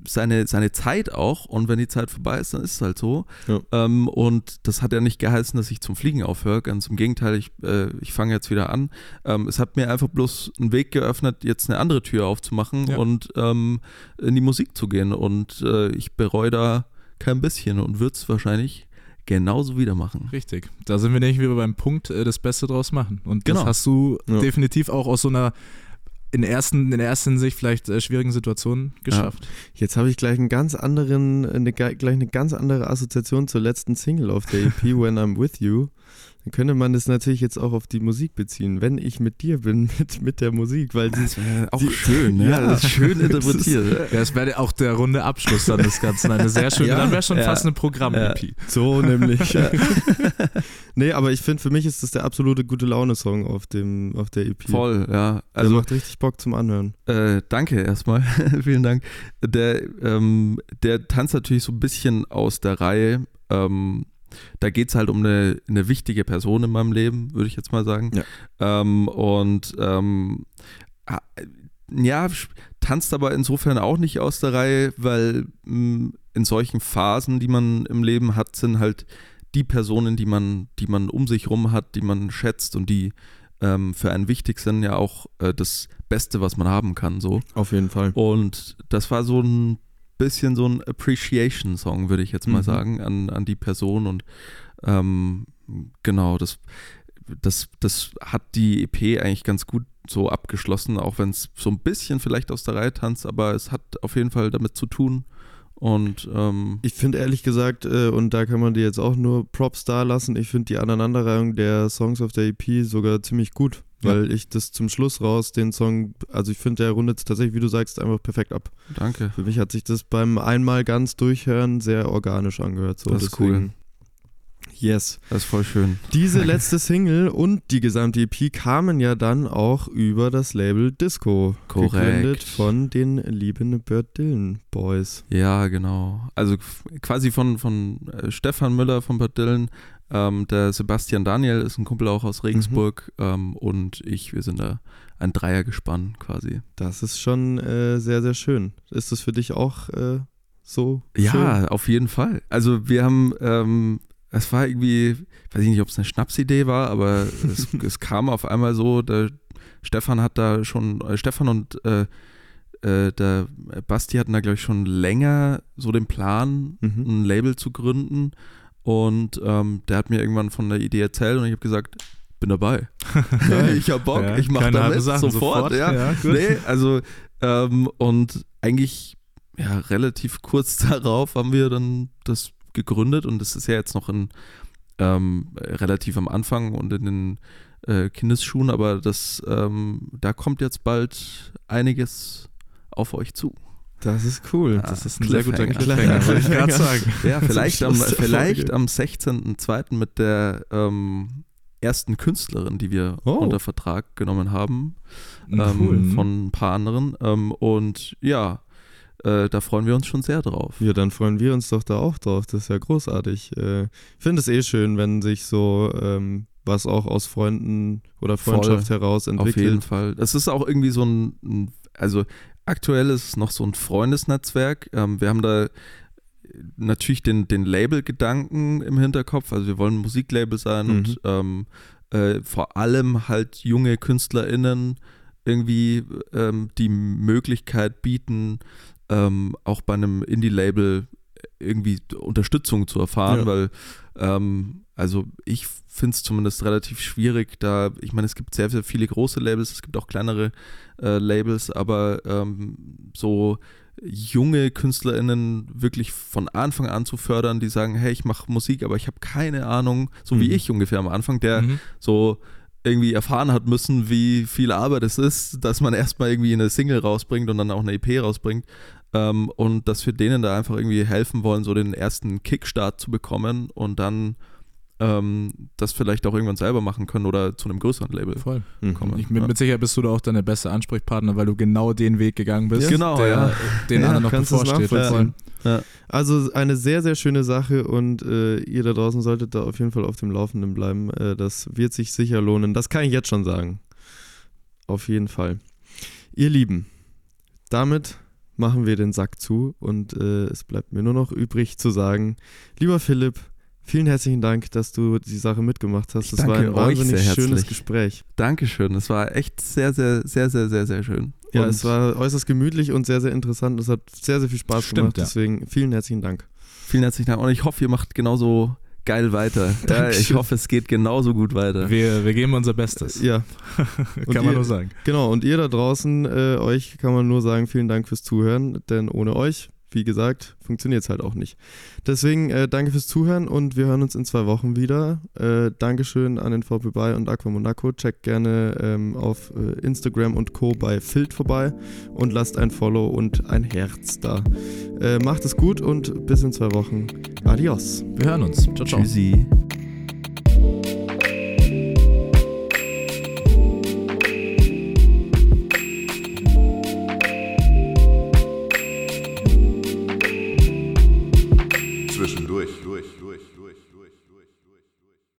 seine, 0.07 0.47
seine 0.47 0.71
Zeit 0.71 1.13
auch. 1.13 1.45
Und 1.45 1.67
wenn 1.67 1.77
die 1.79 1.87
Zeit 1.87 2.09
vorbei 2.11 2.39
ist, 2.39 2.53
dann 2.53 2.61
ist 2.63 2.75
es 2.75 2.81
halt 2.81 2.97
so. 2.97 3.25
Ja. 3.47 3.59
Ähm, 3.71 4.07
und 4.07 4.65
das 4.67 4.81
hat 4.81 4.93
ja 4.93 5.01
nicht 5.01 5.19
geheißen, 5.19 5.57
dass 5.57 5.71
ich 5.71 5.81
zum 5.81 5.95
Fliegen 5.95 6.23
aufhöre. 6.23 6.61
Ganz 6.61 6.87
im 6.87 6.95
Gegenteil, 6.95 7.35
ich, 7.35 7.51
äh, 7.63 7.89
ich 8.01 8.13
fange 8.13 8.33
jetzt 8.33 8.49
wieder 8.49 8.69
an. 8.69 8.89
Ähm, 9.25 9.47
es 9.47 9.59
hat 9.59 9.75
mir 9.75 9.89
einfach 9.91 10.07
bloß 10.07 10.53
einen 10.59 10.71
Weg 10.71 10.91
geöffnet, 10.91 11.43
jetzt 11.43 11.69
eine 11.69 11.79
andere 11.79 12.01
Tür 12.01 12.25
aufzumachen 12.27 12.87
Ja. 12.87 12.97
und 12.97 13.29
ähm, 13.35 13.81
in 14.21 14.35
die 14.35 14.41
Musik 14.41 14.77
zu 14.77 14.87
gehen. 14.87 15.13
Und 15.13 15.61
äh, 15.65 15.89
ich 15.89 16.13
bereue 16.13 16.51
da 16.51 16.85
kein 17.19 17.41
bisschen 17.41 17.79
und 17.79 17.99
würde 17.99 18.13
es 18.15 18.29
wahrscheinlich 18.29 18.87
genauso 19.25 19.77
wieder 19.77 19.93
machen. 19.93 20.29
Richtig. 20.31 20.69
Da 20.85 20.97
sind 20.97 21.13
wir 21.13 21.19
nämlich 21.19 21.39
wieder 21.39 21.53
beim 21.53 21.75
Punkt, 21.75 22.09
äh, 22.09 22.23
das 22.23 22.39
Beste 22.39 22.65
draus 22.65 22.91
machen. 22.91 23.21
Und 23.25 23.45
Genau. 23.45 23.59
das 23.59 23.67
hast 23.67 23.85
du 23.85 24.17
Ja. 24.27 24.39
definitiv 24.39 24.89
auch 24.89 25.05
aus 25.05 25.21
so 25.21 25.27
einer 25.27 25.53
in 26.32 26.41
der 26.41 26.51
ersten, 26.51 26.91
in 26.91 26.97
der 26.97 27.07
ersten 27.07 27.39
Sicht 27.39 27.57
vielleicht 27.57 27.89
äh, 27.89 28.01
schwierigen 28.01 28.32
Situation 28.32 28.93
geschafft. 29.03 29.47
Jetzt 29.73 29.97
habe 29.97 30.09
ich 30.09 30.17
gleich 30.17 30.38
einen 30.38 30.49
ganz 30.49 30.75
anderen, 30.75 31.45
eine, 31.45 31.73
gleich 31.73 32.01
eine 32.03 32.27
ganz 32.27 32.53
andere 32.53 32.89
Assoziation 32.89 33.47
zur 33.47 33.61
letzten 33.61 33.95
Single 33.95 34.30
auf 34.30 34.45
der 34.45 34.65
EP, 34.65 34.84
When 34.84 35.17
I'm 35.17 35.38
With 35.38 35.59
You. 35.59 35.88
Könnte 36.51 36.73
man 36.75 36.93
das 36.93 37.07
natürlich 37.07 37.41
jetzt 37.41 37.57
auch 37.57 37.73
auf 37.73 37.87
die 37.87 37.99
Musik 37.99 38.35
beziehen. 38.35 38.81
Wenn 38.81 38.97
ich 38.97 39.19
mit 39.19 39.41
dir 39.41 39.59
bin, 39.61 39.89
mit, 39.99 40.21
mit 40.21 40.41
der 40.41 40.51
Musik, 40.51 40.95
weil 40.95 41.13
sie, 41.13 41.21
Das 41.23 41.37
wäre 41.37 41.67
auch 41.71 41.79
die- 41.79 41.91
schön, 41.91 42.39
ja. 42.41 42.49
Ja. 42.49 42.61
Das 42.61 42.83
ist 42.83 42.89
schön 42.91 43.19
interpretiert. 43.19 44.11
Ja, 44.11 44.19
das 44.19 44.33
wäre 44.35 44.57
auch 44.57 44.71
der 44.71 44.93
runde 44.93 45.23
Abschluss 45.23 45.65
dann 45.65 45.77
des 45.81 46.01
Ganzen. 46.01 46.31
Eine 46.31 46.49
sehr 46.49 46.71
schöne, 46.75 46.89
Ja. 46.89 46.97
dann 46.97 47.11
wäre 47.11 47.21
schon 47.21 47.37
Ja. 47.37 47.43
fast 47.43 47.63
eine 47.65 47.73
Programm-EP. 47.73 48.53
so 48.67 49.01
nämlich. 49.01 49.57
nee, 50.95 51.11
aber 51.11 51.31
ich 51.31 51.41
finde, 51.41 51.61
für 51.61 51.69
mich 51.69 51.85
ist 51.85 52.03
das 52.03 52.11
der 52.11 52.23
absolute 52.23 52.65
gute 52.65 52.85
Laune-Song 52.85 53.45
auf, 53.47 53.67
dem, 53.67 54.15
auf 54.15 54.29
der 54.29 54.45
EP. 54.45 54.63
Voll, 54.69 55.07
ja. 55.09 55.41
Also 55.53 55.69
Also 55.69 55.75
macht 55.75 55.91
richtig 55.91 56.19
Bock 56.19 56.39
zum 56.41 56.53
Anhören. 56.53 56.93
Äh, 57.05 57.41
danke 57.49 57.81
erstmal, 57.81 58.21
vielen 58.63 58.83
Dank. 58.83 59.03
Der, 59.45 59.81
ähm, 60.01 60.59
der 60.83 61.07
tanzt 61.07 61.33
natürlich 61.33 61.63
so 61.63 61.71
ein 61.71 61.79
bisschen 61.79 62.25
aus 62.29 62.59
der 62.59 62.79
Reihe. 62.81 63.25
Ähm, 63.49 64.05
da 64.59 64.69
geht 64.69 64.89
es 64.89 64.95
halt 64.95 65.09
um 65.09 65.19
eine, 65.19 65.61
eine 65.67 65.88
wichtige 65.88 66.23
Person 66.23 66.63
in 66.63 66.71
meinem 66.71 66.91
Leben, 66.91 67.34
würde 67.34 67.47
ich 67.47 67.55
jetzt 67.55 67.71
mal 67.71 67.86
sagen. 67.86 68.11
Ja. 68.13 68.82
Ähm, 68.82 69.07
und 69.07 69.75
ähm, 69.80 70.45
ja, 71.91 72.27
tanzt 72.80 73.13
aber 73.13 73.34
insofern 73.34 73.77
auch 73.77 73.97
nicht 73.97 74.19
aus 74.19 74.39
der 74.39 74.53
Reihe, 74.53 74.93
weil 74.97 75.47
mh, 75.63 76.11
in 76.34 76.45
solchen 76.45 76.80
Phasen, 76.80 77.39
die 77.39 77.47
man 77.47 77.86
im 77.88 78.03
Leben 78.03 78.36
hat, 78.36 78.55
sind 78.55 78.80
halt 78.80 79.05
die 79.55 79.63
Personen, 79.63 80.15
die 80.15 80.25
man, 80.25 80.67
die 80.77 80.88
man 80.88 81.09
um 81.09 81.27
sich 81.27 81.49
rum 81.49 81.71
hat, 81.71 81.95
die 81.95 82.01
man 82.01 82.30
schätzt 82.32 82.75
und 82.75 82.89
die 82.89 83.13
ähm, 83.61 83.93
für 83.93 84.11
einen 84.11 84.27
wichtig 84.27 84.59
sind, 84.59 84.84
ja 84.84 84.95
auch 84.95 85.25
äh, 85.39 85.53
das 85.53 85.88
Beste, 86.07 86.41
was 86.41 86.57
man 86.57 86.67
haben 86.67 86.95
kann. 86.95 87.19
So. 87.19 87.41
Auf 87.55 87.71
jeden 87.71 87.89
Fall. 87.89 88.11
Und 88.13 88.77
das 88.89 89.09
war 89.11 89.23
so 89.23 89.41
ein 89.41 89.80
bisschen 90.20 90.55
so 90.55 90.67
ein 90.67 90.84
Appreciation-Song, 90.84 92.09
würde 92.09 92.22
ich 92.22 92.32
jetzt 92.32 92.47
mal 92.47 92.59
Mhm. 92.59 92.63
sagen, 92.63 93.01
an, 93.01 93.30
an 93.32 93.45
die 93.45 93.55
Person. 93.55 94.05
Und 94.05 94.24
ähm, 94.84 95.47
genau, 96.03 96.38
das, 96.38 96.59
das, 97.41 97.70
das 97.80 98.11
hat 98.22 98.43
die 98.53 98.84
EP 98.84 99.20
eigentlich 99.24 99.43
ganz 99.43 99.65
gut 99.65 99.84
so 100.07 100.30
abgeschlossen, 100.30 100.97
auch 100.97 101.17
wenn 101.20 101.30
es 101.32 101.49
so 101.55 101.70
ein 101.72 101.80
bisschen 101.80 102.20
vielleicht 102.20 102.51
aus 102.51 102.63
der 102.63 102.76
Reihe 102.76 102.93
tanzt, 102.93 103.26
aber 103.26 103.53
es 103.55 103.72
hat 103.72 103.82
auf 104.03 104.15
jeden 104.15 104.32
Fall 104.32 104.49
damit 104.51 104.76
zu 104.76 104.86
tun. 104.86 105.26
Und 105.76 106.28
ähm, 106.34 106.80
Ich 106.82 106.93
finde 106.93 107.20
ehrlich 107.20 107.41
gesagt, 107.43 107.86
äh, 107.86 108.09
und 108.09 108.34
da 108.34 108.45
kann 108.45 108.59
man 108.59 108.74
dir 108.74 108.84
jetzt 108.84 108.99
auch 108.99 109.15
nur 109.15 109.49
Props 109.51 109.86
da 109.86 110.03
lassen, 110.03 110.36
ich 110.36 110.49
finde 110.49 110.65
die 110.65 110.78
Aneinanderreihung 110.78 111.55
der 111.55 111.89
Songs 111.89 112.22
auf 112.22 112.32
der 112.34 112.47
EP 112.47 112.84
sogar 112.84 113.22
ziemlich 113.24 113.51
gut, 113.51 113.84
Ja. 114.01 114.11
weil 114.11 114.31
ich 114.31 114.47
das 114.49 114.71
zum 114.71 114.87
Schluss 114.89 115.21
raus, 115.21 115.51
den 115.51 115.71
Song, 115.71 116.13
also 116.31 116.51
ich 116.51 116.57
finde, 116.57 116.83
der 116.83 116.91
rundet 116.91 117.25
tatsächlich, 117.25 117.53
wie 117.53 117.59
du 117.59 117.67
sagst, 117.67 118.01
einfach 118.01 118.21
perfekt 118.21 118.53
ab. 118.53 118.71
danke. 118.95 119.31
Für 119.35 119.43
mich 119.43 119.59
hat 119.59 119.71
sich 119.71 119.83
das 119.83 120.03
beim 120.03 120.37
einmal 120.37 120.83
ganz 120.83 121.15
durchhören 121.15 121.81
sehr 121.81 122.09
organisch 122.09 122.59
angehört. 122.59 122.99
So. 122.99 123.09
Das 123.09 123.23
ist 123.23 123.39
cool. 123.39 123.71
Yes. 124.79 125.19
Das 125.29 125.39
ist 125.39 125.45
voll 125.45 125.63
schön. 125.63 125.99
Diese 126.13 126.41
letzte 126.43 126.79
Single 126.79 127.27
und 127.27 127.63
die 127.71 127.81
gesamte 127.81 128.21
EP 128.21 128.51
kamen 128.53 128.99
ja 129.01 129.15
dann 129.15 129.45
auch 129.45 129.87
über 129.87 130.31
das 130.31 130.53
Label 130.53 130.91
Disco. 130.91 131.55
Korrekt. 131.67 131.91
Gegründet 131.91 132.43
von 132.43 132.89
den 132.89 133.17
lieben 133.17 133.81
Bird 133.81 134.17
Dylan 134.17 134.61
Boys. 134.71 135.25
Ja, 135.29 135.67
genau. 135.67 136.29
Also 136.35 136.55
quasi 137.01 137.31
von, 137.31 137.57
von 137.57 138.07
äh, 138.07 138.31
Stefan 138.31 138.75
Müller 138.75 139.01
von 139.01 139.17
Bad 139.17 139.37
Dillon. 139.37 139.69
Ähm, 140.12 140.47
der 140.47 140.74
Sebastian 140.74 141.24
Daniel 141.24 141.62
ist 141.62 141.78
ein 141.78 141.86
Kumpel 141.86 142.07
auch 142.07 142.24
aus 142.24 142.43
Regensburg 142.43 143.12
ähm, 143.18 143.55
und 143.55 144.01
ich, 144.05 144.34
wir 144.34 144.41
sind 144.41 144.60
da 144.60 144.80
ein 145.20 145.34
Dreiergespann 145.34 146.16
quasi. 146.20 146.62
Das 146.76 147.03
ist 147.03 147.20
schon 147.20 147.60
äh, 147.60 147.99
sehr, 147.99 148.22
sehr 148.22 148.34
schön. 148.34 148.74
Ist 148.89 149.12
das 149.12 149.22
für 149.22 149.32
dich 149.32 149.51
auch 149.51 149.89
äh, 149.89 150.20
so 150.64 151.01
Ja, 151.16 151.66
auf 151.66 151.88
jeden 151.88 152.07
Fall. 152.07 152.41
Also 152.49 152.88
wir 152.88 153.03
haben, 153.03 153.34
ähm, 153.41 153.99
es 154.32 154.51
war 154.51 154.68
irgendwie, 154.68 155.16
weiß 155.51 155.64
ich 155.64 155.70
nicht, 155.70 155.82
ob 155.82 155.89
es 155.89 155.97
eine 155.97 156.05
Schnapsidee 156.05 156.66
war, 156.66 156.89
aber 156.89 157.28
es, 157.43 157.68
es 157.74 157.99
kam 157.99 158.30
auf 158.30 158.45
einmal 158.45 158.74
so, 158.74 159.01
der 159.01 159.30
Stefan 159.82 160.22
hat 160.22 160.38
da 160.38 160.64
schon, 160.66 161.01
äh, 161.01 161.18
Stefan 161.18 161.47
und 161.47 161.84
äh, 161.86 162.05
äh, 162.82 163.12
der 163.12 163.47
Basti 163.88 164.18
hatten 164.18 164.34
da, 164.34 164.39
glaube 164.39 164.55
ich, 164.55 164.62
schon 164.62 164.86
länger 164.86 165.64
so 165.76 165.91
den 165.91 166.05
Plan, 166.05 166.78
schön? 166.82 166.88
Mhm. 166.88 167.22
ein 167.22 167.26
Label 167.26 167.55
zu 167.55 167.72
gründen. 167.72 168.32
Und 168.89 169.39
ähm, 169.45 169.83
der 169.87 169.97
hat 169.97 170.09
mir 170.09 170.19
irgendwann 170.19 170.49
von 170.49 170.67
der 170.67 170.79
Idee 170.79 171.01
erzählt 171.01 171.37
und 171.37 171.45
ich 171.45 171.51
habe 171.51 171.61
gesagt, 171.61 171.95
bin 172.39 172.49
dabei. 172.49 172.89
ich 173.77 173.91
hab 173.91 174.03
Bock, 174.03 174.23
Ja, 174.23 174.35
ich 174.35 174.49
mach 174.49 174.61
keine 174.61 174.79
damit 174.79 174.99
sofort. 175.03 175.31
sofort. 175.31 175.71
Ja. 175.73 175.93
Ja. 175.93 176.15
Nee, 176.23 176.57
also 176.65 176.99
ähm, 177.39 177.87
und 177.99 178.47
eigentlich 178.61 179.15
ja, 179.59 179.77
relativ 179.77 180.41
kurz 180.41 180.77
darauf 180.89 181.35
haben 181.35 181.53
wir 181.53 181.69
dann 181.69 182.09
das 182.23 182.49
gegründet 182.73 183.27
und 183.27 183.37
das 183.37 183.55
ist 183.55 183.67
ja 183.67 183.75
jetzt 183.75 183.93
noch 183.93 184.09
in 184.09 184.29
ähm, 184.97 185.49
relativ 185.55 186.17
am 186.17 186.27
Anfang 186.27 186.73
und 186.73 186.91
in 186.91 187.05
den 187.05 187.39
äh, 187.85 188.09
Kindesschuhen, 188.09 188.71
aber 188.71 189.01
das 189.01 189.39
ähm, 189.45 190.09
da 190.19 190.33
kommt 190.33 190.61
jetzt 190.61 190.83
bald 190.83 191.53
einiges 191.67 192.49
auf 192.89 193.13
euch 193.13 193.35
zu. 193.35 193.53
Das 194.01 194.23
ist 194.25 194.41
cool. 194.53 194.81
Das 194.85 195.05
ist 195.05 195.19
ein 195.21 195.27
sehr 195.27 195.43
guter 195.43 195.67
Cliffhanger. 195.67 196.25
Wollte 196.25 196.39
ich 196.41 196.47
gerade 196.49 196.71
sagen. 196.73 197.13
Ja, 197.23 197.39
vielleicht 197.45 197.83
am, 197.83 197.95
vielleicht 197.95 198.71
am 198.71 198.85
16.02. 198.85 199.95
mit 199.95 200.17
der 200.17 200.65
ähm, 200.71 201.43
ersten 201.81 202.17
Künstlerin, 202.17 202.77
die 202.77 202.91
wir 202.91 203.17
Oh. 203.25 203.31
unter 203.35 203.59
Vertrag 203.59 204.15
genommen 204.15 204.51
haben, 204.51 204.95
Cool. 205.51 205.59
ähm, 205.95 206.11
von 206.13 206.45
ein 206.47 206.51
paar 206.51 206.73
anderen. 206.73 207.15
Ähm, 207.21 207.51
und 207.51 208.15
ja, 208.21 208.61
äh, 209.23 209.49
da 209.49 209.59
freuen 209.61 209.85
wir 209.85 209.95
uns 209.95 210.07
schon 210.07 210.21
sehr 210.21 210.41
drauf. 210.41 210.75
Ja, 210.79 210.93
dann 210.93 211.11
freuen 211.11 211.39
wir 211.39 211.53
uns 211.53 211.69
doch 211.69 211.83
da 211.83 211.97
auch 211.97 212.17
drauf. 212.17 212.45
Das 212.45 212.63
ist 212.63 212.67
ja 212.69 212.77
großartig. 212.77 213.55
Äh, 213.57 213.83
ich 213.83 213.89
finde 214.19 214.39
es 214.39 214.47
eh 214.47 214.61
schön, 214.63 214.97
wenn 214.97 215.21
sich 215.21 215.45
so 215.45 215.91
ähm, 216.01 216.47
was 216.65 216.85
auch 216.85 217.05
aus 217.05 217.25
Freunden 217.25 218.01
oder 218.21 218.37
Freundschaft 218.37 218.89
heraus 218.89 219.27
Auf 219.27 219.33
jeden 219.33 219.47
entwickelt. 219.47 219.83
Fall. 219.83 220.15
Das 220.15 220.35
ist 220.35 220.47
auch 220.47 220.65
irgendwie 220.65 220.91
so 220.91 221.03
ein, 221.03 221.33
ein 221.43 221.71
also 221.97 222.23
aktuell 222.70 223.09
ist 223.09 223.28
es 223.30 223.38
noch 223.38 223.51
so 223.51 223.63
ein 223.65 223.74
Freundesnetzwerk. 223.74 224.89
Ähm, 224.93 225.20
wir 225.22 225.30
haben 225.30 225.41
da 225.41 225.67
natürlich 226.78 227.22
den, 227.24 227.47
den 227.47 227.65
Label-Gedanken 227.65 228.82
im 228.82 228.97
Hinterkopf. 228.99 229.51
Also 229.53 229.67
wir 229.67 229.78
wollen 229.78 229.95
ein 229.95 230.01
Musiklabel 230.01 230.57
sein 230.57 230.88
Mhm. 230.88 230.91
und 230.97 231.20
ähm, 231.24 231.65
äh, 232.11 232.41
vor 232.41 232.76
allem 232.78 233.28
halt 233.28 233.57
junge 233.57 233.97
KünstlerInnen 233.97 234.95
irgendwie 235.45 236.03
ähm, 236.34 236.70
die 236.78 236.89
Möglichkeit 236.89 238.01
bieten, 238.01 238.59
ähm, 239.09 239.55
auch 239.63 239.82
bei 239.82 239.93
einem 239.95 240.24
Indie-Label 240.24 241.07
irgendwie 241.59 241.99
Unterstützung 242.17 242.88
zu 242.88 242.99
erfahren, 242.99 243.39
Ja. 243.41 243.45
weil 243.45 243.70
ähm, 244.20 244.86
also 244.95 245.26
ich 245.45 245.65
finde 245.88 246.13
es 246.15 246.24
zumindest 246.24 246.63
relativ 246.63 246.99
schwierig, 246.99 247.59
da, 247.59 247.91
ich 248.01 248.13
meine, 248.13 248.26
es 248.26 248.36
gibt 248.36 248.53
sehr, 248.53 248.70
sehr 248.70 248.84
viele 248.84 249.07
große 249.07 249.39
Labels, 249.39 249.72
es 249.72 249.82
gibt 249.82 249.95
auch 249.97 250.07
kleinere 250.07 250.51
äh, 251.01 251.17
Labels, 251.17 251.72
aber 251.72 252.22
ähm, 252.26 252.78
so 253.15 253.57
junge 254.01 254.72
KünstlerInnen 254.72 255.67
wirklich 255.74 256.11
von 256.11 256.47
Anfang 256.49 256.88
an 256.88 257.05
zu 257.05 257.17
fördern, 257.17 257.59
die 257.59 257.70
sagen, 257.70 257.95
hey, 257.95 258.11
ich 258.11 258.24
mache 258.26 258.51
Musik, 258.51 258.84
aber 258.84 258.95
ich 258.95 259.07
habe 259.07 259.20
keine 259.20 259.65
Ahnung, 259.65 260.09
so 260.24 260.39
wie 260.39 260.47
Mhm. 260.49 260.53
ich 260.53 260.72
ungefähr 260.72 260.99
am 260.99 261.07
Anfang, 261.09 261.39
der 261.39 261.61
Mhm. 261.63 261.80
so 261.99 262.38
irgendwie 262.86 263.13
erfahren 263.13 263.51
hat 263.51 263.67
müssen, 263.67 264.09
wie 264.09 264.45
viel 264.45 264.72
Arbeit 264.72 265.03
es 265.03 265.17
ist, 265.17 265.65
dass 265.65 265.82
man 265.82 265.93
erstmal 265.93 266.30
irgendwie 266.30 266.53
eine 266.53 266.70
Single 266.70 266.99
rausbringt 266.99 267.49
und 267.49 267.57
dann 267.57 267.72
auch 267.72 267.82
eine 267.82 267.91
EP 267.93 268.20
rausbringt. 268.22 268.65
Ähm, 269.14 269.49
und 269.55 269.88
dass 269.88 270.05
wir 270.05 270.14
denen 270.14 270.41
da 270.41 270.57
einfach 270.57 270.76
irgendwie 270.76 271.03
helfen 271.03 271.43
wollen, 271.43 271.64
so 271.64 271.74
den 271.74 271.93
ersten 271.93 272.43
Kickstart 272.43 273.01
zu 273.01 273.10
bekommen 273.10 273.70
und 273.74 273.99
dann 273.99 274.36
ähm, 275.01 275.51
das 275.78 275.93
vielleicht 275.93 276.28
auch 276.28 276.34
irgendwann 276.34 276.57
selber 276.57 276.82
machen 276.82 277.07
können 277.07 277.26
oder 277.26 277.57
zu 277.57 277.70
einem 277.70 277.80
größeren 277.80 278.12
Label 278.12 278.38
Voll. 278.38 278.62
Mhm. 278.82 278.93
kommen. 278.93 279.18
Ich 279.18 279.28
bin 279.30 279.38
Ja. 279.38 279.47
mit 279.47 279.57
Sicherheit 279.57 279.80
bist 279.80 279.95
du 279.95 280.01
da 280.01 280.10
auch 280.10 280.20
deine 280.22 280.43
beste 280.43 280.70
Ansprechpartner, 280.72 281.36
weil 281.38 281.45
du 281.45 281.55
genau 281.55 281.93
den 281.93 282.20
Weg 282.20 282.36
gegangen 282.36 282.68
bist, 282.68 282.84
Ja, 282.84 282.89
genau, 282.89 283.16
der 283.18 283.28
ja. 283.28 283.51
den 283.89 284.01
Ja, 284.01 284.07
anderen 284.10 284.24
noch 284.24 284.32
bevorsteht. 284.32 284.89
Voll. 284.89 285.34
Also 286.07 286.51
eine 286.53 286.76
sehr, 286.76 287.01
sehr 287.01 287.16
schöne 287.16 287.43
Sache 287.43 287.86
und 287.88 288.22
äh, 288.24 288.57
ihr 288.60 288.84
da 288.84 288.93
draußen 288.93 289.22
solltet 289.22 289.55
da 289.55 289.64
auf 289.64 289.80
jeden 289.80 289.91
Fall 289.91 290.05
auf 290.05 290.18
dem 290.18 290.32
Laufenden 290.32 290.74
bleiben. 290.74 291.10
Äh, 291.12 291.36
das 291.36 291.70
wird 291.74 291.93
sich 291.93 292.12
sicher 292.12 292.41
lohnen. 292.41 292.74
Das 292.74 292.89
kann 292.89 293.03
ich 293.05 293.12
jetzt 293.12 293.28
schon 293.30 293.43
sagen. 293.45 293.80
Auf 294.88 295.07
jeden 295.07 295.28
Fall. 295.30 295.60
Ihr 296.36 296.49
Lieben, 296.49 296.86
damit 297.70 298.18
machen 298.60 298.86
wir 298.86 298.95
den 298.95 299.14
Sack 299.14 299.39
zu 299.39 299.76
und 299.80 300.14
äh, 300.14 300.45
es 300.45 300.64
bleibt 300.64 300.93
mir 300.93 301.01
nur 301.01 301.14
noch 301.14 301.32
übrig 301.32 301.78
zu 301.78 301.89
sagen, 301.89 302.36
lieber 302.80 302.99
Philipp, 302.99 303.39
vielen 303.82 304.05
herzlichen 304.05 304.41
Dank, 304.41 304.70
dass 304.72 304.91
du 304.91 305.20
die 305.20 305.38
Sache 305.38 305.62
mitgemacht 305.62 306.14
hast. 306.16 306.34
Das 306.34 306.45
war 306.45 306.57
ein 306.57 306.76
wahnsinnig 306.76 307.22
sehr 307.22 307.34
schönes. 307.34 307.66
Gespräch. 307.66 308.24
Dankeschön, 308.36 308.93
es 308.95 309.10
war 309.10 309.36
echt 309.36 309.60
sehr, 309.62 309.93
sehr, 309.93 310.22
sehr, 310.26 310.49
sehr, 310.49 310.70
sehr, 310.70 310.86
sehr 310.86 311.03
schön. 311.03 311.34
Ja, 311.53 311.64
Und 311.64 311.70
es 311.70 311.84
war 311.84 312.16
äußerst 312.16 312.45
gemütlich 312.45 312.91
und 312.91 313.05
sehr, 313.07 313.22
sehr 313.22 313.32
interessant. 313.32 313.80
Es 313.80 313.88
hat 313.88 314.01
sehr, 314.14 314.39
sehr 314.39 314.49
viel 314.49 314.60
Spaß 314.60 314.84
Stimmt, 314.84 315.16
gemacht. 315.16 315.18
Deswegen 315.18 315.66
vielen 315.66 315.91
herzlichen 315.91 316.22
Dank. 316.22 316.47
Vielen 316.86 317.03
herzlichen 317.03 317.32
Dank 317.32 317.41
und 317.41 317.49
ich 317.49 317.64
hoffe, 317.64 317.84
ihr 317.84 317.89
macht 317.89 318.14
genauso 318.14 318.76
geil 319.05 319.31
weiter. 319.33 319.73
Ja, 319.89 320.09
ich 320.09 320.33
hoffe, 320.33 320.55
es 320.55 320.67
geht 320.67 320.87
genauso 320.87 321.33
gut 321.33 321.53
weiter. 321.53 321.89
Wir, 321.89 322.23
wir 322.25 322.33
geben 322.33 322.53
unser 322.53 322.73
Bestes. 322.73 323.21
Ja, 323.21 323.43
Und 324.25 324.33
Kann 324.33 324.43
man 324.45 324.53
ihr- 324.53 324.57
nur 324.57 324.65
sagen. 324.65 324.91
Genau, 325.03 325.31
und 325.31 325.43
ihr 325.43 325.57
da 325.57 325.67
draußen, 325.67 326.25
äh, 326.25 326.57
euch 326.59 326.97
kann 326.97 327.13
man 327.13 327.27
nur 327.27 327.41
sagen, 327.41 327.67
vielen 327.67 327.87
Dank 327.87 328.07
fürs 328.07 328.23
Zuhören, 328.23 328.79
denn 328.89 329.09
ohne 329.09 329.35
euch, 329.35 329.69
wie 329.91 330.03
gesagt, 330.03 330.55
funktioniert 330.61 331.03
es 331.03 331.09
halt 331.09 331.21
auch 331.21 331.35
nicht. 331.35 331.57
Deswegen 332.05 332.49
äh, 332.49 332.67
danke 332.67 332.91
fürs 332.91 333.07
Zuhören 333.07 333.47
und 333.47 333.75
wir 333.75 333.85
hören 333.85 334.01
uns 334.01 334.15
in 334.15 334.25
zwei 334.25 334.45
Wochen 334.45 334.75
wieder. 334.75 335.21
Äh, 335.35 335.71
Dankeschön 335.77 336.37
an 336.39 336.51
den 336.51 336.63
VP 336.63 336.91
Bay 336.91 337.13
und 337.15 337.29
Aqua 337.29 337.51
Monaco. 337.51 337.91
Checkt 337.91 338.23
gerne 338.23 338.77
ähm, 338.81 339.15
auf 339.15 339.51
äh, 339.55 339.79
Instagram 339.85 340.37
und 340.37 340.53
Co. 340.53 340.73
bei 340.73 341.01
Filt 341.01 341.33
vorbei 341.33 341.73
und 342.13 342.33
lasst 342.33 342.57
ein 342.57 342.71
Follow 342.71 343.07
und 343.07 343.49
ein 343.49 343.63
Herz 343.63 344.19
da. 344.19 344.43
Äh, 345.01 345.19
macht 345.19 345.45
es 345.45 345.55
gut 345.55 345.81
und 345.81 346.25
bis 346.25 346.43
in 346.43 346.53
zwei 346.53 346.71
Wochen. 346.73 347.07
Adios. 347.43 348.03
Wir 348.15 348.29
hören 348.29 348.43
uns. 348.43 348.63
Ciao, 348.63 348.85
ciao. 348.85 349.01
Tschüssi. 349.01 349.45